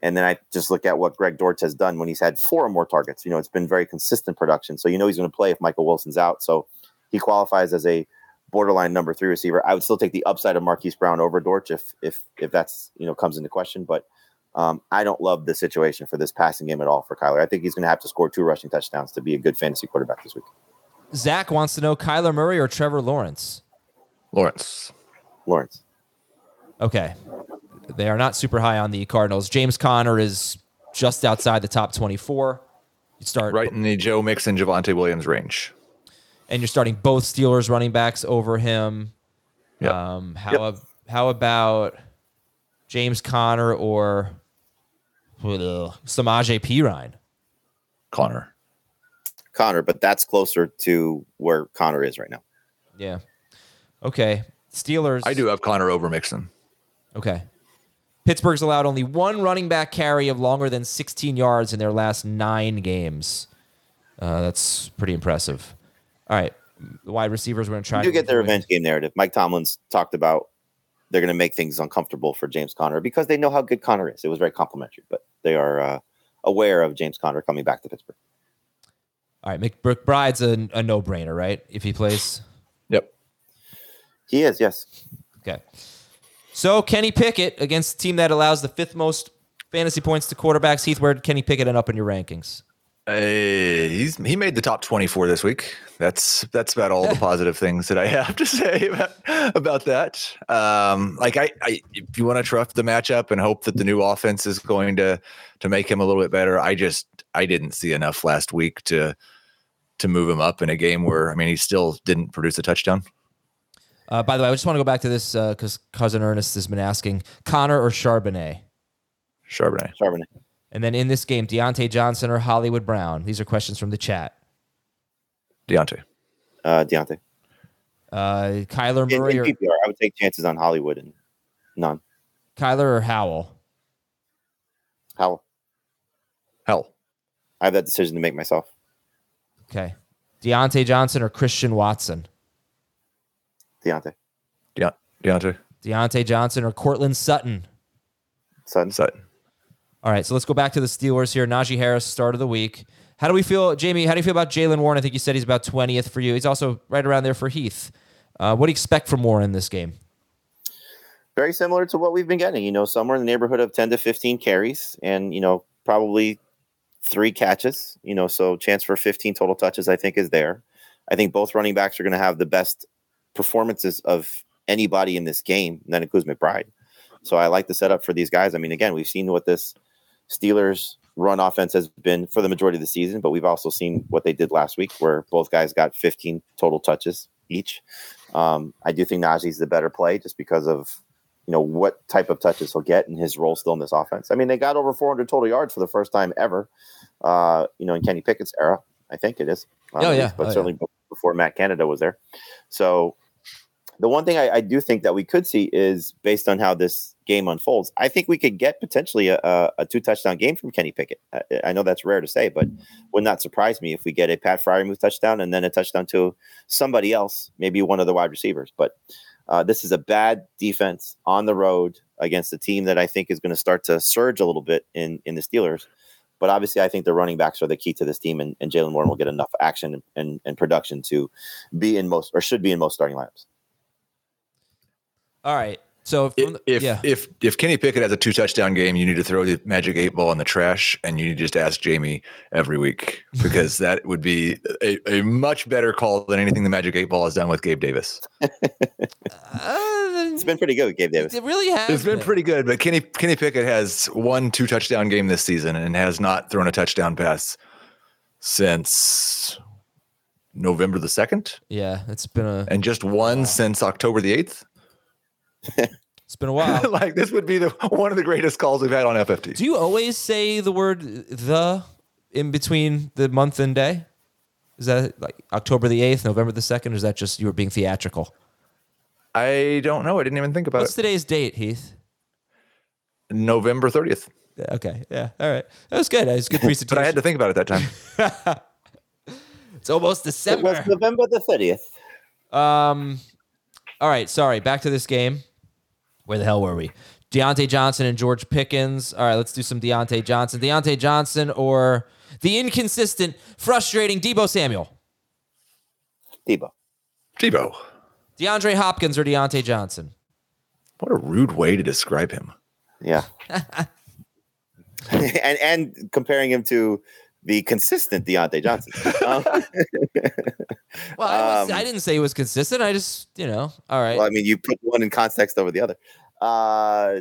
And 0.02 0.16
then 0.16 0.24
I 0.24 0.38
just 0.52 0.70
look 0.70 0.86
at 0.86 0.98
what 0.98 1.16
Greg 1.16 1.36
Dortch 1.36 1.60
has 1.60 1.74
done 1.74 1.98
when 1.98 2.08
he's 2.08 2.20
had 2.20 2.38
four 2.38 2.64
or 2.64 2.70
more 2.70 2.86
targets. 2.86 3.24
You 3.24 3.30
know, 3.30 3.38
it's 3.38 3.48
been 3.48 3.68
very 3.68 3.84
consistent 3.84 4.36
production. 4.36 4.78
So 4.78 4.88
you 4.88 4.96
know 4.96 5.06
he's 5.06 5.16
going 5.16 5.30
to 5.30 5.36
play 5.36 5.50
if 5.50 5.60
Michael 5.60 5.86
Wilson's 5.86 6.16
out. 6.16 6.42
So 6.42 6.66
he 7.10 7.18
qualifies 7.18 7.72
as 7.74 7.86
a 7.86 8.06
borderline 8.50 8.92
number 8.92 9.14
three 9.14 9.28
receiver. 9.28 9.64
I 9.66 9.74
would 9.74 9.82
still 9.82 9.98
take 9.98 10.12
the 10.12 10.24
upside 10.24 10.56
of 10.56 10.62
Marquise 10.62 10.96
Brown 10.96 11.20
over 11.20 11.40
Dortch 11.40 11.70
if 11.70 11.94
if 12.02 12.20
if 12.38 12.50
that's 12.50 12.90
you 12.96 13.06
know 13.06 13.14
comes 13.14 13.36
into 13.36 13.48
question. 13.48 13.84
But 13.84 14.06
um, 14.54 14.80
I 14.90 15.04
don't 15.04 15.20
love 15.20 15.46
the 15.46 15.54
situation 15.54 16.06
for 16.06 16.16
this 16.16 16.32
passing 16.32 16.66
game 16.66 16.80
at 16.80 16.88
all 16.88 17.02
for 17.02 17.14
Kyler. 17.14 17.40
I 17.40 17.46
think 17.46 17.62
he's 17.62 17.74
going 17.74 17.82
to 17.82 17.88
have 17.88 18.00
to 18.00 18.08
score 18.08 18.28
two 18.28 18.42
rushing 18.42 18.70
touchdowns 18.70 19.12
to 19.12 19.20
be 19.20 19.34
a 19.34 19.38
good 19.38 19.56
fantasy 19.56 19.86
quarterback 19.86 20.24
this 20.24 20.34
week. 20.34 20.44
Zach 21.14 21.50
wants 21.50 21.74
to 21.74 21.80
know 21.80 21.94
Kyler 21.94 22.34
Murray 22.34 22.58
or 22.58 22.68
Trevor 22.68 23.00
Lawrence. 23.00 23.62
Lawrence. 24.32 24.92
Lawrence. 25.46 25.82
Okay. 26.80 27.14
They 27.96 28.08
are 28.08 28.16
not 28.18 28.36
super 28.36 28.60
high 28.60 28.78
on 28.78 28.90
the 28.90 29.04
Cardinals. 29.06 29.48
James 29.48 29.76
Conner 29.76 30.18
is 30.18 30.58
just 30.94 31.24
outside 31.24 31.62
the 31.62 31.68
top 31.68 31.92
24. 31.92 32.60
You 33.18 33.26
start 33.26 33.52
Right 33.54 33.70
in 33.70 33.82
the 33.82 33.96
Joe 33.96 34.22
Mixon, 34.22 34.56
Javonte 34.56 34.94
Williams 34.94 35.26
range. 35.26 35.72
and 36.48 36.60
you're 36.62 36.68
starting 36.68 36.94
both 36.94 37.24
Steelers 37.24 37.68
running 37.68 37.92
backs 37.92 38.24
over 38.24 38.58
him. 38.58 39.12
Yep. 39.80 39.92
Um, 39.92 40.34
how 40.34 40.68
ab- 40.68 40.80
how 41.08 41.28
about 41.28 41.96
James 42.88 43.20
Conner 43.20 43.72
or 43.74 44.30
uh, 45.42 45.92
Samaje 46.06 46.60
Perine? 46.60 47.12
Conner. 48.10 48.54
Conner, 49.52 49.82
but 49.82 50.00
that's 50.00 50.24
closer 50.24 50.66
to 50.66 51.24
where 51.36 51.66
Conner 51.66 52.02
is 52.02 52.18
right 52.18 52.30
now. 52.30 52.42
Yeah. 52.98 53.18
Okay. 54.02 54.44
Steelers. 54.72 55.22
I 55.24 55.34
do 55.34 55.46
have 55.46 55.60
Conner 55.60 55.90
over 55.90 56.08
Mixon. 56.08 56.48
Okay. 57.16 57.42
Pittsburgh's 58.24 58.62
allowed 58.62 58.86
only 58.86 59.02
one 59.02 59.42
running 59.42 59.68
back 59.68 59.92
carry 59.92 60.28
of 60.28 60.38
longer 60.38 60.68
than 60.70 60.84
16 60.84 61.36
yards 61.36 61.72
in 61.72 61.78
their 61.78 61.92
last 61.92 62.24
nine 62.24 62.76
games. 62.76 63.48
Uh, 64.18 64.42
that's 64.42 64.90
pretty 64.90 65.14
impressive. 65.14 65.74
All 66.28 66.36
right. 66.36 66.52
The 67.04 67.12
wide 67.12 67.30
receivers 67.30 67.68
we're 67.68 67.74
going 67.74 67.82
to 67.82 67.88
try. 67.88 67.98
You 68.00 68.04
to 68.04 68.12
get 68.12 68.26
the 68.26 68.32
avoid- 68.32 68.42
revenge 68.42 68.66
game 68.66 68.82
narrative. 68.82 69.12
Mike 69.16 69.32
Tomlin's 69.32 69.78
talked 69.90 70.14
about 70.14 70.48
they're 71.10 71.20
going 71.20 71.28
to 71.28 71.34
make 71.34 71.54
things 71.54 71.80
uncomfortable 71.80 72.34
for 72.34 72.46
James 72.46 72.72
Conner 72.72 73.00
because 73.00 73.26
they 73.26 73.36
know 73.36 73.50
how 73.50 73.62
good 73.62 73.82
Conner 73.82 74.08
is. 74.08 74.24
It 74.24 74.28
was 74.28 74.38
very 74.38 74.52
complimentary, 74.52 75.04
but 75.10 75.26
they 75.42 75.56
are 75.56 75.80
uh, 75.80 75.98
aware 76.44 76.82
of 76.82 76.94
James 76.94 77.18
Conner 77.18 77.42
coming 77.42 77.64
back 77.64 77.82
to 77.82 77.88
Pittsburgh. 77.88 78.16
All 79.42 79.52
right. 79.52 79.60
McBride's 79.60 80.40
a, 80.42 80.68
a 80.72 80.82
no 80.82 81.02
brainer, 81.02 81.36
right? 81.36 81.62
If 81.68 81.82
he 81.82 81.92
plays. 81.92 82.42
Yep. 82.90 83.12
He 84.28 84.42
is, 84.42 84.60
yes. 84.60 85.04
Okay. 85.40 85.62
So 86.60 86.82
Kenny 86.82 87.10
Pickett 87.10 87.58
against 87.58 87.94
a 87.94 87.96
team 87.96 88.16
that 88.16 88.30
allows 88.30 88.60
the 88.60 88.68
fifth 88.68 88.94
most 88.94 89.30
fantasy 89.72 90.02
points 90.02 90.28
to 90.28 90.34
quarterbacks. 90.34 90.84
Heath, 90.84 91.00
where 91.00 91.14
did 91.14 91.22
Kenny 91.22 91.40
Pickett 91.40 91.66
end 91.66 91.78
up 91.78 91.88
in 91.88 91.96
your 91.96 92.04
rankings? 92.04 92.64
Uh, 93.06 93.16
he's 93.16 94.18
he 94.18 94.36
made 94.36 94.54
the 94.54 94.60
top 94.60 94.82
24 94.82 95.26
this 95.26 95.42
week. 95.42 95.74
That's 95.96 96.42
that's 96.52 96.74
about 96.74 96.90
all 96.90 97.08
the 97.08 97.14
positive 97.18 97.56
things 97.56 97.88
that 97.88 97.96
I 97.96 98.06
have 98.08 98.36
to 98.36 98.44
say 98.44 98.88
about, 98.88 99.12
about 99.56 99.86
that. 99.86 100.36
Um, 100.50 101.16
like 101.18 101.38
I, 101.38 101.48
I 101.62 101.80
if 101.94 102.18
you 102.18 102.26
want 102.26 102.36
to 102.36 102.42
trust 102.42 102.74
the 102.74 102.82
matchup 102.82 103.30
and 103.30 103.40
hope 103.40 103.64
that 103.64 103.78
the 103.78 103.84
new 103.84 104.02
offense 104.02 104.44
is 104.44 104.58
going 104.58 104.96
to 104.96 105.18
to 105.60 105.68
make 105.70 105.90
him 105.90 105.98
a 105.98 106.04
little 106.04 106.22
bit 106.22 106.30
better, 106.30 106.60
I 106.60 106.74
just 106.74 107.06
I 107.34 107.46
didn't 107.46 107.72
see 107.72 107.94
enough 107.94 108.22
last 108.22 108.52
week 108.52 108.82
to 108.82 109.16
to 109.98 110.08
move 110.08 110.28
him 110.28 110.42
up 110.42 110.60
in 110.60 110.68
a 110.68 110.76
game 110.76 111.04
where 111.04 111.32
I 111.32 111.36
mean 111.36 111.48
he 111.48 111.56
still 111.56 111.96
didn't 112.04 112.34
produce 112.34 112.58
a 112.58 112.62
touchdown. 112.62 113.02
Uh, 114.10 114.22
by 114.22 114.36
the 114.36 114.42
way, 114.42 114.48
I 114.48 114.52
just 114.52 114.66
want 114.66 114.76
to 114.76 114.80
go 114.80 114.84
back 114.84 115.00
to 115.02 115.08
this 115.08 115.32
because 115.32 115.78
cousin 115.92 116.22
Ernest 116.22 116.54
has 116.56 116.66
been 116.66 116.78
asking 116.78 117.22
Conner 117.44 117.80
or 117.80 117.90
Charbonnet. 117.90 118.60
Charbonnet. 119.48 119.92
Charbonnet. 120.00 120.24
And 120.72 120.82
then 120.82 120.94
in 120.94 121.08
this 121.08 121.24
game, 121.24 121.46
Diontae 121.46 121.90
Johnson 121.90 122.30
or 122.30 122.38
Hollywood 122.38 122.86
Brown. 122.86 123.24
These 123.24 123.40
are 123.40 123.44
questions 123.44 123.78
from 123.78 123.90
the 123.90 123.96
chat. 123.96 124.36
Diontae. 125.68 126.02
Uh, 126.64 126.84
Diontae. 126.84 127.18
Uh, 128.12 128.64
Kyler 128.68 129.08
Murray 129.10 129.34
in 129.34 129.38
or 129.38 129.44
PPR, 129.44 129.76
I 129.84 129.86
would 129.86 129.96
take 129.96 130.14
chances 130.16 130.44
on 130.44 130.56
Hollywood 130.56 130.98
and 130.98 131.12
none. 131.76 132.00
Kyler 132.56 132.96
or 132.96 133.00
Howell. 133.00 133.56
How 135.16 135.42
Hell. 136.66 136.92
I 137.60 137.66
have 137.66 137.74
that 137.74 137.84
decision 137.84 138.14
to 138.14 138.20
make 138.20 138.34
myself. 138.34 138.72
Okay. 139.70 139.94
Diontae 140.42 140.84
Johnson 140.84 141.22
or 141.22 141.28
Christian 141.28 141.74
Watson. 141.74 142.26
Diontae. 143.84 144.14
De- 144.74 144.94
Diontae. 145.24 145.56
Diontae 145.82 146.24
Johnson 146.24 146.64
or 146.64 146.72
Courtland 146.72 147.16
Sutton. 147.16 147.66
Sutton. 148.66 148.92
Sutton. 148.92 149.22
All 150.02 150.12
right, 150.12 150.24
so 150.24 150.34
let's 150.34 150.46
go 150.46 150.54
back 150.54 150.72
to 150.72 150.80
the 150.80 150.86
Steelers 150.86 151.32
here. 151.32 151.46
Najee 151.46 151.76
Harris, 151.76 152.04
start 152.04 152.34
of 152.34 152.38
the 152.38 152.46
week. 152.46 152.84
How 153.18 153.28
do 153.28 153.34
we 153.34 153.42
feel, 153.42 153.76
Jamey? 153.76 154.06
How 154.06 154.12
do 154.12 154.18
you 154.18 154.22
feel 154.22 154.30
about 154.30 154.48
Jaylen 154.48 154.78
Warren? 154.78 154.96
I 154.96 155.02
think 155.02 155.12
you 155.12 155.20
said 155.20 155.34
he's 155.34 155.44
about 155.44 155.62
twentieth 155.62 156.08
for 156.08 156.20
you. 156.20 156.32
He's 156.32 156.46
also 156.46 156.80
right 156.88 157.04
around 157.04 157.24
there 157.24 157.34
for 157.34 157.50
Heath. 157.50 157.92
Uh, 158.38 158.56
what 158.56 158.66
do 158.66 158.70
you 158.70 158.72
expect 158.72 159.08
from 159.08 159.22
Warren 159.22 159.44
in 159.44 159.52
this 159.52 159.68
game? 159.68 159.92
Very 161.36 161.52
similar 161.52 161.84
to 161.86 161.98
what 161.98 162.12
we've 162.12 162.26
been 162.26 162.38
getting, 162.38 162.64
you 162.64 162.72
know, 162.72 162.86
somewhere 162.86 163.16
in 163.16 163.22
the 163.22 163.26
neighborhood 163.26 163.60
of 163.60 163.72
10 163.72 163.90
to 163.90 163.98
15 163.98 164.38
carries 164.38 164.98
and, 165.02 165.34
you 165.34 165.40
know, 165.40 165.64
probably 165.84 166.38
three 167.08 167.30
catches, 167.30 167.98
you 168.02 168.14
know, 168.14 168.26
so 168.26 168.56
chance 168.56 168.82
for 168.82 168.96
15 168.96 169.34
total 169.34 169.54
touches, 169.54 169.88
I 169.88 169.96
think, 169.96 170.16
is 170.16 170.30
there. 170.30 170.62
I 171.10 171.16
think 171.16 171.32
both 171.32 171.54
running 171.54 171.74
backs 171.74 172.00
are 172.00 172.02
going 172.02 172.12
to 172.12 172.18
have 172.18 172.38
the 172.38 172.46
best 172.46 172.86
performances 173.34 174.00
of 174.00 174.44
anybody 174.68 175.16
in 175.16 175.24
this 175.24 175.40
game, 175.40 175.80
and 175.84 175.94
that 175.94 176.02
includes 176.02 176.26
McBride. 176.26 176.66
So 177.22 177.36
I 177.36 177.48
like 177.48 177.66
the 177.66 177.74
setup 177.74 178.04
for 178.04 178.12
these 178.12 178.30
guys. 178.30 178.54
I 178.54 178.58
mean, 178.58 178.72
again, 178.72 178.94
we've 178.94 179.06
seen 179.06 179.26
what 179.26 179.46
this 179.46 179.74
Steelers 180.30 180.96
run 181.16 181.40
offense 181.40 181.72
has 181.72 181.88
been 181.88 182.26
for 182.26 182.40
the 182.40 182.48
majority 182.48 182.76
of 182.76 182.80
the 182.80 182.86
season, 182.86 183.20
but 183.20 183.30
we've 183.30 183.44
also 183.44 183.68
seen 183.68 184.04
what 184.08 184.24
they 184.24 184.32
did 184.32 184.50
last 184.50 184.78
week, 184.78 184.92
where 185.00 185.26
both 185.30 185.50
guys 185.50 185.72
got 185.72 185.94
15 185.94 186.40
total 186.56 186.80
touches 186.80 187.28
each. 187.48 187.82
Um, 188.34 188.72
I 188.84 188.92
do 188.92 189.04
think 189.04 189.22
Najee's 189.22 189.58
the 189.58 189.66
better 189.66 189.90
play 189.90 190.18
just 190.18 190.38
because 190.38 190.66
of 190.66 191.00
you 191.46 191.52
know 191.52 191.60
what 191.60 192.06
type 192.06 192.30
of 192.30 192.38
touches 192.38 192.72
he'll 192.72 192.82
get 192.82 193.08
and 193.08 193.18
his 193.18 193.36
role 193.36 193.56
still 193.56 193.72
in 193.72 193.80
this 193.80 193.92
offense. 193.92 194.30
I 194.30 194.36
mean, 194.36 194.48
they 194.48 194.56
got 194.56 194.76
over 194.76 194.92
400 194.92 195.28
total 195.28 195.48
yards 195.48 195.74
for 195.74 195.80
the 195.80 195.88
first 195.88 196.12
time 196.12 196.32
ever. 196.36 196.68
Uh, 197.22 197.66
you 197.78 197.86
know, 197.86 197.94
in 197.94 198.02
Kenny 198.02 198.20
Pickett's 198.20 198.52
era, 198.60 198.78
I 199.10 199.16
think 199.16 199.40
it 199.40 199.48
is. 199.48 199.66
Um, 199.92 200.04
oh 200.04 200.12
yeah, 200.12 200.30
but 200.36 200.46
oh, 200.46 200.50
certainly 200.50 200.78
yeah. 200.80 200.86
Before 201.10 201.34
Matt 201.34 201.56
Canada 201.56 201.86
was 201.86 202.00
there. 202.00 202.18
So 202.70 203.16
the 204.00 204.08
one 204.08 204.24
thing 204.24 204.38
I, 204.38 204.48
I, 204.48 204.60
do 204.62 204.80
think 204.80 205.02
that 205.02 205.14
we 205.14 205.24
could 205.24 205.46
see 205.46 205.68
is 205.74 206.14
based 206.22 206.48
on 206.48 206.58
how 206.58 206.74
this 206.74 207.14
game 207.26 207.48
unfolds, 207.48 207.92
I 207.98 208.08
think 208.08 208.28
we 208.28 208.38
could 208.38 208.58
get 208.58 208.80
potentially 208.80 209.28
a, 209.28 209.38
a, 209.44 209.72
a 209.80 209.86
two 209.86 210.00
touchdown 210.00 210.38
game 210.38 210.56
from 210.56 210.70
Kenny 210.70 210.90
Pickett. 210.90 211.20
I, 211.34 211.42
I, 211.64 211.72
know 211.74 211.82
that's 211.82 212.04
rare 212.04 212.22
to 212.22 212.26
say, 212.26 212.48
but 212.48 212.66
would 213.12 213.24
not 213.24 213.42
surprise 213.42 213.82
me 213.82 213.92
if 213.92 214.04
we 214.04 214.12
get 214.12 214.30
a 214.30 214.38
Pat 214.38 214.64
Freiermuth 214.64 215.00
touchdown 215.00 215.40
and 215.40 215.52
then 215.52 215.64
a 215.64 215.70
touchdown 215.70 216.06
to 216.06 216.34
somebody 216.66 217.12
else, 217.12 217.50
maybe 217.58 217.82
one 217.82 218.00
of 218.00 218.06
the 218.06 218.14
wide 218.14 218.30
receivers. 218.30 218.72
But 218.74 218.92
uh, 219.48 219.64
this 219.64 219.84
is 219.84 219.92
a 219.92 219.98
bad 219.98 220.46
defense 220.58 221.16
on 221.26 221.44
the 221.44 221.54
road 221.54 221.98
against 222.20 222.54
a 222.54 222.58
team 222.58 222.84
that 222.84 222.96
I 222.96 223.06
think 223.06 223.30
is 223.30 223.40
going 223.40 223.50
to 223.50 223.56
start 223.56 223.84
to 223.84 224.00
surge 224.00 224.40
a 224.40 224.46
little 224.46 224.62
bit 224.62 224.86
in 224.94 225.20
in 225.26 225.34
the 225.34 225.42
Steelers. 225.42 225.86
But 226.40 226.50
obviously, 226.50 226.82
I 226.82 226.88
think 226.88 227.04
the 227.04 227.14
running 227.14 227.36
backs 227.36 227.62
are 227.62 227.68
the 227.68 227.76
key 227.76 227.92
to 227.92 228.04
this 228.04 228.18
team, 228.18 228.40
and, 228.40 228.56
and 228.60 228.72
Jaylen 228.72 228.92
Warren 228.92 229.08
will 229.08 229.16
get 229.16 229.28
enough 229.28 229.52
action 229.60 230.02
and, 230.16 230.40
and 230.44 230.58
production 230.58 231.02
to 231.02 231.30
be 231.78 231.96
in 231.96 232.08
most 232.08 232.32
or 232.34 232.40
should 232.40 232.62
be 232.62 232.72
in 232.72 232.78
most 232.80 232.94
starting 232.94 233.16
lineups. 233.16 233.46
All 235.44 235.54
right. 235.54 235.80
So 236.10 236.32
if 236.36 236.56
if, 236.66 236.82
yeah. 236.82 237.00
if 237.04 237.28
if 237.40 237.56
Kenny 237.56 237.76
Pickett 237.76 238.02
has 238.02 238.10
a 238.10 238.16
two 238.16 238.32
touchdown 238.32 238.74
game, 238.74 238.96
you 238.96 239.06
need 239.06 239.14
to 239.14 239.22
throw 239.22 239.44
the 239.44 239.60
magic 239.64 239.96
eight 239.96 240.12
ball 240.12 240.32
in 240.32 240.38
the 240.38 240.44
trash, 240.44 240.98
and 241.04 241.20
you 241.20 241.26
need 241.26 241.38
to 241.38 241.44
just 241.44 241.56
ask 241.56 241.80
Jamey 241.80 242.22
every 242.50 242.78
week 242.78 243.22
because 243.44 243.78
that 243.78 244.04
would 244.04 244.20
be 244.20 244.58
a, 244.82 244.98
a 245.08 245.22
much 245.22 245.68
better 245.68 245.92
call 245.92 246.24
than 246.24 246.40
anything 246.40 246.64
the 246.64 246.68
magic 246.68 246.96
eight 246.96 247.04
ball 247.04 247.26
has 247.26 247.34
done 247.34 247.46
with 247.46 247.62
Gabe 247.62 247.78
Davis. 247.78 248.20
uh, 248.42 248.48
it's 250.32 250.42
been 250.42 250.58
pretty 250.58 250.74
good 250.74 250.86
with 250.86 250.96
Gabe 250.96 251.12
Davis. 251.12 251.32
It 251.32 251.44
really 251.44 251.70
has. 251.70 251.88
It's 251.88 252.02
been, 252.02 252.18
been 252.18 252.24
pretty 252.24 252.42
good, 252.42 252.66
but 252.66 252.80
Kenny 252.80 253.00
Kenny 253.00 253.36
Pickett 253.36 253.64
has 253.64 254.06
one 254.06 254.50
two 254.50 254.66
touchdown 254.66 255.10
game 255.10 255.28
this 255.28 255.44
season 255.44 255.76
and 255.76 255.94
has 255.94 256.18
not 256.18 256.50
thrown 256.50 256.66
a 256.66 256.72
touchdown 256.72 257.14
pass 257.14 257.56
since 258.40 259.60
November 260.54 260.98
the 260.98 261.08
second. 261.08 261.60
Yeah, 261.68 262.00
it's 262.08 262.26
been 262.26 262.46
a 262.46 262.66
and 262.66 262.82
just 262.82 263.04
one 263.04 263.40
wow. 263.40 263.44
since 263.44 263.80
October 263.80 264.20
the 264.20 264.32
eighth 264.32 264.64
it's 266.30 266.36
been 266.36 266.48
a 266.48 266.52
while. 266.52 266.88
like 266.90 267.16
this 267.16 267.32
would 267.32 267.44
be 267.44 267.58
the 267.58 267.70
one 267.88 268.12
of 268.12 268.16
the 268.16 268.22
greatest 268.22 268.60
calls 268.60 268.82
we've 268.82 268.92
had 268.92 269.04
on 269.04 269.16
FFT. 269.16 269.56
Do 269.56 269.64
you 269.64 269.76
always 269.76 270.16
say 270.16 270.60
the 270.60 270.70
word 270.70 271.00
the 271.00 271.82
in 272.30 272.52
between 272.52 273.10
the 273.16 273.28
month 273.28 273.58
and 273.58 273.74
day? 273.74 274.06
Is 274.78 274.86
that 274.86 275.20
like 275.20 275.34
October 275.52 275.88
the 275.88 276.02
eighth, 276.02 276.24
November 276.24 276.52
the 276.52 276.62
second, 276.62 276.92
or 276.92 276.94
is 276.94 277.02
that 277.02 277.16
just 277.16 277.40
you 277.40 277.46
were 277.46 277.52
being 277.52 277.68
theatrical? 277.68 278.32
I 279.34 279.80
don't 279.82 280.04
know. 280.04 280.20
I 280.20 280.22
didn't 280.22 280.36
even 280.36 280.54
think 280.54 280.68
about 280.68 280.82
What's 280.82 280.96
it. 280.96 281.02
What's 281.02 281.08
today's 281.08 281.24
date, 281.24 281.56
Heath? 281.56 281.94
November 283.32 283.90
thirtieth. 283.90 284.28
Okay. 284.70 285.02
Yeah. 285.10 285.30
All 285.40 285.50
right. 285.50 285.64
That 285.88 285.98
was 285.98 286.08
good. 286.08 286.28
That 286.28 286.34
was 286.34 286.48
good 286.48 286.60
presentation. 286.60 286.94
but 286.94 287.02
I 287.02 287.06
had 287.06 287.16
to 287.16 287.22
think 287.22 287.34
about 287.34 287.50
it 287.50 287.56
that 287.56 287.66
time. 287.66 288.60
it's 289.74 289.90
almost 289.90 290.22
December. 290.22 290.74
It 290.74 290.78
was 290.78 290.86
November 290.86 291.26
the 291.28 291.40
thirtieth. 291.40 291.90
Um. 292.52 293.18
All 294.00 294.08
right. 294.08 294.30
Sorry. 294.30 294.60
Back 294.60 294.82
to 294.82 294.90
this 294.90 295.08
game. 295.08 295.42
Where 296.30 296.38
the 296.38 296.44
hell 296.44 296.62
were 296.62 296.76
we? 296.76 296.92
Diontae 297.32 297.66
Johnson 297.66 298.06
and 298.06 298.16
George 298.16 298.48
Pickens. 298.48 299.12
All 299.12 299.24
right, 299.24 299.34
let's 299.34 299.52
do 299.52 299.64
some 299.64 299.80
Diontae 299.80 300.24
Johnson. 300.24 300.60
Diontae 300.60 300.96
Johnson 300.96 301.50
or 301.50 302.06
the 302.40 302.56
inconsistent, 302.56 303.34
frustrating 303.58 304.20
Debo 304.20 304.48
Samuel? 304.48 304.96
Debo. 306.48 306.70
Debo. 307.40 307.74
DeAndre 308.38 308.76
Hopkins 308.76 309.18
or 309.18 309.24
Diontae 309.24 309.64
Johnson? 309.64 310.12
What 311.00 311.10
a 311.10 311.16
rude 311.16 311.50
way 311.50 311.74
to 311.74 311.82
describe 311.82 312.30
him. 312.30 312.52
Yeah. 313.00 313.24
and 315.10 315.58
and 315.58 316.12
comparing 316.12 316.52
him 316.52 316.62
to 316.62 317.02
the 317.42 317.62
consistent 317.62 318.26
Diontae 318.26 318.62
Johnson. 318.62 318.92
Um, 319.26 319.44
well, 321.18 321.28
I, 321.28 321.62
was, 321.62 321.70
um, 321.70 321.76
I, 321.76 321.84
didn't 321.84 322.00
say 322.00 322.14
he 322.14 322.18
was 322.18 322.34
consistent. 322.34 322.82
I 322.82 322.92
just, 322.92 323.28
you 323.36 323.46
know, 323.46 323.72
all 323.88 324.02
right. 324.02 324.16
Well, 324.16 324.26
I 324.26 324.30
mean, 324.30 324.44
you 324.44 324.58
put 324.58 324.78
one 324.82 325.02
in 325.02 325.10
context 325.10 325.58
over 325.58 325.70
the 325.70 325.80
other. 325.80 325.96
Uh, 326.40 327.20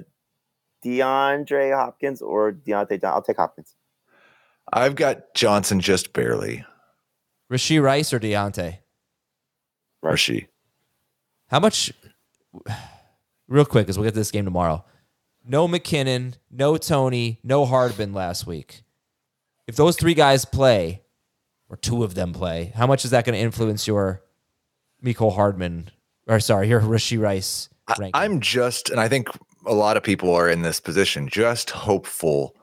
DeAndre 0.84 1.76
Hopkins 1.76 2.22
or 2.22 2.54
Diontae 2.54 3.04
I'll 3.04 3.22
take 3.22 3.38
Hopkins. 3.38 3.76
I've 4.72 4.96
got 4.96 5.34
Johnson 5.34 5.80
just 5.80 6.14
barely. 6.14 6.64
Rashee 7.52 7.82
Rice 7.82 8.14
or 8.14 8.20
Diontae? 8.20 8.80
Rashee. 10.04 10.48
How 11.48 11.60
much? 11.60 11.92
Real 13.48 13.66
quick, 13.66 13.88
because 13.88 13.98
we'll 13.98 14.06
get 14.06 14.14
to 14.14 14.20
this 14.20 14.32
game 14.32 14.46
tomorrow. 14.46 14.86
No 15.44 15.68
McKinnon, 15.68 16.36
no 16.52 16.78
Toney, 16.78 17.40
no 17.44 17.66
Hardman 17.66 18.14
last 18.14 18.46
week 18.46 18.84
if 19.70 19.76
those 19.76 19.96
three 19.96 20.16
guys 20.16 20.46
play, 20.46 21.04
or 21.70 21.78
two 21.78 22.04
of 22.04 22.16
them 22.16 22.34
play, 22.34 22.74
how 22.76 22.88
much 22.88 23.06
is 23.06 23.12
that 23.12 23.24
going 23.24 23.38
to 23.38 23.40
influence 23.40 23.86
your 23.86 24.24
Mecole 25.06 25.36
Hardman, 25.36 25.92
or 26.28 26.40
sorry, 26.40 26.70
your 26.70 26.82
Rashee 26.82 27.22
Rice 27.22 27.70
ranking? 27.98 28.20
I'm 28.20 28.40
just, 28.40 28.90
and 28.90 29.00
I 29.00 29.08
think 29.08 29.30
a 29.66 29.74
lot 29.74 29.98
of 29.98 30.04
people 30.04 30.34
are 30.34 30.50
in 30.50 30.62
this 30.62 30.80
position, 30.80 31.28
just 31.28 31.70
hopeful 31.70 32.56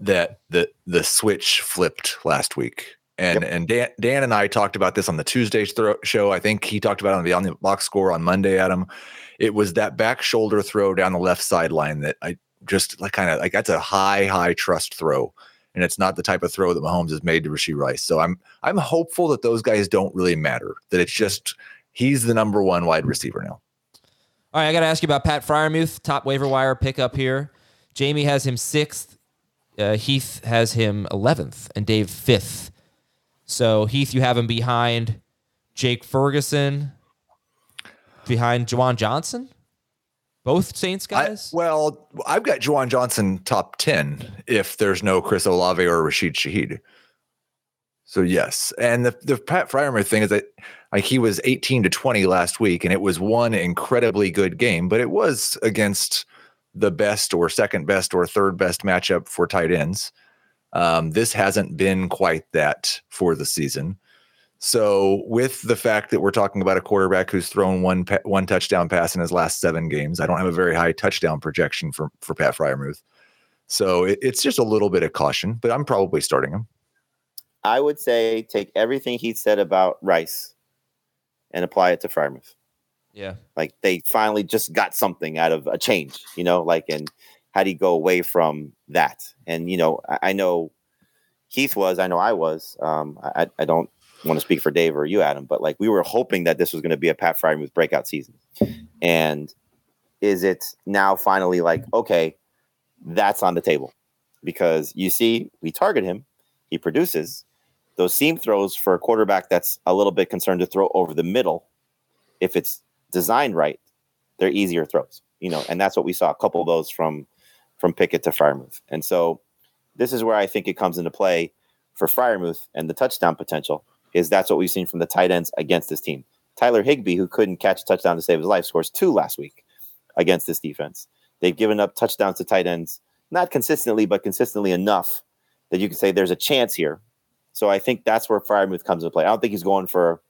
that 0.00 0.40
the 0.50 0.68
the 0.86 1.04
switch 1.04 1.60
flipped 1.60 2.18
last 2.24 2.56
week. 2.56 2.96
And 3.16 3.42
yep. 3.42 3.52
and 3.52 3.68
Dan, 3.68 3.88
Dan 4.00 4.22
and 4.24 4.34
I 4.34 4.48
talked 4.48 4.74
about 4.74 4.96
this 4.96 5.08
on 5.08 5.16
the 5.16 5.24
Tuesday 5.24 5.64
throw, 5.64 5.94
show. 6.02 6.32
I 6.32 6.40
think 6.40 6.64
he 6.64 6.80
talked 6.80 7.00
about 7.00 7.14
it 7.14 7.18
on 7.18 7.24
the 7.24 7.32
on 7.32 7.42
the 7.44 7.54
box 7.56 7.84
score 7.84 8.10
on 8.10 8.22
Monday. 8.22 8.58
Adam, 8.58 8.86
it 9.38 9.54
was 9.54 9.74
that 9.74 9.96
back 9.96 10.20
shoulder 10.20 10.62
throw 10.62 10.94
down 10.94 11.12
the 11.12 11.18
left 11.18 11.42
sideline 11.42 12.00
that 12.00 12.16
I 12.22 12.36
just 12.66 13.00
like 13.00 13.12
kind 13.12 13.30
of 13.30 13.38
like 13.40 13.52
that's 13.52 13.70
a 13.70 13.78
high 13.78 14.26
high 14.26 14.54
trust 14.54 14.94
throw 14.94 15.32
and 15.74 15.82
it's 15.82 15.98
not 15.98 16.16
the 16.16 16.22
type 16.22 16.42
of 16.42 16.52
throw 16.52 16.72
that 16.72 16.82
Mahomes 16.82 17.10
has 17.10 17.22
made 17.22 17.44
to 17.44 17.50
Rashee 17.50 17.76
Rice. 17.76 18.02
So 18.02 18.20
I'm 18.20 18.38
I'm 18.62 18.76
hopeful 18.76 19.28
that 19.28 19.42
those 19.42 19.62
guys 19.62 19.88
don't 19.88 20.14
really 20.14 20.36
matter. 20.36 20.76
That 20.90 21.00
it's 21.00 21.12
just 21.12 21.56
he's 21.92 22.24
the 22.24 22.34
number 22.34 22.62
one 22.62 22.86
wide 22.86 23.06
receiver 23.06 23.42
now. 23.42 23.60
All 24.54 24.60
right, 24.60 24.68
I 24.68 24.72
got 24.72 24.80
to 24.80 24.86
ask 24.86 25.02
you 25.02 25.08
about 25.08 25.24
Pat 25.24 25.44
Freiermuth, 25.44 26.00
top 26.00 26.24
waiver 26.24 26.46
wire 26.46 26.76
pickup 26.76 27.16
here. 27.16 27.50
Jamey 27.92 28.22
has 28.22 28.46
him 28.46 28.56
sixth, 28.56 29.18
uh, 29.76 29.96
Heath 29.96 30.44
has 30.44 30.74
him 30.74 31.08
eleventh, 31.10 31.72
and 31.74 31.84
Dave 31.84 32.08
fifth. 32.08 32.70
So 33.44 33.86
Heath, 33.86 34.14
you 34.14 34.20
have 34.20 34.38
him 34.38 34.46
behind 34.46 35.20
Jake 35.74 36.04
Ferguson, 36.04 36.92
behind 38.28 38.68
Juwan 38.68 38.94
Johnson. 38.94 39.48
Both 40.44 40.76
Saints 40.76 41.08
guys? 41.08 41.50
I, 41.52 41.56
well, 41.56 42.08
I've 42.24 42.44
got 42.44 42.60
Juwan 42.60 42.88
Johnson 42.88 43.38
top 43.38 43.76
10 43.78 44.44
if 44.46 44.76
there's 44.76 45.02
no 45.02 45.20
Chris 45.20 45.46
Olave 45.46 45.84
or 45.84 46.02
Rashid 46.04 46.34
Shaheed. 46.34 46.78
So 48.04 48.20
yes. 48.20 48.72
And 48.78 49.06
the, 49.06 49.16
the 49.22 49.38
Pat 49.38 49.70
Freiermuth 49.70 50.06
thing 50.06 50.22
is 50.22 50.30
that 50.30 50.44
like 50.94 51.04
he 51.04 51.18
was 51.18 51.40
18 51.42 51.82
to 51.82 51.90
20 51.90 52.24
last 52.26 52.60
week 52.60 52.84
and 52.84 52.92
it 52.92 53.00
was 53.00 53.18
one 53.18 53.52
incredibly 53.52 54.30
good 54.30 54.58
game, 54.58 54.88
but 54.88 55.00
it 55.00 55.10
was 55.10 55.58
against 55.60 56.24
the 56.72 56.92
best 56.92 57.34
or 57.34 57.48
second 57.48 57.86
best 57.86 58.14
or 58.14 58.24
third 58.28 58.56
best 58.56 58.82
matchup 58.82 59.28
for 59.28 59.48
tight 59.48 59.72
ends. 59.72 60.12
Um, 60.72 61.10
this 61.10 61.32
hasn't 61.32 61.76
been 61.76 62.08
quite 62.08 62.44
that 62.52 63.00
for 63.08 63.34
the 63.34 63.44
season. 63.44 63.98
So, 64.60 65.24
with 65.26 65.62
the 65.62 65.76
fact 65.76 66.10
that 66.10 66.20
we're 66.20 66.30
talking 66.30 66.62
about 66.62 66.76
a 66.76 66.80
quarterback 66.80 67.30
who's 67.30 67.48
thrown 67.48 67.82
one 67.82 68.06
one 68.22 68.46
touchdown 68.46 68.88
pass 68.88 69.14
in 69.14 69.20
his 69.20 69.32
last 69.32 69.60
seven 69.60 69.88
games, 69.88 70.20
I 70.20 70.26
don't 70.26 70.38
have 70.38 70.46
a 70.46 70.52
very 70.52 70.74
high 70.74 70.92
touchdown 70.92 71.38
projection 71.38 71.92
for 71.92 72.08
for 72.20 72.34
Pat 72.34 72.56
Freiermuth. 72.56 73.02
So 73.66 74.04
it, 74.04 74.18
it's 74.22 74.42
just 74.42 74.58
a 74.58 74.64
little 74.64 74.90
bit 74.90 75.02
of 75.02 75.12
caution, 75.12 75.54
but 75.54 75.70
I'm 75.70 75.84
probably 75.84 76.20
starting 76.20 76.52
him. 76.52 76.66
I 77.62 77.80
would 77.80 77.98
say 77.98 78.42
take 78.42 78.70
everything 78.74 79.18
he 79.18 79.34
said 79.34 79.58
about 79.58 79.98
Rice 80.00 80.53
and 81.54 81.64
apply 81.64 81.92
it 81.92 82.02
to 82.02 82.08
Freiermuth. 82.08 82.54
Yeah, 83.14 83.36
like 83.56 83.72
they 83.80 84.02
finally 84.06 84.42
just 84.42 84.74
got 84.74 84.94
something 84.94 85.38
out 85.38 85.52
of 85.52 85.66
a 85.66 85.78
change, 85.78 86.18
you 86.36 86.44
know. 86.44 86.62
Like, 86.62 86.84
and 86.90 87.08
how 87.52 87.62
do 87.62 87.70
you 87.70 87.78
go 87.78 87.94
away 87.94 88.20
from 88.20 88.72
that? 88.88 89.32
And 89.46 89.70
you 89.70 89.78
know, 89.78 90.00
I, 90.06 90.18
I 90.22 90.32
know 90.32 90.72
Heath 91.48 91.76
was, 91.76 91.98
I 91.98 92.08
know 92.08 92.18
I 92.18 92.32
was. 92.32 92.76
Um, 92.82 93.18
I, 93.22 93.46
I 93.58 93.64
don't 93.64 93.88
want 94.24 94.38
to 94.38 94.44
speak 94.44 94.60
for 94.60 94.72
Dave 94.72 94.96
or 94.96 95.06
you, 95.06 95.22
Adam, 95.22 95.44
but 95.44 95.62
like 95.62 95.76
we 95.78 95.88
were 95.88 96.02
hoping 96.02 96.44
that 96.44 96.58
this 96.58 96.72
was 96.72 96.82
going 96.82 96.90
to 96.90 96.96
be 96.96 97.08
a 97.08 97.14
Pat 97.14 97.40
Freiermuth 97.40 97.72
breakout 97.72 98.08
season. 98.08 98.34
And 99.00 99.54
is 100.20 100.42
it 100.42 100.64
now 100.86 101.14
finally 101.14 101.60
like, 101.60 101.84
okay, 101.92 102.36
that's 103.04 103.42
on 103.42 103.54
the 103.54 103.60
table? 103.60 103.92
Because 104.42 104.92
you 104.96 105.10
see, 105.10 105.50
we 105.60 105.70
target 105.70 106.04
him, 106.04 106.24
he 106.70 106.78
produces 106.78 107.44
those 107.96 108.14
seam 108.14 108.36
throws 108.36 108.74
for 108.74 108.94
a 108.94 108.98
quarterback 108.98 109.48
that's 109.48 109.78
a 109.86 109.94
little 109.94 110.12
bit 110.12 110.30
concerned 110.30 110.60
to 110.60 110.66
throw 110.66 110.90
over 110.94 111.14
the 111.14 111.22
middle. 111.22 111.66
If 112.40 112.56
it's 112.56 112.82
designed 113.12 113.56
right, 113.56 113.78
they're 114.38 114.50
easier 114.50 114.84
throws, 114.84 115.22
you 115.40 115.50
know, 115.50 115.62
and 115.68 115.80
that's 115.80 115.96
what 115.96 116.04
we 116.04 116.12
saw 116.12 116.30
a 116.30 116.34
couple 116.34 116.60
of 116.60 116.66
those 116.66 116.90
from 116.90 117.26
from 117.78 117.92
Pickett 117.92 118.22
to 118.24 118.30
Freiermuth. 118.30 118.80
And 118.88 119.04
so 119.04 119.40
this 119.96 120.12
is 120.12 120.24
where 120.24 120.36
I 120.36 120.46
think 120.46 120.66
it 120.66 120.76
comes 120.76 120.98
into 120.98 121.10
play 121.10 121.52
for 121.94 122.08
Freiermuth 122.08 122.66
and 122.74 122.88
the 122.88 122.94
touchdown 122.94 123.36
potential 123.36 123.84
is 124.14 124.28
that's 124.28 124.48
what 124.48 124.58
we've 124.58 124.70
seen 124.70 124.86
from 124.86 125.00
the 125.00 125.06
tight 125.06 125.30
ends 125.30 125.50
against 125.58 125.88
this 125.88 126.00
team. 126.00 126.24
Tyler 126.56 126.82
Higbee, 126.82 127.16
who 127.16 127.26
couldn't 127.26 127.56
catch 127.56 127.82
a 127.82 127.84
touchdown 127.84 128.16
to 128.16 128.22
save 128.22 128.38
his 128.38 128.46
life, 128.46 128.64
scores 128.64 128.90
two 128.90 129.12
last 129.12 129.38
week 129.38 129.64
against 130.16 130.46
this 130.46 130.60
defense. 130.60 131.08
They've 131.40 131.56
given 131.56 131.80
up 131.80 131.96
touchdowns 131.96 132.38
to 132.38 132.44
tight 132.44 132.66
ends, 132.66 133.00
not 133.30 133.50
consistently, 133.50 134.06
but 134.06 134.22
consistently 134.22 134.70
enough 134.70 135.22
that 135.70 135.80
you 135.80 135.88
can 135.88 135.98
say 135.98 136.12
there's 136.12 136.30
a 136.30 136.36
chance 136.36 136.74
here. 136.74 137.00
So 137.54 137.70
I 137.70 137.78
think 137.78 138.04
that's 138.04 138.28
where 138.28 138.40
Freiermuth 138.40 138.84
comes 138.84 139.02
into 139.02 139.12
play. 139.12 139.24
I 139.24 139.28
don't 139.28 139.40
think 139.40 139.52
he's 139.52 139.62
going 139.62 139.86
for 139.86 140.20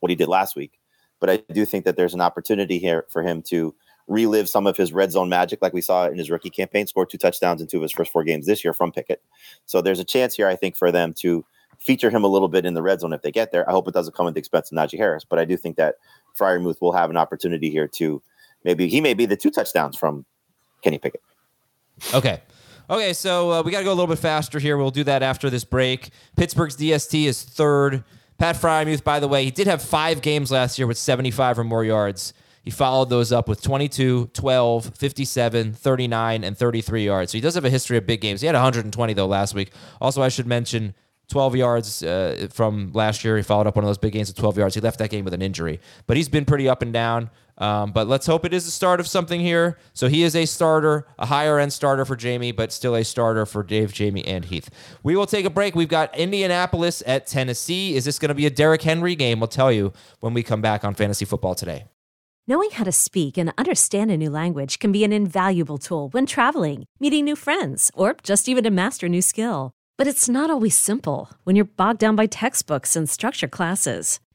what 0.00 0.10
he 0.10 0.16
did 0.16 0.28
last 0.28 0.56
week, 0.56 0.78
but 1.20 1.30
I 1.30 1.38
do 1.52 1.64
think 1.64 1.84
that 1.86 1.96
there's 1.96 2.12
an 2.12 2.20
opportunity 2.20 2.78
here 2.78 3.06
for 3.08 3.22
him 3.22 3.40
to 3.42 3.74
relive 4.08 4.48
some 4.48 4.66
of 4.66 4.76
his 4.76 4.92
red 4.92 5.12
zone 5.12 5.28
magic, 5.28 5.62
like 5.62 5.72
we 5.72 5.80
saw 5.80 6.08
in 6.08 6.18
his 6.18 6.30
rookie 6.30 6.50
campaign, 6.50 6.86
scored 6.86 7.08
two 7.08 7.18
touchdowns 7.18 7.60
in 7.60 7.68
two 7.68 7.76
of 7.76 7.82
his 7.82 7.92
first 7.92 8.12
four 8.12 8.24
games 8.24 8.46
this 8.46 8.64
year 8.64 8.74
from 8.74 8.90
Pickett. 8.90 9.22
So 9.66 9.80
there's 9.80 10.00
a 10.00 10.04
chance 10.04 10.34
here, 10.34 10.48
I 10.48 10.56
think, 10.56 10.76
for 10.76 10.90
them 10.90 11.14
to 11.20 11.44
feature 11.78 12.10
him 12.10 12.24
a 12.24 12.28
little 12.28 12.48
bit 12.48 12.66
in 12.66 12.74
the 12.74 12.82
red 12.82 13.00
zone 13.00 13.12
if 13.12 13.22
they 13.22 13.30
get 13.30 13.52
there. 13.52 13.68
I 13.68 13.72
hope 13.72 13.86
it 13.86 13.94
doesn't 13.94 14.16
come 14.16 14.26
at 14.26 14.34
the 14.34 14.40
expense 14.40 14.72
of 14.72 14.76
Najee 14.76 14.98
Harris, 14.98 15.24
but 15.24 15.38
I 15.38 15.44
do 15.44 15.56
think 15.56 15.76
that 15.76 15.94
Freiermuth 16.36 16.80
will 16.80 16.92
have 16.92 17.10
an 17.10 17.16
opportunity 17.16 17.70
here 17.70 17.86
to 17.88 18.20
maybe 18.64 18.88
he 18.88 19.00
may 19.00 19.14
be 19.14 19.24
the 19.24 19.36
two 19.36 19.50
touchdowns 19.50 19.96
from 19.96 20.24
Kenny 20.82 20.98
Pickett. 20.98 21.22
Okay. 22.12 22.42
Okay, 22.90 23.12
so 23.12 23.52
uh, 23.52 23.62
we 23.62 23.70
got 23.70 23.78
to 23.78 23.84
go 23.84 23.92
a 23.92 23.94
little 23.94 24.08
bit 24.08 24.18
faster 24.18 24.58
here. 24.58 24.76
We'll 24.76 24.90
do 24.90 25.04
that 25.04 25.22
after 25.22 25.48
this 25.48 25.62
break. 25.62 26.10
Pittsburgh's 26.36 26.76
DST 26.76 27.24
is 27.24 27.40
third. 27.40 28.02
Pat 28.36 28.56
Freiermuth, 28.56 29.04
by 29.04 29.20
the 29.20 29.28
way, 29.28 29.44
he 29.44 29.52
did 29.52 29.68
have 29.68 29.80
five 29.80 30.22
games 30.22 30.50
last 30.50 30.76
year 30.76 30.88
with 30.88 30.98
75 30.98 31.60
or 31.60 31.64
more 31.64 31.84
yards. 31.84 32.34
He 32.64 32.72
followed 32.72 33.08
those 33.08 33.30
up 33.30 33.46
with 33.46 33.62
22, 33.62 34.30
12, 34.32 34.96
57, 34.96 35.72
39, 35.72 36.42
and 36.42 36.58
33 36.58 37.04
yards. 37.04 37.30
So 37.30 37.38
he 37.38 37.42
does 37.42 37.54
have 37.54 37.64
a 37.64 37.70
history 37.70 37.96
of 37.96 38.08
big 38.08 38.20
games. 38.20 38.40
He 38.40 38.48
had 38.48 38.56
120, 38.56 39.12
though, 39.14 39.26
last 39.26 39.54
week. 39.54 39.70
Also, 40.00 40.20
I 40.20 40.28
should 40.28 40.48
mention 40.48 40.92
12 41.28 41.54
yards 41.54 42.02
uh, 42.02 42.48
from 42.50 42.90
last 42.92 43.24
year. 43.24 43.36
He 43.36 43.44
followed 43.44 43.68
up 43.68 43.76
one 43.76 43.84
of 43.84 43.88
those 43.88 43.98
big 43.98 44.14
games 44.14 44.30
with 44.30 44.36
12 44.36 44.58
yards. 44.58 44.74
He 44.74 44.80
left 44.80 44.98
that 44.98 45.10
game 45.10 45.24
with 45.24 45.32
an 45.32 45.42
injury, 45.42 45.78
but 46.08 46.16
he's 46.16 46.28
been 46.28 46.44
pretty 46.44 46.68
up 46.68 46.82
and 46.82 46.92
down. 46.92 47.30
Um, 47.60 47.92
but 47.92 48.08
let's 48.08 48.26
hope 48.26 48.44
it 48.44 48.54
is 48.54 48.64
the 48.64 48.70
start 48.70 48.98
of 48.98 49.06
something 49.06 49.38
here. 49.38 49.78
So 49.92 50.08
he 50.08 50.22
is 50.22 50.34
a 50.34 50.46
starter, 50.46 51.06
a 51.18 51.26
higher 51.26 51.58
end 51.58 51.72
starter 51.72 52.04
for 52.04 52.16
Jamey, 52.16 52.56
but 52.56 52.72
still 52.72 52.96
a 52.96 53.04
starter 53.04 53.44
for 53.46 53.62
Dave, 53.62 53.92
Jamey, 53.92 54.24
and 54.26 54.46
Heath. 54.46 54.70
We 55.02 55.14
will 55.14 55.26
take 55.26 55.44
a 55.44 55.50
break. 55.50 55.74
We've 55.74 55.88
got 55.88 56.16
Indianapolis 56.16 57.02
at 57.06 57.26
Tennessee. 57.26 57.94
Is 57.94 58.06
this 58.06 58.18
going 58.18 58.30
to 58.30 58.34
be 58.34 58.46
a 58.46 58.50
Derrick 58.50 58.82
Henry 58.82 59.14
game? 59.14 59.38
We'll 59.40 59.48
tell 59.48 59.70
you 59.70 59.92
when 60.20 60.32
we 60.32 60.42
come 60.42 60.62
back 60.62 60.84
on 60.84 60.94
Fantasy 60.94 61.26
Football 61.26 61.54
today. 61.54 61.84
Knowing 62.48 62.70
how 62.70 62.82
to 62.82 62.90
speak 62.90 63.36
and 63.36 63.52
understand 63.58 64.10
a 64.10 64.16
new 64.16 64.30
language 64.30 64.78
can 64.78 64.90
be 64.90 65.04
an 65.04 65.12
invaluable 65.12 65.78
tool 65.78 66.08
when 66.08 66.26
traveling, 66.26 66.84
meeting 66.98 67.24
new 67.24 67.36
friends, 67.36 67.90
or 67.94 68.16
just 68.24 68.48
even 68.48 68.64
to 68.64 68.70
master 68.70 69.06
a 69.06 69.08
new 69.08 69.22
skill. 69.22 69.70
But 69.96 70.06
it's 70.06 70.30
not 70.30 70.48
always 70.48 70.76
simple 70.76 71.30
when 71.44 71.56
you're 71.56 71.66
bogged 71.66 71.98
down 71.98 72.16
by 72.16 72.24
textbooks 72.26 72.96
and 72.96 73.08
structured 73.08 73.50
classes. 73.50 74.18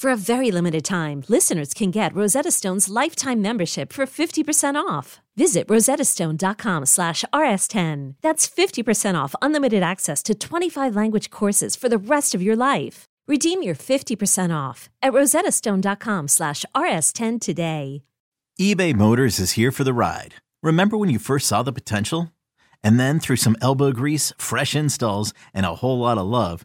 For 0.00 0.10
a 0.12 0.16
very 0.16 0.52
limited 0.52 0.84
time, 0.84 1.24
listeners 1.26 1.74
can 1.74 1.90
get 1.90 2.14
Rosetta 2.14 2.52
Stone's 2.52 2.88
lifetime 2.88 3.42
membership 3.42 3.92
for 3.92 4.06
50% 4.06 4.76
off. 4.76 5.20
Visit 5.36 5.66
rosettastone.com 5.66 6.86
slash 6.86 7.24
rs10. 7.34 8.14
That's 8.22 8.48
50% 8.48 9.16
off 9.16 9.34
unlimited 9.42 9.82
access 9.82 10.22
to 10.22 10.36
25 10.36 10.94
language 10.94 11.30
courses 11.30 11.74
for 11.74 11.88
the 11.88 11.98
rest 11.98 12.32
of 12.32 12.40
your 12.40 12.54
life. 12.54 13.06
Redeem 13.26 13.60
your 13.60 13.74
50% 13.74 14.54
off 14.54 14.88
at 15.02 15.12
rosettastone.com 15.12 16.28
slash 16.28 16.64
rs10 16.76 17.40
today. 17.40 18.04
eBay 18.60 18.94
Motors 18.94 19.40
is 19.40 19.52
here 19.52 19.72
for 19.72 19.82
the 19.82 19.92
ride. 19.92 20.36
Remember 20.62 20.96
when 20.96 21.10
you 21.10 21.18
first 21.18 21.48
saw 21.48 21.64
the 21.64 21.72
potential? 21.72 22.30
And 22.84 23.00
then 23.00 23.18
through 23.18 23.36
some 23.36 23.56
elbow 23.60 23.90
grease, 23.90 24.32
fresh 24.38 24.76
installs, 24.76 25.34
and 25.52 25.66
a 25.66 25.74
whole 25.74 25.98
lot 25.98 26.18
of 26.18 26.26
love, 26.26 26.64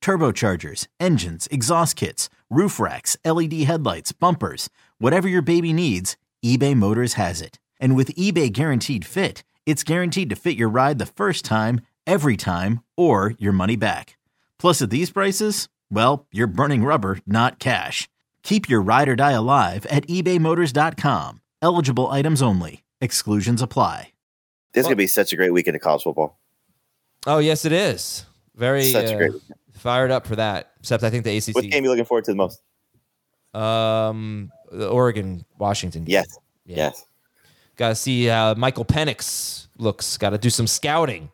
turbochargers, 0.00 0.86
engines, 0.98 1.48
exhaust 1.50 1.96
kits, 1.96 2.28
roof 2.48 2.80
racks, 2.80 3.16
LED 3.24 3.52
headlights, 3.64 4.12
bumpers, 4.12 4.70
whatever 4.98 5.28
your 5.28 5.42
baby 5.42 5.72
needs, 5.72 6.16
eBay 6.44 6.74
Motors 6.74 7.14
has 7.14 7.40
it. 7.40 7.58
And 7.78 7.96
with 7.96 8.14
eBay 8.14 8.52
Guaranteed 8.52 9.04
Fit, 9.04 9.42
it's 9.66 9.84
guaranteed 9.84 10.30
to 10.30 10.36
fit 10.36 10.56
your 10.56 10.68
ride 10.68 10.98
the 10.98 11.06
first 11.06 11.44
time, 11.44 11.80
every 12.06 12.36
time, 12.36 12.80
or 12.96 13.34
your 13.38 13.52
money 13.52 13.76
back. 13.76 14.16
Plus, 14.58 14.82
at 14.82 14.90
these 14.90 15.10
prices, 15.10 15.68
well, 15.90 16.26
you're 16.30 16.46
burning 16.46 16.84
rubber, 16.84 17.18
not 17.26 17.58
cash. 17.58 18.08
Keep 18.42 18.68
your 18.68 18.80
ride 18.80 19.08
or 19.08 19.16
die 19.16 19.32
alive 19.32 19.86
at 19.86 20.06
ebaymotors.com. 20.06 21.40
Eligible 21.62 22.08
items 22.08 22.42
only. 22.42 22.84
Exclusions 23.00 23.62
apply. 23.62 24.12
This 24.72 24.82
is 24.82 24.86
going 24.86 24.92
to 24.92 24.96
be 24.96 25.06
such 25.06 25.32
a 25.32 25.36
great 25.36 25.52
weekend 25.52 25.76
of 25.76 25.82
college 25.82 26.02
football. 26.02 26.38
Oh, 27.26 27.38
yes, 27.38 27.64
it 27.64 27.72
is. 27.72 28.24
Very 28.54 28.84
Such 28.84 29.10
a 29.10 29.14
uh, 29.14 29.18
great 29.18 29.32
weekend. 29.32 29.59
Fired 29.80 30.10
up 30.10 30.26
for 30.26 30.36
that. 30.36 30.72
Except 30.80 31.02
I 31.02 31.08
think 31.08 31.24
the 31.24 31.34
ACC. 31.34 31.54
What 31.54 31.64
game 31.64 31.82
are 31.82 31.84
you 31.84 31.90
looking 31.90 32.04
forward 32.04 32.24
to 32.24 32.32
the 32.32 32.36
most? 32.36 32.60
Um, 33.54 34.52
the 34.70 34.88
Oregon 34.88 35.44
Washington. 35.58 36.04
game. 36.04 36.12
Yes. 36.12 36.38
Yeah. 36.66 36.76
Yes. 36.76 37.06
Got 37.76 37.88
to 37.88 37.94
see 37.94 38.26
how 38.26 38.52
Michael 38.54 38.84
Penix 38.84 39.68
looks. 39.78 40.18
Got 40.18 40.30
to 40.30 40.38
do 40.38 40.50
some 40.50 40.66
scouting. 40.66 41.30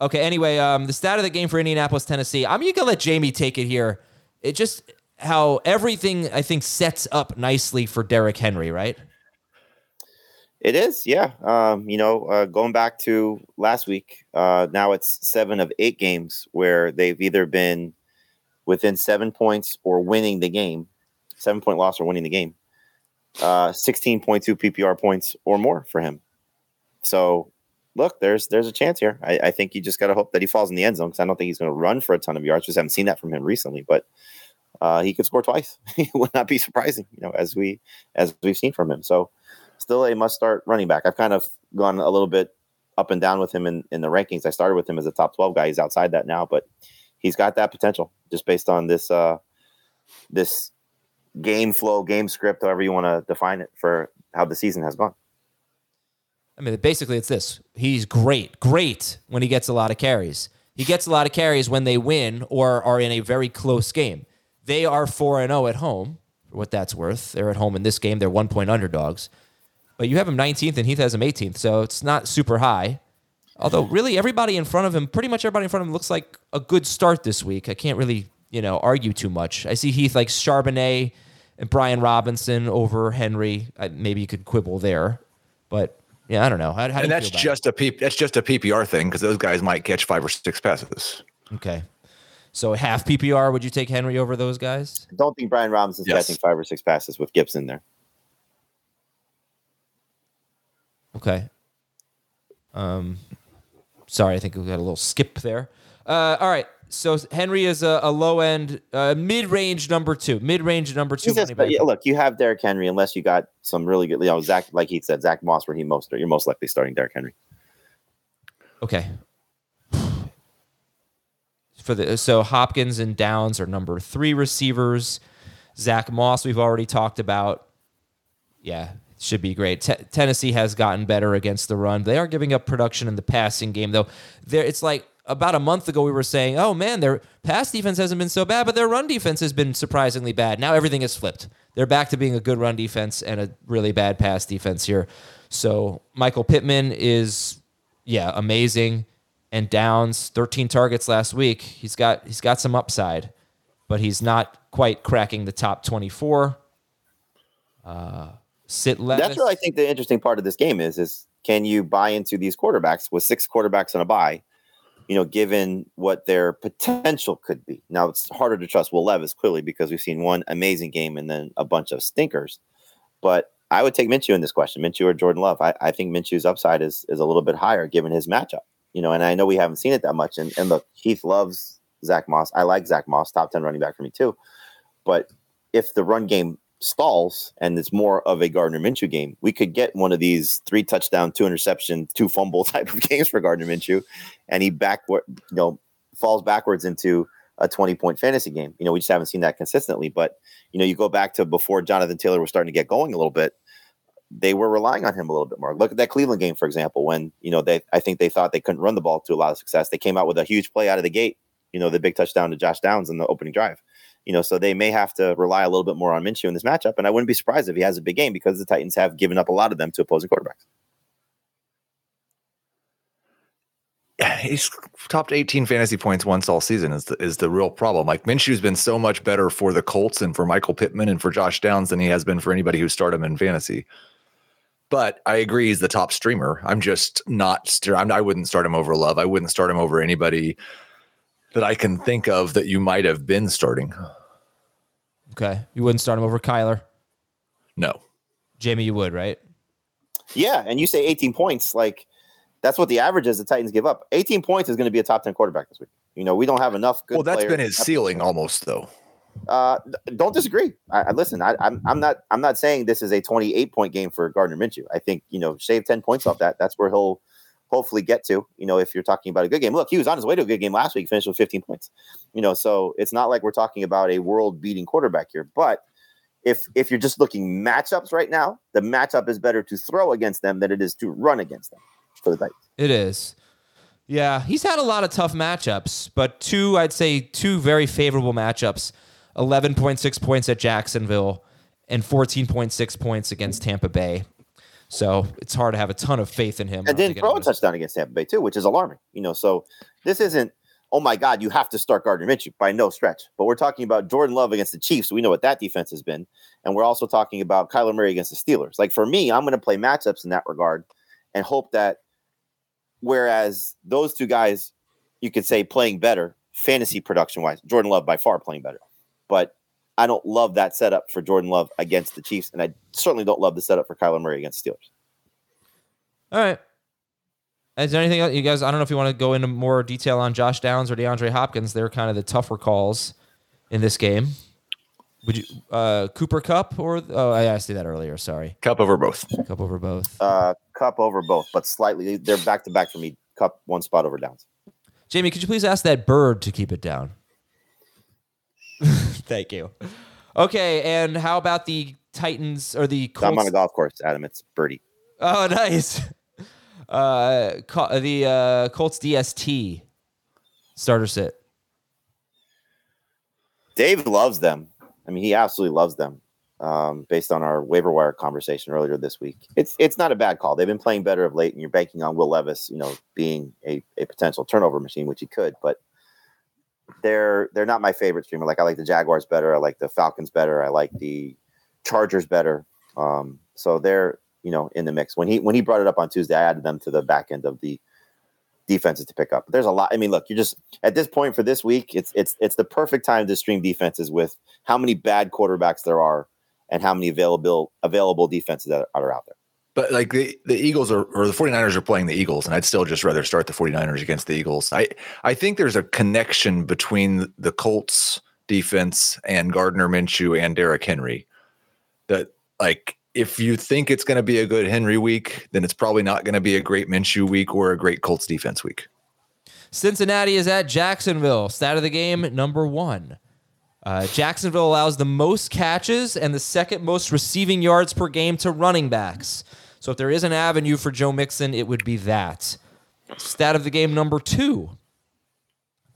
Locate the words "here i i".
28.98-29.50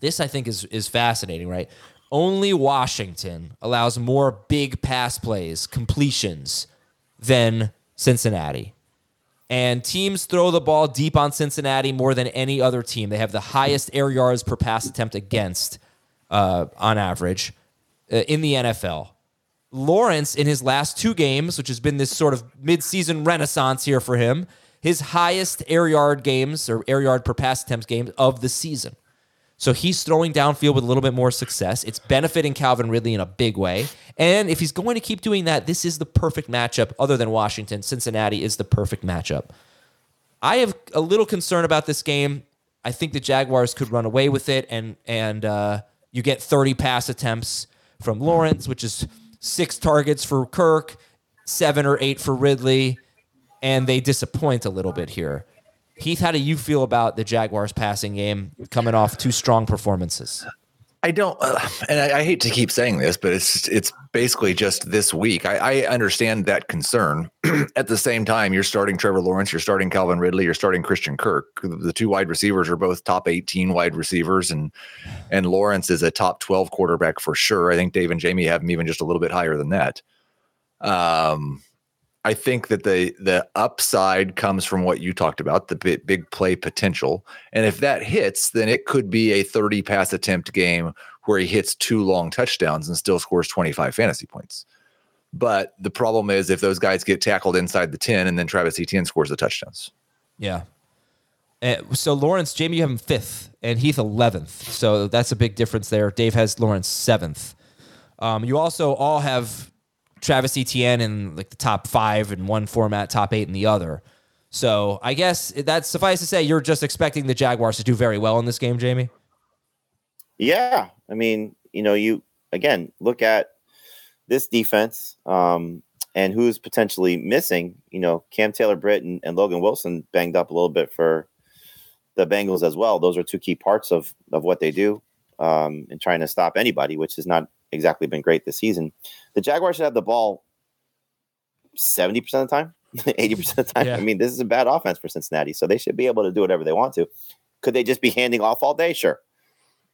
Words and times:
This 0.00 0.18
I 0.18 0.26
think 0.26 0.48
is 0.48 0.64
is 0.66 0.88
fascinating, 0.88 1.48
right? 1.48 1.70
Only 2.10 2.52
Washington 2.52 3.56
allows 3.62 3.98
more 3.98 4.40
big 4.48 4.82
pass 4.82 5.18
plays, 5.18 5.66
completions 5.66 6.66
than 7.18 7.72
Cincinnati. 7.96 8.74
And 9.48 9.84
teams 9.84 10.24
throw 10.24 10.50
the 10.50 10.60
ball 10.60 10.88
deep 10.88 11.16
on 11.16 11.32
Cincinnati 11.32 11.92
more 11.92 12.14
than 12.14 12.28
any 12.28 12.60
other 12.60 12.82
team. 12.82 13.10
They 13.10 13.18
have 13.18 13.32
the 13.32 13.40
highest 13.40 13.90
air 13.92 14.10
yards 14.10 14.42
per 14.42 14.56
pass 14.56 14.86
attempt 14.86 15.14
against 15.14 15.78
uh, 16.30 16.66
on 16.78 16.98
average 16.98 17.52
uh, 18.10 18.16
in 18.16 18.40
the 18.40 18.54
NFL. 18.54 19.10
Lawrence, 19.72 20.34
in 20.34 20.46
his 20.46 20.62
last 20.62 20.98
two 20.98 21.14
games, 21.14 21.56
which 21.56 21.68
has 21.68 21.80
been 21.80 21.96
this 21.96 22.14
sort 22.14 22.34
of 22.34 22.44
midseason 22.62 23.26
renaissance 23.26 23.84
here 23.84 24.00
for 24.00 24.16
him, 24.16 24.46
his 24.80 25.00
highest 25.00 25.62
air 25.66 25.88
yard 25.88 26.22
games 26.22 26.68
or 26.68 26.84
air 26.86 27.00
yard 27.00 27.24
per 27.24 27.32
pass 27.32 27.64
attempts 27.64 27.86
games 27.86 28.10
of 28.18 28.42
the 28.42 28.48
season. 28.48 28.96
So 29.56 29.72
he's 29.72 30.02
throwing 30.02 30.32
downfield 30.32 30.74
with 30.74 30.82
a 30.82 30.86
little 30.86 31.00
bit 31.00 31.14
more 31.14 31.30
success. 31.30 31.84
It's 31.84 32.00
benefiting 32.00 32.52
Calvin 32.52 32.90
Ridley 32.90 33.14
in 33.14 33.20
a 33.20 33.26
big 33.26 33.56
way. 33.56 33.86
And 34.18 34.50
if 34.50 34.58
he's 34.58 34.72
going 34.72 34.96
to 34.96 35.00
keep 35.00 35.20
doing 35.20 35.44
that, 35.44 35.66
this 35.66 35.84
is 35.84 35.98
the 35.98 36.04
perfect 36.04 36.50
matchup 36.50 36.92
other 36.98 37.16
than 37.16 37.30
Washington. 37.30 37.82
Cincinnati 37.82 38.42
is 38.42 38.56
the 38.56 38.64
perfect 38.64 39.06
matchup. 39.06 39.50
I 40.42 40.56
have 40.56 40.74
a 40.92 41.00
little 41.00 41.24
concern 41.24 41.64
about 41.64 41.86
this 41.86 42.02
game. 42.02 42.42
I 42.84 42.90
think 42.90 43.12
the 43.12 43.20
Jaguars 43.20 43.72
could 43.72 43.92
run 43.92 44.04
away 44.04 44.28
with 44.28 44.48
it 44.48 44.66
and 44.68 44.96
and 45.06 45.44
uh, 45.44 45.82
you 46.10 46.22
get 46.22 46.42
30 46.42 46.74
pass 46.74 47.08
attempts 47.08 47.68
from 48.02 48.18
Lawrence, 48.18 48.66
which 48.66 48.82
is 48.82 49.06
six 49.42 49.76
targets 49.76 50.24
for 50.24 50.46
Kirk, 50.46 50.96
seven 51.44 51.84
or 51.84 51.98
eight 52.00 52.18
for 52.18 52.34
Ridley, 52.34 52.98
and 53.60 53.86
they 53.86 54.00
disappoint 54.00 54.64
a 54.64 54.70
little 54.70 54.92
bit 54.92 55.10
here. 55.10 55.44
Heath, 55.96 56.20
how 56.20 56.32
do 56.32 56.38
you 56.38 56.56
feel 56.56 56.82
about 56.82 57.16
the 57.16 57.24
Jaguars 57.24 57.72
passing 57.72 58.14
game 58.14 58.52
coming 58.70 58.94
off 58.94 59.18
two 59.18 59.30
strong 59.30 59.66
performances? 59.66 60.46
I 61.04 61.10
don't, 61.10 61.36
uh, 61.40 61.58
and 61.88 61.98
I, 61.98 62.20
I, 62.20 62.22
hate 62.22 62.40
to 62.42 62.50
keep 62.50 62.70
saying 62.70 62.98
this, 62.98 63.16
but 63.16 63.32
it's 63.32 63.66
it's 63.66 63.92
basically 64.12 64.54
just 64.54 64.88
this 64.88 65.12
week. 65.12 65.44
I, 65.44 65.82
I 65.82 65.86
understand 65.86 66.46
that 66.46 66.68
concern. 66.68 67.28
At 67.76 67.88
the 67.88 67.98
same 67.98 68.24
time, 68.24 68.52
you're 68.52 68.62
starting 68.62 68.96
Trevor 68.96 69.20
Lawrence, 69.20 69.52
you're 69.52 69.58
starting 69.58 69.90
Calvin 69.90 70.20
Ridley, 70.20 70.44
you're 70.44 70.54
starting 70.54 70.80
Christian 70.80 71.16
Kirk. 71.16 71.60
The 71.62 71.92
two 71.92 72.08
wide 72.08 72.28
receivers 72.28 72.68
are 72.68 72.76
both 72.76 73.02
top 73.02 73.26
18 73.26 73.72
wide 73.72 73.96
receivers, 73.96 74.52
and 74.52 74.70
and 75.32 75.46
Lawrence 75.46 75.90
is 75.90 76.04
a 76.04 76.10
top 76.10 76.38
12 76.38 76.70
quarterback 76.70 77.18
for 77.18 77.34
sure. 77.34 77.72
I 77.72 77.76
think 77.76 77.92
Dave 77.92 78.12
and 78.12 78.20
Jamey 78.20 78.46
have 78.46 78.62
him 78.62 78.70
even 78.70 78.86
just 78.86 79.00
a 79.00 79.04
little 79.04 79.20
bit 79.20 79.32
higher 79.32 79.56
than 79.56 79.70
that. 79.70 80.02
Um, 80.80 81.64
I 82.24 82.34
think 82.34 82.68
that 82.68 82.84
the 82.84 83.14
the 83.18 83.46
upside 83.56 84.36
comes 84.36 84.64
from 84.64 84.84
what 84.84 85.00
you 85.00 85.12
talked 85.12 85.40
about, 85.40 85.68
the 85.68 85.76
big, 85.76 86.06
big 86.06 86.30
play 86.30 86.54
potential. 86.54 87.26
And 87.52 87.66
if 87.66 87.78
that 87.78 88.02
hits, 88.02 88.50
then 88.50 88.68
it 88.68 88.86
could 88.86 89.10
be 89.10 89.32
a 89.32 89.42
30 89.42 89.82
pass 89.82 90.12
attempt 90.12 90.52
game 90.52 90.92
where 91.24 91.38
he 91.38 91.46
hits 91.46 91.74
two 91.74 92.02
long 92.04 92.30
touchdowns 92.30 92.88
and 92.88 92.96
still 92.96 93.18
scores 93.18 93.48
25 93.48 93.94
fantasy 93.94 94.26
points. 94.26 94.66
But 95.32 95.74
the 95.80 95.90
problem 95.90 96.30
is 96.30 96.50
if 96.50 96.60
those 96.60 96.78
guys 96.78 97.04
get 97.04 97.20
tackled 97.20 97.56
inside 97.56 97.90
the 97.90 97.98
10 97.98 98.26
and 98.26 98.38
then 98.38 98.46
Travis 98.46 98.78
Etienne 98.78 99.04
scores 99.04 99.30
the 99.30 99.36
touchdowns. 99.36 99.90
Yeah. 100.38 100.62
Uh, 101.62 101.76
so 101.92 102.12
Lawrence, 102.12 102.54
Jamey, 102.54 102.74
you 102.74 102.82
have 102.82 102.90
him 102.90 102.98
fifth 102.98 103.50
and 103.62 103.78
Heath 103.78 103.96
11th. 103.96 104.48
So 104.48 105.06
that's 105.06 105.32
a 105.32 105.36
big 105.36 105.54
difference 105.54 105.88
there. 105.88 106.10
Dave 106.10 106.34
has 106.34 106.60
Lawrence 106.60 106.88
seventh. 106.88 107.54
Um, 108.18 108.44
you 108.44 108.58
also 108.58 108.94
all 108.94 109.20
have 109.20 109.71
Travis 110.22 110.56
Etienne 110.56 111.00
in 111.00 111.36
like 111.36 111.50
the 111.50 111.56
top 111.56 111.86
five 111.86 112.32
in 112.32 112.46
one 112.46 112.66
format, 112.66 113.10
top 113.10 113.34
eight 113.34 113.48
in 113.48 113.52
the 113.52 113.66
other. 113.66 114.02
So 114.50 114.98
I 115.02 115.14
guess 115.14 115.50
that's 115.50 115.88
suffice 115.88 116.20
to 116.20 116.26
say, 116.26 116.42
you're 116.42 116.60
just 116.60 116.82
expecting 116.82 117.26
the 117.26 117.34
Jaguars 117.34 117.76
to 117.78 117.84
do 117.84 117.94
very 117.94 118.18
well 118.18 118.38
in 118.38 118.44
this 118.44 118.58
game, 118.58 118.78
Jamey. 118.78 119.10
Yeah, 120.38 120.88
I 121.10 121.14
mean, 121.14 121.54
you 121.72 121.82
know, 121.82 121.94
you 121.94 122.22
again 122.52 122.92
look 123.00 123.20
at 123.20 123.48
this 124.28 124.48
defense 124.48 125.16
um, 125.26 125.82
and 126.14 126.32
who's 126.32 126.58
potentially 126.58 127.16
missing. 127.16 127.74
You 127.90 128.00
know, 128.00 128.24
Cam 128.30 128.52
Taylor 128.52 128.76
Britt 128.76 129.02
and, 129.02 129.20
and 129.24 129.36
Logan 129.36 129.60
Wilson 129.60 130.06
banged 130.12 130.36
up 130.36 130.50
a 130.50 130.54
little 130.54 130.68
bit 130.68 130.92
for 130.92 131.28
the 132.14 132.26
Bengals 132.26 132.62
as 132.62 132.76
well. 132.76 132.98
Those 132.98 133.16
are 133.16 133.22
two 133.22 133.38
key 133.38 133.54
parts 133.54 133.90
of 133.90 134.14
of 134.32 134.44
what 134.44 134.60
they 134.60 134.70
do 134.70 135.02
um, 135.38 135.86
in 135.90 135.98
trying 135.98 136.20
to 136.20 136.28
stop 136.28 136.56
anybody, 136.56 136.96
which 136.96 137.16
has 137.16 137.26
not 137.26 137.48
exactly 137.72 138.06
been 138.06 138.20
great 138.20 138.44
this 138.44 138.58
season. 138.58 138.92
The 139.34 139.40
Jaguars 139.40 139.76
should 139.76 139.84
have 139.84 139.94
the 139.94 140.02
ball 140.02 140.44
70% 141.76 142.18
of 142.34 142.40
the 142.40 142.46
time, 142.46 142.74
80% 142.96 143.58
of 143.58 143.66
the 143.66 143.72
time. 143.72 143.86
Yeah. 143.86 143.96
I 143.96 144.00
mean, 144.00 144.18
this 144.18 144.32
is 144.32 144.40
a 144.40 144.44
bad 144.44 144.66
offense 144.66 144.98
for 144.98 145.08
Cincinnati, 145.08 145.52
so 145.52 145.66
they 145.66 145.78
should 145.78 145.96
be 145.96 146.06
able 146.06 146.22
to 146.22 146.32
do 146.32 146.40
whatever 146.40 146.64
they 146.64 146.72
want 146.72 146.94
to. 146.94 147.08
Could 147.62 147.74
they 147.74 147.84
just 147.84 148.00
be 148.00 148.10
handing 148.10 148.40
off 148.40 148.62
all 148.62 148.74
day? 148.74 148.92
Sure. 148.92 149.20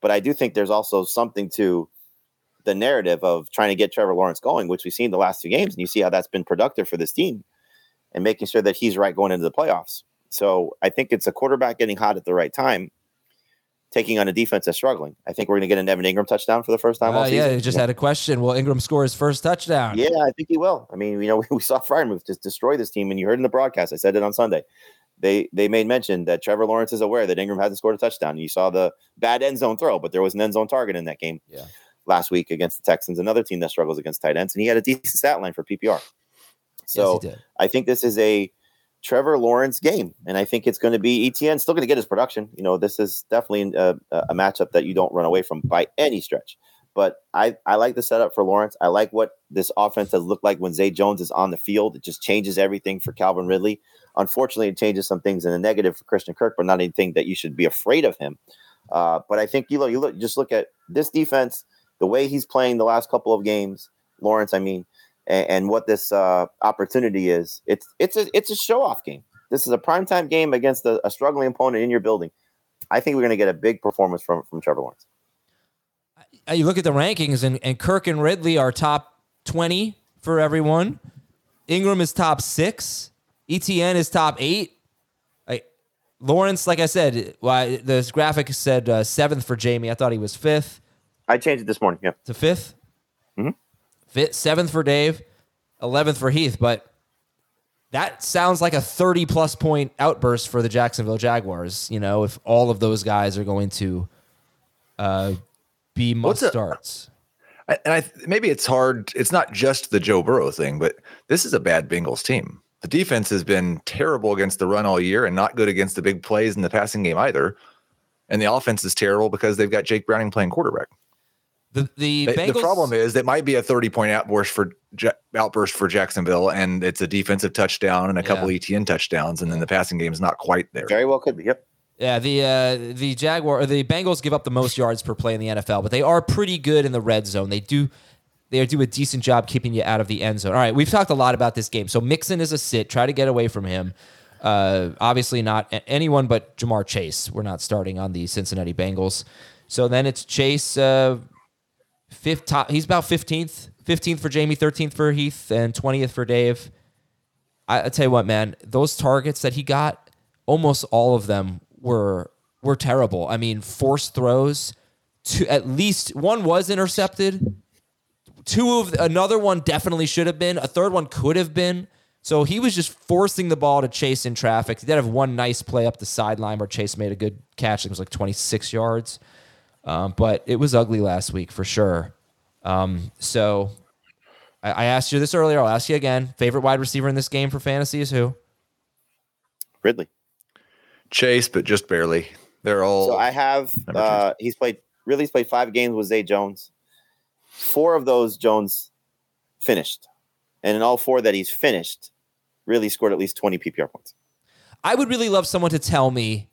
But 0.01 0.11
I 0.11 0.20
do 0.20 0.32
think 0.32 0.55
there's 0.55 0.70
also 0.70 1.05
something 1.05 1.51
to 1.51 1.89
the 2.64 2.74
narrative 2.74 3.22
of 3.22 3.51
trying 3.51 3.70
to 3.70 3.74
get 3.74 3.93
Trevor 3.93 4.14
Lawrence 4.14 4.41
going, 4.41 4.68
which 4.68 4.84
we've 4.84 4.93
seen 4.93 5.11
the 5.11 5.18
last 5.18 5.43
two 5.43 5.49
games, 5.49 5.74
and 5.74 5.80
you 5.80 5.86
see 5.86 6.01
how 6.01 6.11
that's 6.11 6.28
been 6.28 6.45
productive 6.45 6.89
for 6.89 6.97
this 6.97 7.12
team 7.12 7.45
and 8.12 8.24
making 8.24 8.47
sure 8.47 8.62
that 8.62 8.76
he's 8.76 8.97
right 8.97 9.14
going 9.14 9.32
into 9.32 9.43
the 9.43 9.51
playoffs. 9.51 10.03
So 10.30 10.76
I 10.82 10.89
think 10.89 11.09
it's 11.11 11.26
a 11.26 11.32
quarterback 11.32 11.78
getting 11.78 11.97
hot 11.97 12.16
at 12.16 12.24
the 12.24 12.34
right 12.34 12.53
time 12.53 12.91
taking 13.91 14.18
on 14.18 14.28
a 14.28 14.32
defense 14.32 14.66
that's 14.66 14.76
struggling. 14.76 15.16
I 15.26 15.32
think 15.32 15.49
we're 15.49 15.55
going 15.55 15.62
to 15.62 15.66
get 15.68 15.78
an 15.78 15.89
Evan 15.89 16.05
Engram 16.05 16.26
touchdown 16.26 16.62
for 16.62 16.72
the 16.72 16.78
first 16.78 17.01
time. 17.01 17.14
Uh, 17.14 17.26
yeah, 17.26 17.51
he 17.51 17.61
just 17.61 17.76
yeah. 17.76 17.82
had 17.82 17.91
a 17.91 17.95
question. 17.95 18.41
Will 18.41 18.53
Engram 18.53 18.80
score 18.80 19.03
his 19.03 19.14
first 19.14 19.43
touchdown? 19.43 19.97
Yeah, 19.97 20.09
I 20.09 20.30
think 20.32 20.49
he 20.49 20.59
will. 20.59 20.89
I 20.93 20.97
mean, 20.97 21.20
you 21.22 21.28
know, 21.28 21.43
we 21.51 21.61
saw 21.61 21.80
Freiermuth 21.80 22.26
just 22.26 22.43
destroy 22.43 22.76
this 22.76 22.91
team, 22.91 23.11
and 23.11 23.18
you 23.18 23.26
heard 23.26 23.39
in 23.39 23.43
the 23.43 23.49
broadcast. 23.49 23.93
I 23.93 23.97
said 23.97 24.16
it 24.16 24.22
on 24.22 24.32
Sunday. 24.32 24.62
They 25.20 25.49
they 25.53 25.68
made 25.68 25.86
mention 25.86 26.26
that 26.26 26.43
Trevor 26.43 26.66
Lawrence 26.66 26.93
is 26.93 27.01
aware 27.01 27.26
that 27.26 27.39
Engram 27.39 27.61
hasn't 27.61 27.78
scored 27.78 27.95
a 27.95 27.99
touchdown. 27.99 28.39
You 28.39 28.49
saw 28.49 28.70
the 28.70 28.93
bad 29.16 29.43
end 29.43 29.59
zone 29.59 29.76
throw, 29.76 29.99
but 29.99 30.12
there 30.12 30.22
was 30.22 30.34
an 30.34 30.41
end 30.41 30.53
zone 30.53 30.68
target 30.68 30.95
in 30.95 31.07
that 31.07 31.18
game 31.18 31.41
yeah. 31.49 31.64
last 32.07 32.30
week 32.30 32.51
against 32.51 32.76
the 32.76 32.84
Texans, 32.84 33.18
another 33.18 33.43
team 33.43 33.59
that 33.61 33.70
struggles 33.70 33.99
against 33.99 34.22
tight 34.22 34.36
ends, 34.36 34.55
and 34.55 34.62
he 34.62 34.68
had 34.68 34.76
a 34.76 34.82
decent 34.82 35.07
stat 35.07 35.41
line 35.41 35.53
for 35.53 35.64
PPR. 35.64 36.01
So 36.86 37.18
yes, 37.22 37.36
I 37.59 37.66
think 37.66 37.86
this 37.86 38.05
is 38.05 38.16
a 38.18 38.53
Trevor 39.09 39.38
Lawrence 39.38 39.80
game. 39.80 40.14
And 40.26 40.36
I 40.36 40.44
think 40.44 40.66
it's 40.66 40.76
going 40.76 40.92
to 40.92 40.98
be 40.98 41.26
Etienne 41.26 41.59
still 41.59 41.72
going 41.72 41.82
to 41.82 41.86
get 41.86 41.96
his 41.96 42.04
production. 42.04 42.50
You 42.54 42.62
know, 42.62 42.76
this 42.76 43.00
is 43.00 43.24
definitely 43.30 43.72
a, 43.74 43.96
a, 44.12 44.34
matchup 44.34 44.72
that 44.72 44.84
you 44.84 44.92
don't 44.92 45.12
run 45.14 45.24
away 45.24 45.40
from 45.40 45.62
by 45.64 45.86
any 45.96 46.20
stretch. 46.20 46.59
But 46.94 47.16
I, 47.32 47.56
I 47.64 47.76
like 47.76 47.94
the 47.94 48.02
setup 48.02 48.34
for 48.34 48.44
Lawrence. 48.44 48.76
I 48.82 48.88
like 48.88 49.11
what 49.11 49.30
this 49.50 49.72
offense 49.78 50.12
has 50.12 50.24
looked 50.24 50.44
like 50.44 50.59
when 50.59 50.74
Zay 50.74 50.90
Jones 50.90 51.22
is 51.22 51.30
on 51.30 51.50
the 51.50 51.56
field. 51.56 51.96
It 51.96 52.04
just 52.04 52.20
changes 52.20 52.59
everything 52.59 53.00
for 53.00 53.12
Calvin 53.12 53.46
Ridley. 53.46 53.80
Unfortunately, 54.14 54.68
it 54.68 54.76
changes 54.76 55.06
some 55.09 55.22
things 55.22 55.46
in 55.46 55.52
the 55.52 55.59
negative 55.59 55.96
for 55.96 56.04
Christian 56.04 56.34
Kirk, 56.34 56.52
but 56.59 56.66
not 56.66 56.74
anything 56.74 57.14
that 57.14 57.24
you 57.24 57.34
should 57.34 57.56
be 57.56 57.64
afraid 57.64 58.04
of 58.04 58.14
him. 58.18 58.38
Uh, 58.92 59.20
but 59.26 59.38
I 59.38 59.46
think 59.46 59.68
you 59.70 59.78
look, 59.78 59.90
you 59.90 60.00
look, 60.00 60.18
just 60.18 60.36
look 60.36 60.52
at 60.52 60.66
this 60.86 61.09
defense, 61.09 61.64
the 61.98 62.06
way 62.06 62.28
he's 62.28 62.44
playing 62.44 62.76
the 62.76 62.84
last 62.84 63.09
couple 63.09 63.32
of 63.32 63.42
games. 63.42 63.88
Lawrence, 64.20 64.52
I 64.52 64.59
mean, 64.59 64.84
and, 65.28 65.48
and 65.48 65.68
what 65.68 65.86
this 65.86 66.10
uh, 66.10 66.46
opportunity 66.62 67.30
is. 67.30 67.62
It's 67.66 67.86
it's 68.00 68.16
a 68.16 68.26
it's 68.34 68.50
a 68.50 68.56
show 68.56 68.82
off 68.82 69.04
game. 69.04 69.22
This 69.50 69.66
is 69.66 69.72
a 69.72 69.78
primetime 69.78 70.28
game 70.28 70.52
against 70.52 70.84
a, 70.84 71.00
a 71.06 71.10
struggling 71.10 71.46
opponent 71.48 71.84
in 71.84 71.90
your 71.90 72.00
building. 72.00 72.30
I 72.90 73.00
think 73.00 73.14
we're 73.14 73.22
going 73.22 73.30
to 73.30 73.36
get 73.36 73.48
a 73.48 73.54
big 73.54 73.80
performance 73.80 74.22
from 74.22 74.42
from 74.50 74.60
Trevor 74.60 74.80
Lawrence. 74.80 75.06
You 76.52 76.64
look 76.66 76.78
at 76.78 76.84
the 76.84 76.92
rankings, 76.92 77.44
and, 77.44 77.58
and 77.62 77.78
Kirk 77.78 78.06
and 78.06 78.20
Ridley 78.20 78.58
are 78.58 78.72
top 78.72 79.14
twenty 79.44 79.96
for 80.20 80.40
everyone. 80.40 80.98
Engram 81.68 82.00
is 82.00 82.12
top 82.12 82.40
six. 82.40 83.10
Etienne 83.48 83.96
is 83.96 84.10
top 84.10 84.36
eight. 84.40 84.72
Lawrence, 86.20 86.66
like 86.66 86.80
I 86.80 86.86
said, 86.86 87.36
why 87.38 87.76
this 87.76 88.10
graphic 88.10 88.52
said 88.52 88.88
uh, 88.88 89.04
seventh 89.04 89.46
for 89.46 89.56
Jamey. 89.56 89.88
I 89.88 89.94
thought 89.94 90.10
he 90.10 90.18
was 90.18 90.34
fifth 90.34 90.80
I 91.28 91.38
changed 91.38 91.62
it 91.62 91.66
this 91.66 91.80
morning. 91.80 92.00
Yeah. 92.02 92.12
to 92.24 92.32
5th 92.32 92.74
Mhm. 92.74 92.74
Fifth, 94.09 94.34
seventh 94.34 94.70
for 94.70 94.82
Dave, 94.82 95.22
eleventh 95.80 96.18
for 96.18 96.30
Heath. 96.30 96.59
But 96.59 96.84
that 97.90 98.22
sounds 98.22 98.61
like 98.61 98.74
a 98.74 98.80
thirty 98.80 99.26
plus 99.26 99.54
point 99.54 99.92
outburst 99.98 100.48
for 100.48 100.62
the 100.62 100.68
Jacksonville 100.68 101.18
Jaguars. 101.18 101.88
You 101.90 102.00
know, 102.00 102.24
if 102.24 102.38
all 102.44 102.70
of 102.70 102.80
those 102.80 103.02
guys 103.02 103.38
are 103.38 103.44
going 103.44 103.70
to 103.70 104.09
uh, 104.98 105.34
be 105.94 106.14
must 106.14 106.42
a- 106.42 106.48
starts. 106.48 107.11
And 107.68 107.92
I 107.92 108.04
maybe 108.26 108.48
it's 108.48 108.64
hard. 108.64 109.12
It's 109.14 109.30
not 109.30 109.52
just 109.52 109.90
the 109.90 110.00
Joe 110.00 110.22
Burrow 110.22 110.50
thing, 110.50 110.78
but 110.78 110.96
this 111.28 111.44
is 111.44 111.52
a 111.52 111.61
bad 111.61 111.88
Bengals 111.88 112.22
team. 112.22 112.62
The 112.80 112.88
defense 112.88 113.28
has 113.30 113.44
been 113.44 113.82
terrible 113.84 114.32
against 114.32 114.59
the 114.59 114.66
run 114.66 114.86
all 114.86 115.00
year 115.00 115.26
and 115.26 115.36
not 115.36 115.56
good 115.56 115.68
against 115.68 115.96
the 115.96 116.02
big 116.02 116.22
plays 116.22 116.56
in 116.56 116.62
the 116.62 116.70
passing 116.70 117.02
game 117.02 117.18
either. 117.18 117.56
And 118.30 118.40
the 118.40 118.50
offense 118.50 118.84
is 118.84 118.94
terrible 118.94 119.28
because 119.28 119.56
they've 119.56 119.70
got 119.70 119.84
Jake 119.84 120.06
Browning 120.06 120.30
playing 120.30 120.50
quarterback. 120.50 120.88
The 121.72 121.82
the, 121.96 122.26
The, 122.26 122.32
Bengals, 122.32 122.54
the 122.54 122.60
problem 122.60 122.92
is 122.92 123.14
it 123.14 123.26
might 123.26 123.44
be 123.44 123.54
a 123.56 123.62
30 123.62 123.90
point 123.90 124.10
outburst 124.10 124.50
for 124.52 124.72
outburst 125.36 125.74
for 125.74 125.86
Jacksonville, 125.86 126.50
and 126.50 126.82
it's 126.82 127.00
a 127.00 127.06
defensive 127.06 127.52
touchdown 127.52 128.08
and 128.08 128.18
a 128.18 128.22
couple 128.22 128.50
Yeah. 128.50 128.56
Etienne 128.56 128.84
touchdowns, 128.84 129.42
and 129.42 129.52
then 129.52 129.60
the 129.60 129.66
passing 129.66 129.98
game 129.98 130.12
is 130.12 130.20
not 130.20 130.38
quite 130.38 130.72
there. 130.72 130.86
Very 130.86 131.04
well 131.04 131.18
could 131.18 131.36
be. 131.36 131.44
Yep. 131.44 131.64
Yeah, 131.98 132.18
the 132.20 132.42
uh, 132.42 132.94
the 132.96 133.14
Jaguar 133.14 133.60
or 133.60 133.66
the 133.66 133.82
Bengals 133.84 134.22
give 134.22 134.32
up 134.32 134.44
the 134.44 134.50
most 134.50 134.78
yards 134.78 135.02
per 135.02 135.14
play 135.14 135.34
in 135.34 135.40
the 135.40 135.48
NFL, 135.48 135.82
but 135.82 135.90
they 135.90 136.02
are 136.02 136.22
pretty 136.22 136.56
good 136.56 136.84
in 136.84 136.92
the 136.92 137.00
red 137.00 137.26
zone. 137.26 137.50
They 137.50 137.60
do 137.60 137.90
they 138.50 138.64
do 138.66 138.80
a 138.80 138.86
decent 138.86 139.22
job 139.22 139.46
keeping 139.46 139.74
you 139.74 139.82
out 139.82 140.00
of 140.00 140.06
the 140.06 140.22
end 140.22 140.40
zone. 140.40 140.52
All 140.52 140.58
right, 140.58 140.74
we've 140.74 140.88
talked 140.88 141.10
a 141.10 141.14
lot 141.14 141.34
about 141.34 141.54
this 141.54 141.68
game. 141.68 141.88
So 141.88 142.00
Mixon 142.00 142.40
is 142.40 142.52
a 142.52 142.58
sit. 142.58 142.88
Try 142.88 143.06
to 143.06 143.12
get 143.12 143.28
away 143.28 143.48
from 143.48 143.64
him. 143.64 143.94
Uh, 144.40 144.90
obviously 145.00 145.42
not 145.42 145.66
anyone 145.88 146.28
but 146.28 146.56
Ja'Marr 146.56 146.86
Chase. 146.86 147.30
We're 147.30 147.42
not 147.42 147.60
starting 147.60 147.98
on 147.98 148.12
the 148.12 148.26
Cincinnati 148.28 148.72
Bengals. 148.72 149.24
So 149.66 149.88
then 149.88 150.06
it's 150.06 150.24
Chase. 150.24 150.78
Uh, 150.78 151.18
fifth 152.11 152.46
top. 152.46 152.70
He's 152.70 152.84
about 152.84 153.04
fifteenth. 153.04 153.70
Fifteenth 153.84 154.20
for 154.20 154.28
Jamey. 154.28 154.56
Thirteenth 154.56 154.94
for 154.94 155.12
Heath, 155.12 155.50
and 155.50 155.74
twentieth 155.74 156.12
for 156.12 156.24
Dave. 156.24 156.70
I, 157.66 157.84
I 157.84 157.88
tell 157.88 158.06
you 158.06 158.11
what, 158.11 158.26
man, 158.26 158.56
those 158.64 158.96
targets 158.96 159.42
that 159.42 159.54
he 159.54 159.62
got, 159.62 160.11
almost 160.46 160.84
all 160.90 161.14
of 161.14 161.26
them 161.26 161.61
were 161.80 162.30
were 162.62 162.76
terrible. 162.76 163.28
I 163.28 163.36
mean, 163.36 163.61
forced 163.61 164.14
throws. 164.14 164.74
To 165.24 165.46
at 165.46 165.68
least 165.68 166.16
one 166.16 166.42
was 166.42 166.70
intercepted. 166.70 167.54
Two 168.44 168.78
of 168.78 168.94
another 168.94 169.38
one 169.38 169.61
definitely 169.61 170.06
should 170.06 170.26
have 170.26 170.38
been. 170.38 170.56
A 170.56 170.66
third 170.66 170.92
one 170.92 171.06
could 171.06 171.36
have 171.36 171.52
been. 171.52 171.86
So 172.22 172.44
he 172.44 172.61
was 172.61 172.74
just 172.74 172.90
forcing 172.90 173.48
the 173.48 173.56
ball 173.56 173.82
to 173.82 173.88
Chase 173.88 174.26
in 174.26 174.34
traffic. 174.34 174.80
He 174.80 174.86
did 174.86 174.96
have 174.96 175.06
one 175.06 175.36
nice 175.36 175.62
play 175.62 175.86
up 175.86 175.98
the 175.98 176.06
sideline 176.06 176.59
where 176.59 176.66
Chase 176.66 176.96
made 176.96 177.12
a 177.12 177.16
good 177.16 177.38
catch. 177.56 177.84
It 177.84 177.90
was 177.90 177.98
like 177.98 178.11
26 178.11 178.72
yards. 178.72 179.18
Um, 179.89 180.12
but 180.16 180.43
it 180.45 180.57
was 180.57 180.74
ugly 180.74 181.01
last 181.01 181.32
week 181.32 181.51
for 181.51 181.64
sure. 181.64 182.14
Um, 182.62 183.11
so 183.18 183.70
I, 184.62 184.70
I 184.72 184.84
asked 184.84 185.12
you 185.12 185.18
this 185.18 185.34
earlier. 185.34 185.61
I'll 185.61 185.68
ask 185.68 185.89
you 185.89 185.97
again. 185.97 186.34
Favorite 186.36 186.61
wide 186.61 186.78
receiver 186.78 187.09
in 187.09 187.14
this 187.14 187.30
game 187.30 187.49
for 187.49 187.59
fantasy 187.59 188.01
is 188.01 188.11
who? 188.11 188.34
Ridley. 189.82 190.09
Chase, 191.11 191.49
but 191.49 191.64
just 191.64 191.89
barely. 191.89 192.28
They're 192.64 192.84
all. 192.84 193.09
So 193.09 193.16
I 193.16 193.30
have. 193.30 193.72
Uh, 193.89 194.34
he's 194.39 194.55
played. 194.55 194.76
Ridley's 195.07 195.30
played 195.30 195.47
five 195.47 195.72
games 195.72 195.95
with 195.95 196.07
Zay 196.07 196.22
Jones. 196.22 196.70
Four 197.47 197.95
of 197.95 198.05
those 198.05 198.36
Jones 198.36 198.91
finished, 199.59 200.07
and 200.62 200.76
in 200.76 200.82
all 200.82 200.99
four 200.99 201.22
that 201.22 201.34
he's 201.34 201.49
finished, 201.49 202.11
really 202.66 202.91
scored 202.91 203.12
at 203.12 203.18
least 203.18 203.39
twenty 203.39 203.57
PPR 203.57 203.91
points. 203.91 204.12
I 204.84 204.95
would 204.95 205.09
really 205.09 205.30
love 205.30 205.47
someone 205.47 205.70
to 205.70 205.78
tell 205.78 206.11
me 206.11 206.49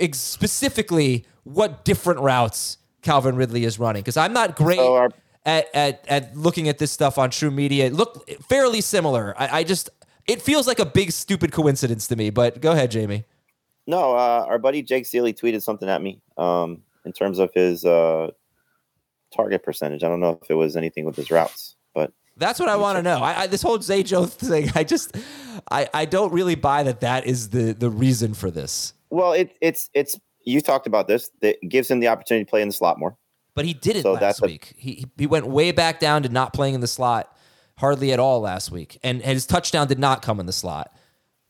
ex- 0.00 0.18
specifically 0.18 1.24
what 1.48 1.84
different 1.84 2.20
routes 2.20 2.78
Calvin 3.02 3.36
Ridley 3.36 3.64
is 3.64 3.78
running 3.78 4.02
because 4.02 4.16
I'm 4.16 4.32
not 4.32 4.56
great 4.56 4.78
So 4.78 4.94
our- 4.94 5.10
at, 5.46 5.66
at 5.74 6.04
at 6.08 6.36
looking 6.36 6.68
at 6.68 6.78
this 6.78 6.90
stuff 6.90 7.16
on 7.16 7.30
TruMedia. 7.30 7.86
It 7.86 7.94
looked 7.94 8.30
fairly 8.44 8.80
similar. 8.80 9.34
I, 9.38 9.60
I 9.60 9.64
just 9.64 9.88
it 10.26 10.42
feels 10.42 10.66
like 10.66 10.78
a 10.78 10.84
big 10.86 11.10
stupid 11.12 11.52
coincidence 11.52 12.06
to 12.08 12.16
me. 12.16 12.28
But 12.30 12.60
go 12.60 12.72
ahead, 12.72 12.90
Jamey. 12.92 13.24
No, 13.86 14.10
uh, 14.14 14.44
our 14.46 14.58
buddy 14.58 14.82
Jake 14.82 15.06
Seeley 15.06 15.32
tweeted 15.32 15.62
something 15.62 15.88
at 15.88 16.02
me 16.02 16.20
um, 16.36 16.82
in 17.06 17.12
terms 17.12 17.38
of 17.38 17.50
his 17.54 17.84
uh, 17.86 18.30
target 19.34 19.62
percentage. 19.62 20.04
I 20.04 20.08
don't 20.08 20.20
know 20.20 20.38
if 20.42 20.50
it 20.50 20.54
was 20.54 20.76
anything 20.76 21.06
with 21.06 21.16
his 21.16 21.30
routes, 21.30 21.76
but 21.94 22.12
That's 22.36 22.60
what 22.60 22.68
I 22.68 22.76
want 22.76 22.96
to 22.98 23.02
know. 23.02 23.18
I, 23.18 23.42
I, 23.42 23.46
this 23.46 23.62
whole 23.62 23.80
Zay 23.80 24.02
Jones 24.02 24.34
thing, 24.50 24.70
I 24.74 24.84
just 24.84 25.16
I, 25.70 25.88
I 25.94 26.04
don't 26.04 26.32
really 26.32 26.56
buy 26.56 26.82
that 26.82 27.00
that 27.00 27.26
is 27.26 27.48
the 27.50 27.72
the 27.72 27.88
reason 27.88 28.34
for 28.34 28.50
this. 28.50 28.92
well, 29.08 29.32
it, 29.32 29.56
it's 29.62 29.88
it's 29.94 30.18
you 30.44 30.60
talked 30.60 30.86
about 30.86 31.08
this. 31.08 31.30
That 31.40 31.56
gives 31.68 31.90
him 31.90 32.00
the 32.00 32.08
opportunity 32.08 32.44
to 32.44 32.50
play 32.50 32.62
in 32.62 32.68
the 32.68 32.74
slot 32.74 32.98
more. 32.98 33.16
But 33.54 33.64
he 33.64 33.74
didn't 33.74 34.02
So 34.02 34.12
last 34.12 34.20
that's 34.20 34.42
a- 34.42 34.46
week. 34.46 34.72
He 34.76 35.04
he 35.16 35.26
went 35.26 35.46
way 35.46 35.72
back 35.72 35.98
down 36.00 36.22
to 36.22 36.28
not 36.28 36.52
playing 36.52 36.74
in 36.74 36.80
the 36.80 36.86
slot 36.86 37.34
hardly 37.76 38.12
at 38.12 38.18
all 38.20 38.40
last 38.40 38.70
week, 38.70 38.98
and, 39.02 39.20
and 39.22 39.32
his 39.32 39.46
touchdown 39.46 39.86
did 39.86 39.98
not 39.98 40.22
come 40.22 40.40
in 40.40 40.46
the 40.46 40.52
slot. 40.52 40.92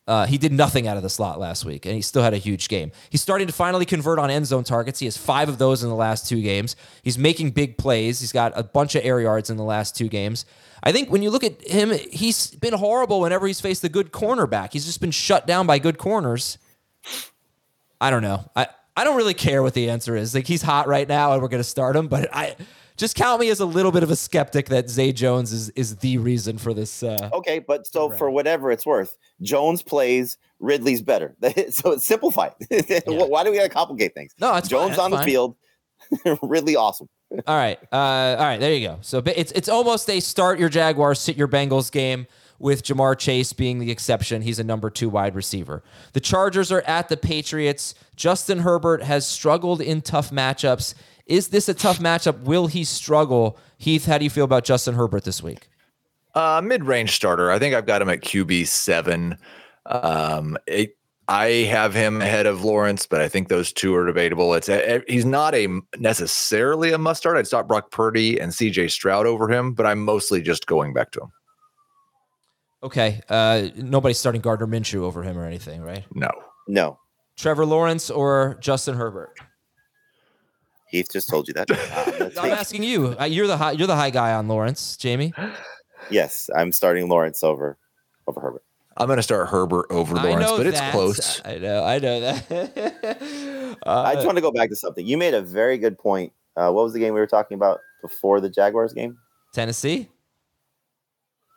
Uh, 0.07 0.24
he 0.24 0.39
did 0.39 0.53
nothing 0.53 0.89
out 0.89 0.97
of 0.97 1.03
the 1.03 1.11
slot 1.11 1.39
last 1.39 1.66
week, 1.66 1.84
and 1.84 1.95
he 1.95 2.01
still 2.01 2.22
had 2.22 2.32
a 2.32 2.39
huge 2.39 2.68
game. 2.68 2.91
He's 3.11 3.20
starting 3.20 3.47
to 3.47 3.53
finally 3.53 3.84
convert 3.84 4.18
on 4.18 4.30
end 4.30 4.47
zone 4.47 4.64
targets. 4.64 4.99
He 5.01 5.05
has 5.07 5.18
five 5.18 5.51
of 5.51 5.59
those 5.59 5.82
in 5.82 5.91
the 5.91 5.95
last 5.95 6.26
two 6.26 6.41
games. 6.41 6.76
He's 7.03 7.18
making 7.18 7.51
big 7.51 7.76
plays. 7.76 8.20
He's 8.20 8.32
got 8.32 8.53
a 8.57 8.62
bunch 8.62 8.95
of 8.95 9.05
air 9.05 9.20
yards 9.20 9.51
in 9.51 9.59
the 9.59 9.64
last 9.64 9.95
two 9.97 10.09
games. 10.09 10.47
I 10.82 10.93
think 10.93 11.11
when 11.11 11.20
you 11.22 11.28
look 11.28 11.45
at 11.45 11.61
him, 11.66 11.91
he's 12.11 12.53
been 12.53 12.72
horrible 12.72 13.20
whenever 13.20 13.47
he's 13.47 13.61
faced 13.61 13.84
a 13.84 13.91
good 13.91 14.11
cornerback. 14.11 14.72
He's 14.72 14.86
just 14.86 15.03
been 15.03 15.11
shut 15.11 15.47
down 15.47 15.66
by 15.66 15.78
good 15.78 15.99
corners. 15.99 16.57
I 18.01 18.11
don't 18.11 18.22
know. 18.22 18.51
I, 18.57 18.68
I 18.99 19.05
don't 19.05 19.16
really 19.16 19.34
care 19.34 19.62
what 19.62 19.74
the 19.74 19.90
answer 19.90 20.16
is. 20.16 20.34
Like 20.34 20.49
he's 20.49 20.61
hot 20.61 20.88
right 20.88 21.07
now 21.07 21.32
and 21.32 21.40
we're 21.40 21.46
going 21.46 21.62
to 21.62 21.68
start 21.68 21.94
him, 21.94 22.09
but 22.09 22.28
I 22.34 22.57
just 22.96 23.14
count 23.14 23.40
me 23.40 23.49
as 23.49 23.61
a 23.61 23.64
little 23.64 23.92
bit 23.92 24.03
of 24.03 24.11
a 24.11 24.16
skeptic 24.16 24.70
that 24.70 24.90
Zay 24.90 25.12
Jones 25.12 25.53
is 25.53 25.70
is 25.70 25.96
the 25.99 26.18
reason 26.18 26.59
for 26.59 26.74
this 26.74 27.05
uh 27.05 27.30
Okay, 27.32 27.61
but 27.61 27.86
so 27.86 28.11
for 28.11 28.28
whatever 28.28 28.72
it's 28.72 28.84
worth, 28.84 29.16
Jones 29.40 29.84
plays, 29.84 30.36
Ridley's 30.59 31.01
better. 31.01 31.36
so 31.70 31.92
it's 31.92 32.07
simplified. 32.07 32.55
Why 33.07 33.44
do 33.44 33.53
we 33.53 33.57
gotta 33.57 33.68
complicate 33.68 34.14
things? 34.14 34.34
No, 34.40 34.57
it's 34.57 34.68
Jones 34.68 34.90
that's 34.90 34.99
on 34.99 35.12
the 35.12 35.18
fine. 35.18 35.26
field, 35.26 35.57
Ridley 36.42 36.74
awesome. 36.74 37.09
All 37.46 37.57
right. 37.57 37.78
Uh, 37.92 38.36
all 38.36 38.44
right. 38.44 38.59
There 38.59 38.74
you 38.74 38.84
go. 38.88 38.99
So 39.03 39.22
it's 39.24 39.53
it's 39.53 39.68
almost 39.68 40.11
a 40.11 40.18
start 40.18 40.59
your 40.59 40.70
Jaguars, 40.70 41.20
sit 41.20 41.36
your 41.36 41.46
Bengals 41.46 41.92
game 41.92 42.26
with 42.59 42.82
Ja'Marr 42.82 43.16
Chase 43.18 43.52
being 43.52 43.78
the 43.78 43.90
exception. 43.90 44.42
He's 44.42 44.59
a 44.59 44.64
number 44.64 44.90
two 44.90 45.09
wide 45.09 45.34
receiver. 45.34 45.82
The 46.12 46.20
Chargers 46.20 46.72
are 46.72 46.82
at 46.82 47.09
the 47.09 47.16
Patriots. 47.16 47.94
Justin 48.16 48.61
Herbert 48.61 49.02
has 49.02 49.26
struggled 49.26 49.80
in 49.80 50.00
tough 50.00 50.30
matchups. 50.30 50.94
Is 51.26 51.48
this 51.48 51.68
a 51.68 51.74
tough 51.74 51.98
matchup? 51.98 52.40
Will 52.40 52.66
he 52.66 52.84
struggle? 52.84 53.59
Heath, 53.76 54.06
how 54.06 54.18
do 54.18 54.24
you 54.24 54.30
feel 54.30 54.44
about 54.44 54.64
Justin 54.64 54.94
Herbert 54.94 55.24
this 55.24 55.42
week? 55.42 55.68
Uh, 56.34 56.61
mid-range 56.62 57.11
starter. 57.11 57.50
I 57.50 57.59
think 57.59 57.74
I've 57.74 57.86
got 57.86 58.02
him 58.02 58.09
at 58.09 58.20
QB 58.20 58.66
seven. 58.66 59.38
Um, 59.86 60.56
it, 60.66 60.96
I 61.28 61.66
have 61.70 61.94
him 61.94 62.22
ahead 62.22 62.46
of 62.46 62.64
Lawrence, 62.64 63.06
but 63.06 63.20
I 63.20 63.28
think 63.28 63.48
those 63.48 63.72
two 63.72 63.94
are 63.94 64.06
debatable. 64.06 64.54
It's 64.54 64.68
a, 64.68 65.02
he's 65.09 65.26
not 65.26 65.54
a 65.54 65.68
necessarily 65.98 66.92
a 66.92 66.98
must 66.98 67.20
start. 67.20 67.36
I'd 67.36 67.46
start 67.46 67.68
Brock 67.68 67.90
Purdy 67.90 68.38
and 68.40 68.52
C.J. 68.54 68.88
Stroud 68.88 69.26
over 69.26 69.50
him, 69.50 69.74
but 69.74 69.84
I'm 69.84 70.02
mostly 70.02 70.40
just 70.40 70.66
going 70.66 70.94
back 70.94 71.11
to 71.12 71.20
him. 71.20 71.32
Okay. 72.82 73.20
Uh, 73.28 73.68
nobody's 73.76 74.18
starting 74.18 74.40
Gardner 74.40 74.66
Minshew 74.66 75.00
over 75.00 75.22
him 75.22 75.36
or 75.38 75.44
anything, 75.44 75.82
right? 75.82 76.05
No, 76.14 76.30
No. 76.68 76.98
Trevor 77.36 77.64
Lawrence 77.66 78.10
or 78.10 78.56
Justin 78.60 78.96
Herbert? 78.96 79.32
Heath 80.90 81.09
just 81.12 81.28
told 81.28 81.46
you 81.48 81.55
that. 81.55 81.68
Uh, 81.70 81.76
I'm 82.06 82.12
gonna 82.12 82.24
I'm 82.24 82.30
take- 82.30 82.59
asking 82.59 82.82
you. 82.82 83.14
Uh, 83.20 83.24
You're 83.24 83.46
the 83.46 83.56
high, 83.56 83.72
you're 83.72 83.86
the 83.86 83.94
high 83.96 84.10
guy 84.10 84.32
on 84.32 84.48
Lawrence, 84.48 84.96
Jamey. 84.96 85.32
yes, 86.10 86.48
I'm 86.56 86.72
starting 86.72 87.09
Lawrence 87.09 87.42
over 87.44 87.76
over 88.26 88.40
Herbert. 88.40 88.62
I'm 88.96 89.06
going 89.06 89.18
to 89.18 89.22
start 89.22 89.48
Herbert 89.48 89.86
over 89.90 90.16
Lawrence, 90.16 90.40
know 90.40 90.56
but 90.56 90.66
it's 90.66 90.80
that. 90.80 90.90
close. 90.92 91.40
I 91.44 91.59
know. 91.59 91.84
I 91.84 91.98
know 92.00 92.18
that. 92.20 93.76
uh, 93.86 94.02
I 94.02 94.14
just 94.14 94.26
want 94.26 94.36
to 94.38 94.42
go 94.42 94.50
back 94.50 94.70
to 94.70 94.76
something. 94.76 95.06
You 95.06 95.16
made 95.16 95.34
a 95.34 95.40
very 95.40 95.78
good 95.78 95.96
point. 95.96 96.32
Uh, 96.56 96.72
what 96.72 96.82
was 96.82 96.92
the 96.94 96.98
game 96.98 97.14
we 97.14 97.20
were 97.20 97.26
talking 97.28 97.55
about 97.55 97.78
before 98.02 98.40
the 98.40 98.50
Jaguars 98.50 98.92
game? 98.92 99.16
Tennessee. 99.55 100.09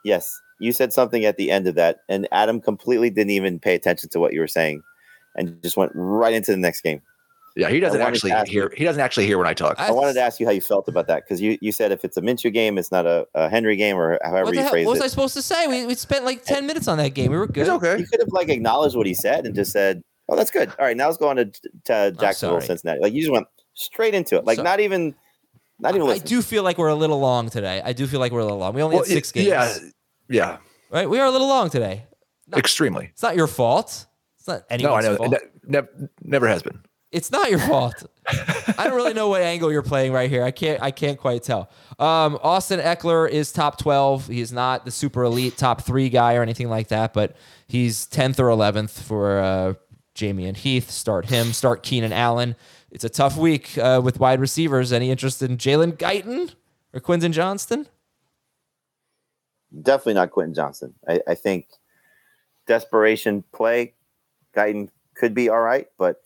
Yes, 0.05 0.31
you 0.61 0.71
said 0.71 0.93
something 0.93 1.25
at 1.25 1.35
the 1.37 1.51
end 1.51 1.67
of 1.67 1.75
that, 1.75 1.99
and 2.07 2.27
Adam 2.31 2.61
completely 2.61 3.09
didn't 3.09 3.31
even 3.31 3.59
pay 3.59 3.75
attention 3.75 4.09
to 4.09 4.19
what 4.19 4.31
you 4.33 4.39
were 4.39 4.47
saying, 4.47 4.81
and 5.35 5.61
just 5.61 5.75
went 5.77 5.91
right 5.95 6.33
into 6.33 6.51
the 6.51 6.57
next 6.57 6.81
game. 6.81 7.01
Yeah, 7.57 7.69
he 7.69 7.81
doesn't 7.81 7.99
actually 7.99 8.29
to 8.29 8.37
ask 8.37 8.47
hear. 8.49 8.71
He 8.77 8.85
doesn't 8.85 9.01
actually 9.01 9.25
hear 9.25 9.37
when 9.37 9.45
I 9.47 9.53
talk. 9.53 9.77
I- 9.77 9.87
I 9.89 9.91
wanted 9.91 10.13
to 10.13 10.21
ask 10.21 10.39
you 10.39 10.45
how 10.45 10.53
you 10.53 10.61
felt 10.61 10.87
about 10.87 11.07
that 11.07 11.23
because 11.25 11.41
you, 11.41 11.57
you 11.59 11.73
said 11.73 11.91
if 11.91 12.05
it's 12.05 12.15
a 12.15 12.21
Minshew 12.21 12.53
game, 12.53 12.77
it's 12.77 12.93
not 12.93 13.05
a, 13.05 13.27
a 13.35 13.49
Henry 13.49 13.75
game, 13.75 13.97
or 13.97 14.17
however 14.23 14.53
you 14.53 14.65
phrase 14.69 14.83
it. 14.83 14.85
what 14.87 14.93
was 14.93 15.01
it. 15.01 15.03
I 15.03 15.07
supposed 15.07 15.33
to 15.33 15.41
say? 15.41 15.67
We, 15.67 15.85
we 15.85 15.95
spent 15.95 16.23
like 16.23 16.45
ten 16.45 16.65
minutes 16.65 16.87
on 16.87 16.97
that 16.99 17.09
game. 17.09 17.29
We 17.29 17.37
were 17.37 17.47
good. 17.47 17.61
it's 17.61 17.69
okay. 17.69 17.97
You 17.99 18.05
could 18.05 18.21
have 18.21 18.29
like 18.31 18.47
acknowledged 18.47 18.95
what 18.95 19.05
he 19.05 19.13
said 19.13 19.45
and 19.45 19.53
just 19.53 19.73
said, 19.73 20.01
"Oh, 20.29 20.37
that's 20.37 20.49
good. 20.51 20.69
All 20.79 20.85
right, 20.85 20.95
now 20.95 21.07
let's 21.07 21.17
go 21.17 21.27
on 21.27 21.35
to, 21.35 21.45
to 21.85 22.15
Jacksonville. 22.17 22.61
Cincinnati." 22.61 23.01
Like 23.01 23.11
you 23.11 23.19
just 23.21 23.31
went 23.33 23.47
straight 23.73 24.13
into 24.13 24.37
it, 24.37 24.45
like 24.45 24.55
So- 24.55 24.63
not 24.63 24.79
even 24.79 25.13
Not 25.79 25.95
even 25.95 26.03
I 26.07 26.11
listening. 26.11 26.27
do 26.29 26.41
feel 26.41 26.63
like 26.63 26.77
we're 26.77 26.87
a 26.87 26.95
little 26.95 27.19
long 27.19 27.49
today. 27.49 27.81
I 27.83 27.91
do 27.91 28.07
feel 28.07 28.21
like 28.21 28.31
we're 28.31 28.39
a 28.39 28.45
little 28.45 28.59
long. 28.59 28.73
We 28.75 28.81
only 28.81 28.95
Well, 28.95 29.03
had 29.03 29.11
six 29.13 29.31
it- 29.31 29.33
games. 29.33 29.47
Yeah, 29.47 29.75
yeah, 30.31 30.57
Right? 30.89 31.09
We 31.09 31.19
are 31.19 31.27
a 31.27 31.31
little 31.31 31.47
long 31.47 31.69
today. 31.69 32.05
extremely. 32.55 33.09
It's 33.13 33.21
not 33.23 33.35
your 33.35 33.47
fault. 33.47 34.05
It's 34.37 34.47
not 34.47 34.63
any. 34.69 34.83
No, 34.83 34.93
I 34.95 35.01
know. 35.01 35.15
fault. 35.15 35.31
Ne- 35.31 35.37
nev- 35.67 35.87
never 36.21 36.47
has 36.47 36.63
been. 36.63 36.81
It's 37.11 37.29
not 37.31 37.49
your 37.49 37.59
fault. 37.59 38.03
I 38.77 38.85
don't 38.85 38.95
really 38.95 39.13
know 39.13 39.27
what 39.27 39.41
angle 39.41 39.71
you're 39.71 39.81
playing 39.83 40.13
right 40.13 40.29
here. 40.29 40.43
I 40.43 40.51
can't. 40.51 40.81
I 40.81 40.91
can't 40.91 41.17
quite 41.19 41.43
tell. 41.43 41.69
Um, 41.99 42.39
Austin 42.41 42.79
Ekeler 42.79 43.29
is 43.29 43.51
top 43.51 43.77
twelve. 43.77 44.27
He's 44.27 44.51
not 44.51 44.85
the 44.85 44.91
super 44.91 45.23
elite 45.23 45.57
top 45.57 45.81
three 45.81 46.09
guy 46.09 46.35
or 46.35 46.41
anything 46.41 46.69
like 46.69 46.87
that, 46.87 47.13
but 47.13 47.35
he's 47.67 48.05
tenth 48.07 48.39
or 48.39 48.49
eleventh 48.49 49.01
for 49.03 49.39
uh, 49.39 49.73
Jamey 50.15 50.47
and 50.47 50.55
Heath. 50.57 50.89
Start 50.89 51.25
him. 51.27 51.51
Start 51.53 51.83
Keenan 51.83 52.13
Allen. 52.13 52.55
It's 52.91 53.03
a 53.03 53.09
tough 53.09 53.37
week 53.37 53.77
uh, 53.77 54.01
with 54.03 54.19
wide 54.19 54.39
receivers. 54.39 54.91
Any 54.93 55.11
interest 55.11 55.41
in 55.41 55.57
Jalen 55.57 55.97
Guyton 55.97 56.53
or 56.93 56.99
Quentin 57.01 57.31
Johnston? 57.33 57.87
Definitely 59.79 60.15
not 60.15 60.31
Quentin 60.31 60.53
Johnston. 60.53 60.93
I, 61.07 61.21
I 61.27 61.35
think 61.35 61.67
desperation 62.67 63.43
play, 63.53 63.93
Guyton 64.55 64.89
could 65.15 65.33
be 65.33 65.49
all 65.49 65.61
right, 65.61 65.87
but 65.97 66.23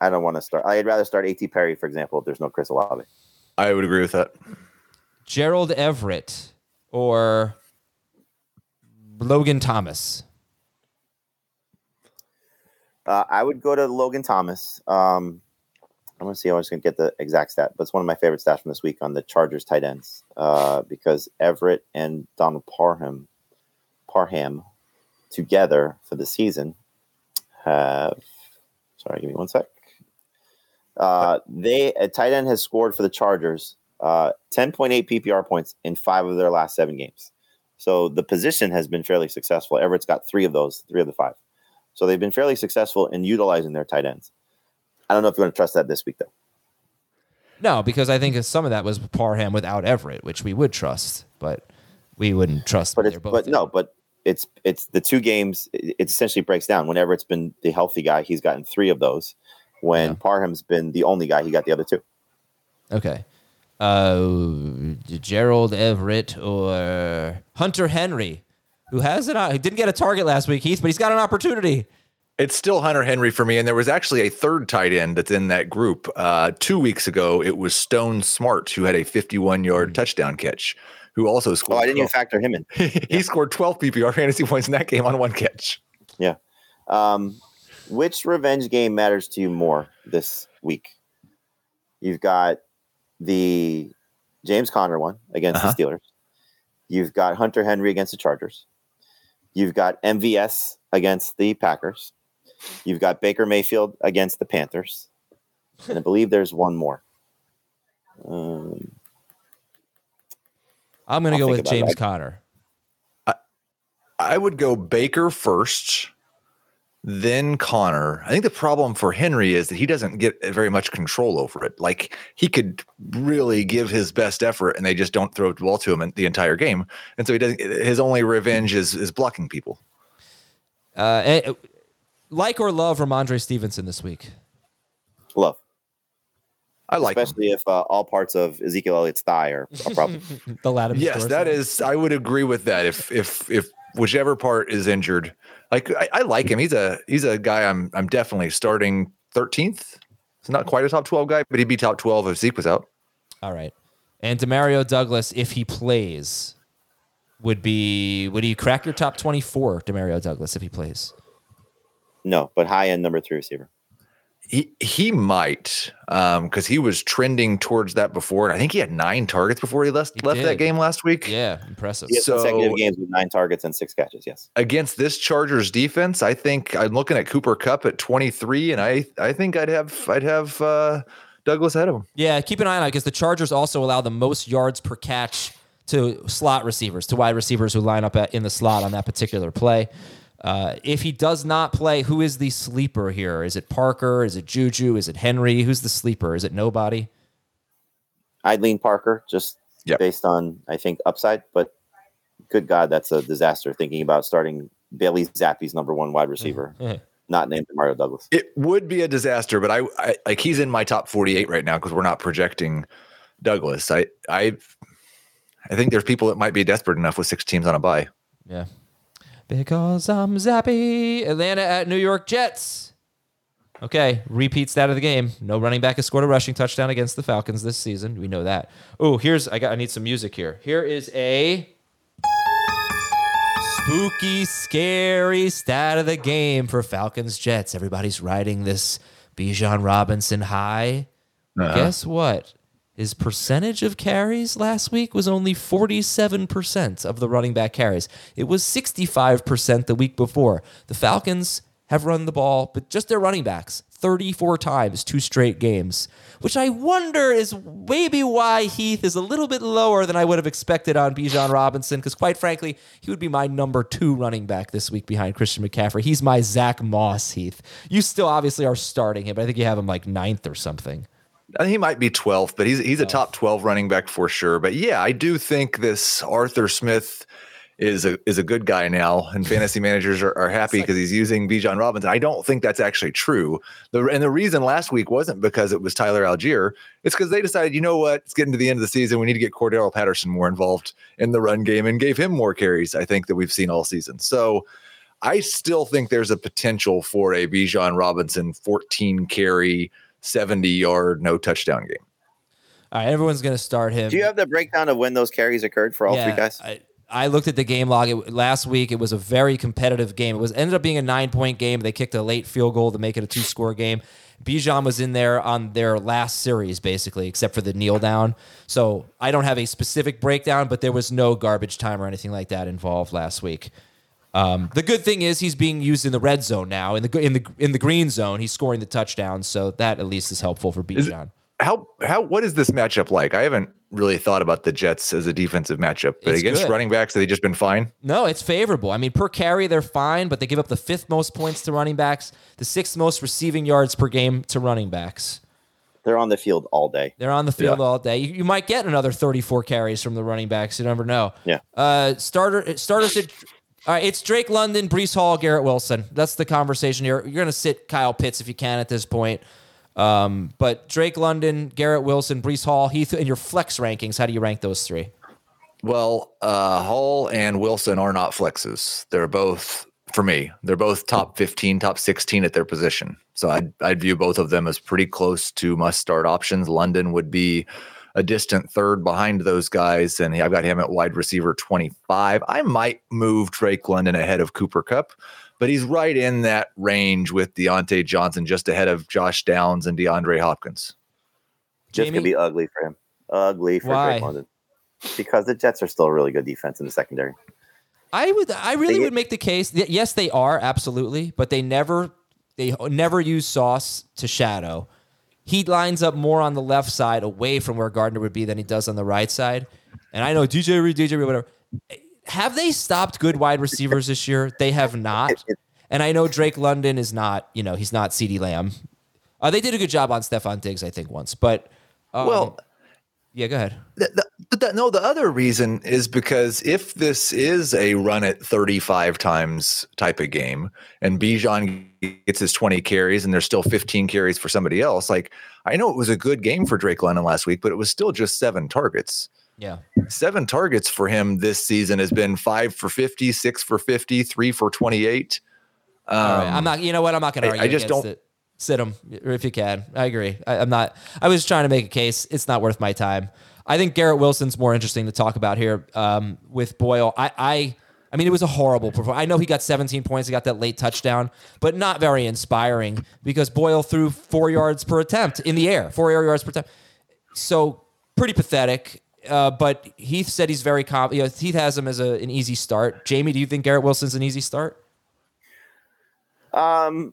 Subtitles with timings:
[0.00, 0.66] I don't want to start.
[0.66, 1.48] I'd rather start A.T.
[1.48, 3.04] Perry, for example, if there's no Chris Olave.
[3.56, 4.32] I would agree with that.
[5.24, 6.52] Gerald Everett
[6.92, 7.56] or
[9.18, 10.24] Logan Thomas?
[13.06, 14.80] Uh, I would go to Logan Thomas.
[14.86, 15.40] Um,
[16.18, 16.48] I'm going to see.
[16.48, 18.62] I'm just going to get the exact stat, but it's one of my favorite stats
[18.62, 23.28] from this week on the Chargers tight ends uh, because Everett and Donald Parham,
[24.10, 24.64] Parham,
[25.30, 26.74] together for the season
[27.64, 28.22] have.
[28.96, 29.66] Sorry, give me one sec.
[30.96, 35.96] Uh, they a tight end has scored for the Chargers uh, 10.8 PPR points in
[35.96, 37.32] five of their last seven games.
[37.78, 39.78] So the position has been fairly successful.
[39.78, 41.34] Everett's got three of those, three of the five.
[41.94, 44.32] So they've been fairly successful in utilizing their tight ends.
[45.08, 46.32] I don't know if you want to trust that this week, though.
[47.60, 51.24] No, because I think some of that was Parham without Everett, which we would trust,
[51.38, 51.70] but
[52.18, 52.96] we wouldn't trust.
[52.96, 55.68] But it's but no, but it's it's the two games.
[55.72, 56.86] It it essentially breaks down.
[56.86, 59.34] Whenever it's been the healthy guy, he's gotten three of those.
[59.80, 60.16] When Yeah.
[60.16, 62.02] Parham's been the only guy, he got the other two.
[62.90, 63.24] Okay.
[63.78, 68.42] Uh, Gerald Everett or Hunter Henry,
[68.90, 71.18] who has an he didn't get a target last week, Heath, but he's got an
[71.18, 71.86] opportunity.
[72.38, 75.30] It's still Hunter Henry for me, and there was actually a third tight end that's
[75.30, 76.06] in that group.
[76.16, 80.76] Uh, two weeks ago, it was Stone Smartt who had a 51-yard touchdown catch,
[81.14, 81.78] who also scored.
[81.78, 81.80] Oh.
[81.80, 82.66] I didn't even factor him in.
[83.10, 85.80] he scored 12 PPR fantasy points in that game on one catch.
[86.18, 86.34] Yeah.
[86.88, 87.40] Um,
[87.88, 90.88] which revenge game matters to you more this week?
[92.02, 92.58] You've got
[93.18, 93.90] the
[94.44, 95.72] James Conner one against Uh-huh.
[95.76, 96.00] the Steelers.
[96.88, 98.66] You've got Hunter Henry against the Chargers.
[99.54, 102.12] You've got MVS against the Packers.
[102.84, 105.08] You've got Baker Mayfield against the Panthers.
[105.88, 107.02] And I believe there's one more.
[108.26, 108.92] Um,
[111.06, 111.98] I'm going to go with James that.
[111.98, 112.40] Conner.
[114.18, 116.08] I would go Baker first,
[117.04, 118.22] then Conner.
[118.24, 121.62] I think the problem for Henry is that he doesn't get very much control over
[121.64, 121.78] it.
[121.78, 125.76] Like he could really give his best effort, and they just don't throw the ball
[125.78, 126.86] to him in the entire game.
[127.18, 127.60] And so he doesn't.
[127.60, 129.78] His only revenge is is blocking people.
[130.96, 131.52] Uh,
[132.30, 134.30] like or love Rhamondre Stevenson this week.
[135.34, 135.56] love,
[136.88, 137.22] I like him.
[137.22, 140.20] especially if uh, all parts of Ezekiel Elliott's thigh are a problem.
[140.62, 140.98] The Latin.
[140.98, 141.80] Yes, that is.
[141.80, 142.86] I would agree with that.
[142.86, 145.34] If if if whichever part is injured,
[145.70, 146.58] like I, I like him.
[146.58, 147.64] He's a he's a guy.
[147.68, 149.98] I'm I'm definitely starting thirteenth.
[150.42, 152.66] He's not quite a top twelve guy, but he'd be top twelve if Zeke was
[152.66, 152.86] out.
[153.42, 153.72] All right.
[154.20, 156.54] And Demario Douglas, if he plays,
[157.42, 161.12] would be would he crack your top 24, Demario Douglas, if he plays?
[162.26, 163.70] No, but high end number three receiver.
[164.48, 168.92] He he might because he was trending towards that before, and I think he had
[168.92, 171.28] nine targets before he left He left that game last week.
[171.28, 172.08] Yeah, impressive.
[172.08, 174.24] He has So- consecutive games with nine targets and six catches.
[174.26, 174.50] Yes.
[174.54, 179.06] Against this Chargers defense, I think I'm looking at Cooper Kupp at 23, and I
[179.18, 181.02] I think I'd have I'd have uh,
[181.44, 182.06] Douglas ahead of him.
[182.14, 184.94] Yeah, keep an eye on it because the Chargers also allow the most yards per
[184.96, 185.52] catch
[185.88, 189.06] to slot receivers, to wide receivers who line up at, in the slot on that
[189.06, 189.88] particular play.
[190.42, 193.42] Uh, if he does not play, who is the sleeper here?
[193.42, 194.22] Is it Parker?
[194.24, 194.96] Is it Juju?
[194.96, 195.62] Is it Henry?
[195.62, 196.34] Who's the sleeper?
[196.34, 197.08] Is it nobody?
[198.44, 199.98] I'd lean Parker just Yep.
[200.00, 201.72] based on I think upside, but
[202.48, 203.72] good God, that's a disaster.
[203.72, 207.00] Thinking about starting Bailey Zappe's number one wide receiver, Mhm.
[207.28, 208.26] not named Mario Douglas.
[208.32, 211.64] It would be a disaster, but I, I like he's in my top 48 right
[211.64, 212.84] now because we're not projecting
[213.42, 213.90] Douglas.
[213.92, 214.56] I I
[215.70, 218.08] I think there's people that might be desperate enough with six teams on a bye.
[218.48, 218.64] Yeah.
[219.48, 221.26] Because I'm zappy.
[221.26, 222.92] Atlanta at New York Jets.
[223.82, 225.32] Okay, repeat stat of the game.
[225.40, 228.18] No running back has scored a rushing touchdown against the Falcons this season.
[228.18, 228.70] We know that.
[228.98, 230.60] Oh, here's I got I need some music here.
[230.62, 231.68] Here is a
[233.74, 237.74] spooky, scary stat of the game for Falcons Jets.
[237.74, 238.98] Everybody's riding this
[239.36, 241.08] Bijan Robinson high.
[241.60, 241.74] Uh-huh.
[241.74, 242.54] Guess what?
[242.96, 248.08] His percentage of carries last week was only 47% of the running back carries.
[248.34, 250.62] It was 65% the week before.
[250.86, 255.58] The Falcons have run the ball, but just their running backs, 34 times, two straight
[255.58, 256.08] games,
[256.40, 257.54] which I wonder is
[257.86, 261.50] maybe why Heath is a little bit lower than I would have expected on Bijan
[261.50, 262.00] Robinson.
[262.00, 265.68] Because quite frankly, he would be my number two running back this week behind Christian
[265.68, 266.00] McCaffrey.
[266.00, 267.60] He's my Zack Moss, Heath.
[267.90, 270.54] You still obviously are starting him, but I think you have him like ninth or
[270.54, 271.06] something.
[271.64, 274.58] He might be 12th, but he's he's a top 12 running back for sure.
[274.58, 277.24] But yeah, I do think this Arthur Smith
[277.78, 281.12] is a is a good guy now, and fantasy managers are, are happy because he's
[281.12, 282.10] using Bijan Robinson.
[282.10, 283.60] I don't think that's actually true.
[283.90, 286.72] The and the reason last week wasn't because it was Tyler Allgeier.
[287.04, 289.18] It's because they decided, you know what, it's getting to the end of the season.
[289.18, 292.32] We need to get Cordarrelle Patterson more involved in the run game and gave him
[292.32, 292.94] more carries.
[292.94, 294.18] I think that we've seen all season.
[294.18, 294.66] So.
[295.22, 299.90] I still think there's a potential for a Bijan Robinson 14 carry,
[300.26, 301.96] 70 yard, no touchdown game.
[302.92, 304.10] All right, everyone's going to start him.
[304.10, 306.60] Do you have the breakdown of when those carries occurred for all Yeah, three guys?
[306.60, 308.92] I, I looked at the game log it, last week.
[308.92, 310.36] It was a very competitive game.
[310.36, 311.80] It was ended up being a nine point game.
[311.80, 314.02] They kicked a late field goal to make it a two score game.
[314.42, 318.34] Bijan was in there on their last series, basically, except for the kneel down.
[318.66, 322.30] So I don't have a specific breakdown, but there was no garbage time or anything
[322.30, 323.70] like that involved last week.
[324.34, 326.94] Um, the good thing is he's being used in the red zone now.
[326.94, 330.06] In the in the in the green zone, he's scoring the touchdowns, so that at
[330.06, 331.30] least is helpful for Bijan.
[331.60, 333.32] How how what is this matchup like?
[333.32, 336.70] I haven't really thought about the Jets as a defensive matchup, but It's against good.
[336.70, 337.92] running backs, have they just been fine?
[338.02, 338.90] No, it's favorable.
[338.90, 341.72] I mean, per carry, they're fine, but they give up the fifth most points to
[341.72, 345.40] running backs, the sixth most receiving yards per game to running backs.
[346.04, 347.14] They're on the field all day.
[347.18, 347.84] They're on the field Yeah.
[347.84, 348.18] all day.
[348.18, 350.78] You, you might get another 34 carries from the running backs.
[350.78, 351.32] You never know.
[351.44, 351.58] Yeah.
[351.74, 353.16] Uh, starter starters.
[353.16, 353.32] At,
[353.86, 356.04] all right, it's Drake London, Breece Hall, Garrett Wilson.
[356.10, 357.22] That's the conversation here.
[357.22, 359.40] You're going to sit Kyle Pitts if you can at this point.
[359.94, 364.18] Um, but Drake London, Garrett Wilson, Breece Hall, Heath, and your flex rankings.
[364.18, 365.10] How do you rank those three?
[365.82, 369.06] Well, uh, Hall and Wilson are not flexes.
[369.10, 370.50] They're both for me.
[370.64, 373.16] They're both top 15, top 16 at their position.
[373.34, 376.68] So I'd I'd view both of them as pretty close to must start options.
[376.68, 377.66] London would be
[378.16, 382.42] a distant third behind those guys, and I've got him at wide receiver 25.
[382.48, 385.12] I might move Drake London ahead of Cooper Kupp,
[385.60, 389.96] but he's right in that range with Diontae Johnson, just ahead of Josh Downs and
[389.98, 390.94] DeAndre Hopkins.
[391.92, 392.14] Just Jamey?
[392.14, 392.96] gonna be ugly for him.
[393.30, 394.10] Ugly for Why?
[394.12, 394.46] Drake London.
[395.16, 397.34] Because the Jets are still a really good defense in the secondary.
[398.14, 399.70] I would I really They- would make the case.
[399.70, 402.10] that Yes, they are absolutely, but they never
[402.56, 404.88] they never use Sauce to shadow.
[405.46, 408.58] He lines up more on the left side, away from where Gardner would be, than
[408.58, 409.66] he does on the right side.
[410.12, 411.46] And I know DJ Reed, DJ Reed, whatever.
[412.26, 414.50] Have they stopped good wide receivers this year?
[414.58, 415.44] They have not.
[415.88, 417.48] And I know Drake London is not.
[417.54, 418.72] You know, he's not CeeDee Lamb.
[419.40, 421.36] Uh, they did a good job on Stefon Diggs, I think, once.
[421.36, 421.70] But
[422.12, 422.58] um, well,
[423.36, 423.76] yeah, go ahead.
[423.96, 429.18] The, the, no, the other reason is because if this is a run at 35
[429.18, 430.70] times type of game
[431.02, 431.86] and Bijan
[432.26, 435.32] gets his 20 carries and there's still 15 carries for somebody else, like
[435.66, 437.90] I know it was a good game for Drake London last week, but it was
[437.90, 439.28] still just seven targets.
[439.58, 439.78] Yeah.
[440.08, 444.50] Seven targets for him this season has been five for 50, six for 50, three
[444.50, 445.42] for 28.
[446.08, 446.46] Um, right.
[446.48, 446.80] I'm not.
[446.80, 447.14] You know what?
[447.14, 447.64] I'm not going to I- argue.
[447.64, 448.22] I just don't- It.
[448.58, 449.84] Sit him if you can.
[449.94, 450.38] I agree.
[450.46, 450.96] I, I'm not.
[451.20, 452.26] I was trying to make a case.
[452.30, 453.28] It's not worth my time.
[453.66, 457.12] I think Garrett Wilson's more interesting to talk about here um, with Boyle.
[457.16, 457.76] I, I.
[458.12, 459.20] I mean, it was a horrible performance.
[459.20, 460.28] I know he got 17 points.
[460.28, 461.30] He got that late touchdown,
[461.60, 466.12] but not very inspiring because Boyle threw four yards per attempt in the air, four
[466.12, 466.70] yards per attempt.
[467.34, 467.82] So
[468.16, 469.02] pretty pathetic.
[469.28, 471.16] Uh, but Heath said he's very confident.
[471.16, 473.04] You know, Heath has him as a, an easy start.
[473.04, 474.82] Jamey, do you think Garrett Wilson's an easy start?
[476.52, 477.12] Um,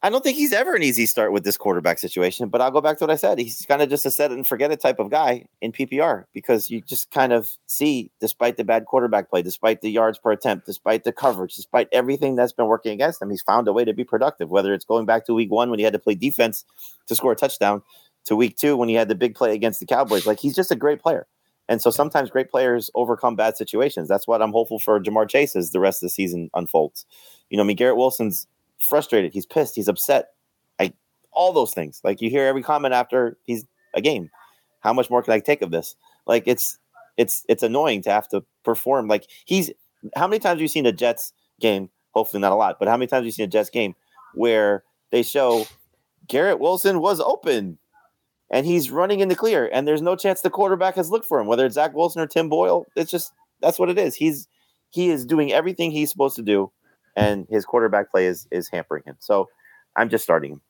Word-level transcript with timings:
I 0.00 0.10
don't 0.10 0.22
think 0.22 0.36
he's 0.36 0.52
ever 0.52 0.76
an 0.76 0.84
easy 0.84 1.06
start 1.06 1.32
with 1.32 1.42
this 1.42 1.56
quarterback 1.56 1.98
situation, 1.98 2.48
but 2.48 2.60
I'll 2.60 2.70
go 2.70 2.80
back 2.80 2.98
to 2.98 3.04
what 3.04 3.10
I 3.10 3.16
said. 3.16 3.36
He's 3.38 3.66
kind 3.66 3.82
of 3.82 3.88
just 3.88 4.06
a 4.06 4.12
set 4.12 4.30
it 4.30 4.34
and 4.34 4.46
forget 4.46 4.70
it 4.70 4.80
type 4.80 5.00
of 5.00 5.10
guy 5.10 5.46
in 5.60 5.72
PPR 5.72 6.24
because 6.32 6.70
you 6.70 6.80
just 6.80 7.10
kind 7.10 7.32
of 7.32 7.50
see, 7.66 8.12
despite 8.20 8.56
the 8.56 8.64
bad 8.64 8.84
quarterback 8.84 9.28
play, 9.28 9.42
despite 9.42 9.80
the 9.80 9.90
yards 9.90 10.16
per 10.16 10.30
attempt, 10.30 10.66
despite 10.66 11.02
the 11.02 11.10
coverage, 11.10 11.56
despite 11.56 11.88
everything 11.90 12.36
that's 12.36 12.52
been 12.52 12.66
working 12.66 12.92
against 12.92 13.20
him, 13.20 13.28
he's 13.28 13.42
found 13.42 13.66
a 13.66 13.72
way 13.72 13.84
to 13.84 13.92
be 13.92 14.04
productive. 14.04 14.50
Whether 14.50 14.72
it's 14.72 14.84
going 14.84 15.04
back 15.04 15.26
to 15.26 15.34
week 15.34 15.50
one 15.50 15.68
when 15.68 15.80
he 15.80 15.84
had 15.84 15.94
to 15.94 15.98
play 15.98 16.14
defense 16.14 16.64
to 17.08 17.16
score 17.16 17.32
a 17.32 17.36
touchdown, 17.36 17.82
to 18.26 18.36
week 18.36 18.56
two 18.56 18.76
when 18.76 18.88
he 18.88 18.94
had 18.94 19.08
the 19.08 19.16
big 19.16 19.34
play 19.34 19.52
against 19.52 19.80
the 19.80 19.86
Cowboys, 19.86 20.26
like 20.26 20.38
he's 20.38 20.54
just 20.54 20.70
a 20.70 20.76
great 20.76 21.02
player. 21.02 21.26
And 21.68 21.82
so 21.82 21.90
sometimes 21.90 22.30
great 22.30 22.50
players 22.50 22.88
overcome 22.94 23.34
bad 23.34 23.56
situations. 23.56 24.08
That's 24.08 24.28
what 24.28 24.42
I'm 24.42 24.52
hopeful 24.52 24.78
for 24.78 25.00
Ja'Marr 25.00 25.28
Chase 25.28 25.56
as 25.56 25.72
the 25.72 25.80
rest 25.80 26.02
of 26.02 26.06
the 26.06 26.10
season 26.10 26.50
unfolds. 26.54 27.04
You 27.50 27.56
know, 27.56 27.64
I 27.64 27.66
mean, 27.66 27.76
Garrett 27.76 27.96
Wilson's 27.96 28.46
frustrated, 28.78 29.32
he's 29.32 29.46
pissed, 29.46 29.74
he's 29.74 29.88
upset. 29.88 30.28
I 30.78 30.92
all 31.32 31.52
those 31.52 31.74
things. 31.74 32.00
Like 32.04 32.20
you 32.20 32.30
hear 32.30 32.46
every 32.46 32.62
comment 32.62 32.94
after 32.94 33.38
he's 33.44 33.64
a 33.94 34.00
game. 34.00 34.30
How 34.80 34.92
much 34.92 35.10
more 35.10 35.22
can 35.22 35.32
I 35.32 35.40
take 35.40 35.62
of 35.62 35.70
this? 35.70 35.94
Like 36.26 36.44
it's 36.46 36.78
it's 37.16 37.44
it's 37.48 37.62
annoying 37.62 38.02
to 38.02 38.10
have 38.10 38.28
to 38.28 38.44
perform. 38.64 39.08
Like 39.08 39.26
he's 39.44 39.70
how 40.16 40.26
many 40.26 40.38
times 40.38 40.58
have 40.58 40.62
you 40.62 40.68
seen 40.68 40.86
a 40.86 40.92
Jets 40.92 41.32
game? 41.60 41.90
Hopefully 42.12 42.40
not 42.40 42.52
a 42.52 42.56
lot, 42.56 42.78
but 42.78 42.88
how 42.88 42.96
many 42.96 43.06
times 43.06 43.20
have 43.20 43.26
you 43.26 43.32
seen 43.32 43.44
a 43.44 43.48
Jets 43.48 43.70
game 43.70 43.94
where 44.34 44.84
they 45.10 45.22
show 45.22 45.66
Garrett 46.26 46.60
Wilson 46.60 47.00
was 47.00 47.20
open 47.20 47.78
and 48.50 48.64
he's 48.64 48.90
running 48.90 49.20
in 49.20 49.28
the 49.28 49.34
clear, 49.34 49.68
and 49.72 49.86
there's 49.86 50.00
no 50.02 50.16
chance 50.16 50.40
the 50.40 50.50
quarterback 50.50 50.94
has 50.94 51.10
looked 51.10 51.26
for 51.26 51.38
him, 51.38 51.46
whether 51.46 51.66
it's 51.66 51.74
Zach 51.74 51.94
Wilson 51.94 52.22
or 52.22 52.26
Tim 52.26 52.48
Boyle. 52.48 52.86
It's 52.96 53.10
just 53.10 53.32
that's 53.60 53.78
what 53.78 53.90
it 53.90 53.98
is. 53.98 54.14
He's 54.14 54.48
he 54.90 55.10
is 55.10 55.26
doing 55.26 55.52
everything 55.52 55.90
he's 55.90 56.10
supposed 56.10 56.36
to 56.36 56.42
do, 56.42 56.70
and 57.18 57.46
his 57.50 57.64
quarterback 57.64 58.10
play 58.10 58.26
is 58.26 58.46
is 58.50 58.68
hampering 58.68 59.02
him. 59.04 59.16
So 59.18 59.48
I'm 59.96 60.08
just 60.08 60.24
starting 60.24 60.52
him. 60.52 60.60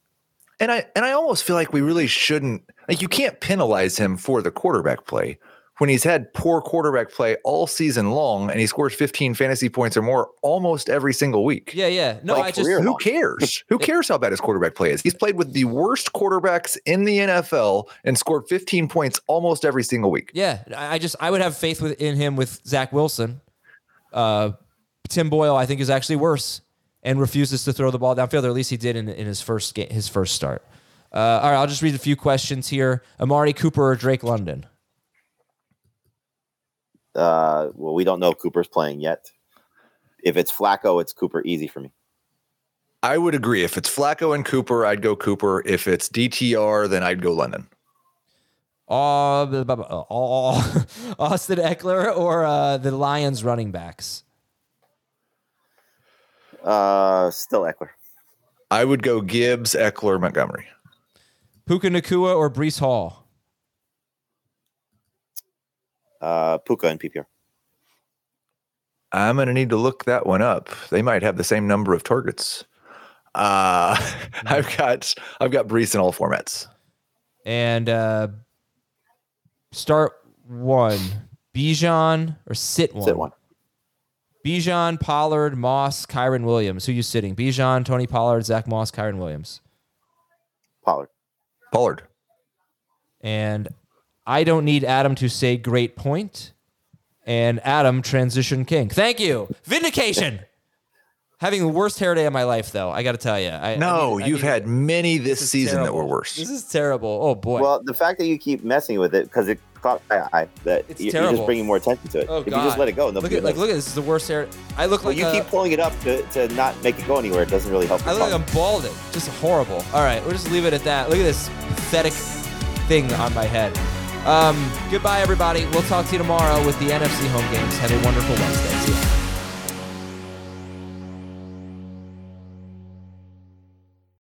And 0.60 0.72
I 0.72 0.86
and 0.96 1.04
I 1.04 1.12
almost 1.12 1.44
feel 1.44 1.56
like 1.56 1.72
we 1.72 1.80
really 1.80 2.06
shouldn't 2.06 2.62
like 2.88 3.02
you 3.02 3.08
can't 3.08 3.40
penalize 3.40 3.96
him 3.98 4.16
for 4.16 4.42
the 4.42 4.50
quarterback 4.50 5.06
play. 5.06 5.38
when 5.78 5.88
he's 5.88 6.02
had 6.02 6.34
poor 6.34 6.60
quarterback 6.60 7.08
play 7.12 7.36
all 7.44 7.68
season 7.68 8.10
long 8.10 8.50
and 8.50 8.58
he 8.58 8.66
scores 8.66 8.92
15 8.94 9.34
fantasy 9.34 9.68
points 9.68 9.96
or 9.96 10.02
more 10.02 10.30
almost 10.42 10.88
every 10.88 11.14
single 11.14 11.44
week. 11.44 11.70
Yeah, 11.72 11.86
yeah. 11.86 12.18
No, 12.24 12.34
Like 12.34 12.46
I 12.46 12.50
just 12.50 12.68
Who 12.68 12.96
cares? 12.96 13.62
Who 13.68 13.78
cares 13.78 14.08
how 14.08 14.18
bad 14.18 14.32
his 14.32 14.40
quarterback 14.40 14.74
play 14.74 14.90
is? 14.90 15.02
He's 15.02 15.14
played 15.14 15.36
with 15.36 15.52
the 15.52 15.66
worst 15.66 16.12
quarterbacks 16.12 16.76
in 16.84 17.04
the 17.04 17.18
NFL 17.18 17.84
and 18.02 18.18
scored 18.18 18.48
15 18.48 18.88
points 18.88 19.20
almost 19.28 19.64
every 19.64 19.84
single 19.84 20.10
week. 20.10 20.32
Yeah, 20.34 20.64
I 20.76 20.94
I 20.94 20.98
just 20.98 21.14
I 21.20 21.30
would 21.30 21.40
have 21.42 21.56
faith 21.56 21.80
with, 21.80 22.00
in 22.00 22.16
him 22.16 22.34
with 22.34 22.60
Zach 22.66 22.92
Wilson. 22.92 23.40
Uh, 24.12 24.52
Tim 25.08 25.30
Boyle, 25.30 25.56
I 25.56 25.66
think, 25.66 25.80
is 25.80 25.90
actually 25.90 26.16
worse 26.16 26.60
and 27.02 27.20
refuses 27.20 27.64
to 27.64 27.72
throw 27.72 27.90
the 27.90 27.98
ball 27.98 28.14
downfield. 28.14 28.44
Or 28.44 28.48
at 28.48 28.54
least 28.54 28.70
he 28.70 28.76
did 28.76 28.96
in, 28.96 29.08
in 29.08 29.26
his 29.26 29.40
first 29.40 29.74
game, 29.74 29.88
his 29.90 30.08
first 30.08 30.34
start. 30.34 30.64
Uh, 31.12 31.18
all 31.42 31.50
right, 31.50 31.56
I'll 31.56 31.66
just 31.66 31.82
read 31.82 31.94
a 31.94 31.98
few 31.98 32.16
questions 32.16 32.68
here. 32.68 33.02
Amari 33.20 33.52
Cooper 33.52 33.82
or 33.82 33.96
Drake 33.96 34.22
London? 34.22 34.66
Uh, 37.14 37.70
well, 37.74 37.94
we 37.94 38.04
don't 38.04 38.20
know 38.20 38.30
if 38.30 38.38
Cooper's 38.38 38.68
playing 38.68 39.00
yet. 39.00 39.26
If 40.22 40.36
it's 40.36 40.52
Flacco, 40.52 41.00
it's 41.00 41.12
Cooper 41.12 41.42
easy 41.44 41.66
for 41.66 41.80
me. 41.80 41.90
I 43.02 43.16
would 43.16 43.34
agree. 43.34 43.62
If 43.62 43.76
it's 43.76 43.88
Flacco 43.88 44.34
and 44.34 44.44
Cooper, 44.44 44.84
I'd 44.84 45.02
go 45.02 45.14
Cooper. 45.16 45.62
If 45.66 45.86
it's 45.88 46.08
DTR, 46.08 46.88
then 46.88 47.02
I'd 47.02 47.22
go 47.22 47.32
London. 47.32 47.68
Uh, 48.88 49.44
blah, 49.46 49.64
blah, 49.64 49.74
blah, 49.76 49.86
uh, 49.86 50.04
all- 50.08 50.62
Austin 51.18 51.58
Ekeler 51.58 52.16
or 52.16 52.44
uh, 52.44 52.76
the 52.78 52.90
Lions 52.90 53.44
running 53.44 53.70
backs? 53.70 54.24
Uh, 56.68 57.30
still 57.30 57.62
Ekeler. 57.62 57.88
I 58.70 58.84
would 58.84 59.02
go 59.02 59.22
Gibbs, 59.22 59.74
Ekeler, 59.74 60.20
Montgomery. 60.20 60.66
Puka 61.66 61.88
Nacua 61.88 62.36
or 62.36 62.50
Breece 62.50 62.78
Hall? 62.78 63.26
Uh, 66.20 66.58
Puka 66.58 66.88
and 66.88 67.00
PPR. 67.00 67.24
I'm 69.12 69.36
going 69.36 69.48
to 69.48 69.54
need 69.54 69.70
to 69.70 69.76
look 69.76 70.04
that 70.04 70.26
one 70.26 70.42
up. 70.42 70.68
They 70.90 71.00
might 71.00 71.22
have 71.22 71.38
the 71.38 71.44
same 71.44 71.66
number 71.66 71.94
of 71.94 72.04
targets. 72.04 72.66
Uh, 73.34 73.96
I've 74.44 74.76
got 74.76 75.14
I've 75.40 75.50
got 75.50 75.68
Breece 75.68 75.94
in 75.94 76.00
all 76.00 76.12
formats. 76.12 76.66
And 77.46 77.88
uh, 77.88 78.28
start 79.72 80.12
one. 80.46 81.00
Bijan 81.54 82.36
or 82.46 82.54
sit 82.54 82.94
one? 82.94 83.04
Sit 83.04 83.16
one. 83.16 83.32
Bijan, 84.48 84.98
Pollard, 84.98 85.58
Moss, 85.58 86.06
Kyren 86.06 86.42
Williams. 86.44 86.86
Who 86.86 86.92
you 86.92 87.02
sitting? 87.02 87.36
Bijan, 87.36 87.84
Tony 87.84 88.06
Pollard, 88.06 88.46
Zack 88.46 88.66
Moss, 88.66 88.90
Kyren 88.90 89.18
Williams. 89.18 89.60
Pollard. 90.82 91.10
Pollard. 91.70 92.02
And 93.20 93.68
I 94.26 94.44
don't 94.44 94.64
need 94.64 94.84
Adam 94.84 95.14
to 95.16 95.28
say 95.28 95.58
great 95.58 95.96
point. 95.96 96.52
And 97.26 97.60
Adam, 97.62 98.00
transition 98.00 98.64
king. 98.64 98.88
Thank 98.88 99.20
you. 99.20 99.54
Vindication. 99.64 100.40
Having 101.40 101.60
the 101.60 101.68
worst 101.68 101.98
hair 102.00 102.14
day 102.14 102.24
of 102.24 102.32
my 102.32 102.44
life, 102.44 102.72
though, 102.72 102.90
I 102.90 103.02
got 103.02 103.12
to 103.12 103.18
tell 103.18 103.38
you. 103.38 103.50
I, 103.50 103.72
I 103.72 103.76
No, 103.76 104.16
need- 104.16 104.24
I 104.24 104.26
you've 104.28 104.40
need- 104.42 104.48
had 104.48 104.66
many 104.66 105.18
this, 105.18 105.42
is 105.42 105.50
season 105.50 105.82
that 105.82 105.92
were 105.94 106.06
worse. 106.06 106.34
This 106.36 106.48
is 106.48 106.64
terrible. 106.64 107.20
Oh 107.22 107.34
boy. 107.34 107.60
Well, 107.60 107.82
the 107.84 107.92
fact 107.94 108.18
that 108.18 108.26
you 108.26 108.38
keep 108.38 108.64
messing 108.64 108.98
with 108.98 109.14
it 109.14 109.24
because 109.24 109.46
it 109.46 109.60
caught 109.82 110.02
my 110.10 110.22
eye, 110.32 110.48
that 110.64 110.84
It's 110.88 111.00
you- 111.00 111.06
you're 111.06 111.12
terrible. 111.12 111.32
just 111.36 111.46
bringing 111.46 111.66
more 111.66 111.76
attention 111.76 112.08
to 112.10 112.18
it. 112.20 112.26
oh 112.28 112.38
if 112.40 112.46
god. 112.46 112.56
you 112.58 112.62
just 112.68 112.78
let 112.78 112.88
it 112.88 112.92
go, 112.92 113.08
look 113.10 113.32
at 113.32 113.42
like 113.42 113.56
look 113.56 113.68
at 113.70 113.74
this. 113.74 113.84
This 113.84 113.88
is 113.88 113.94
the 113.94 114.02
worst 114.02 114.28
hair. 114.28 114.46
I 114.76 114.86
look 114.86 115.02
Well, 115.02 115.10
like 115.12 115.18
you 115.18 115.26
a- 115.26 115.32
keep 115.32 115.44
pulling 115.46 115.72
it 115.72 115.80
up 115.80 115.98
to, 116.00 116.22
to 116.32 116.48
not 116.54 116.80
make 116.82 116.98
it 116.98 117.06
go 117.06 117.18
anywhere. 117.18 117.42
It 117.42 117.48
doesn't 117.50 117.70
really 117.70 117.86
help. 117.86 118.06
I 118.06 118.12
look 118.12 118.20
like. 118.22 118.32
I'm 118.32 118.44
balding. 118.54 118.92
Just 119.12 119.28
horrible. 119.40 119.84
All 119.94 120.02
right, 120.04 120.22
we'll 120.22 120.32
just 120.32 120.50
leave 120.50 120.64
it 120.64 120.72
at 120.74 120.84
that. 120.84 121.08
Look 121.10 121.18
at 121.18 121.24
this 121.24 121.48
pathetic 121.74 122.12
thing 122.88 123.12
on 123.14 123.32
my 123.34 123.44
head. 123.44 123.72
Um, 124.26 124.70
goodbye, 124.90 125.20
everybody. 125.20 125.64
We'll 125.72 125.82
talk 125.82 126.04
to 126.06 126.12
you 126.12 126.18
tomorrow 126.18 126.64
with 126.66 126.78
the 126.80 126.86
NFC 126.90 127.26
home 127.28 127.50
games. 127.52 127.78
Have 127.78 127.90
a 127.92 128.04
wonderful 128.04 128.34
Wednesday. 128.34 128.92
See 128.92 128.92
ya. 128.92 129.07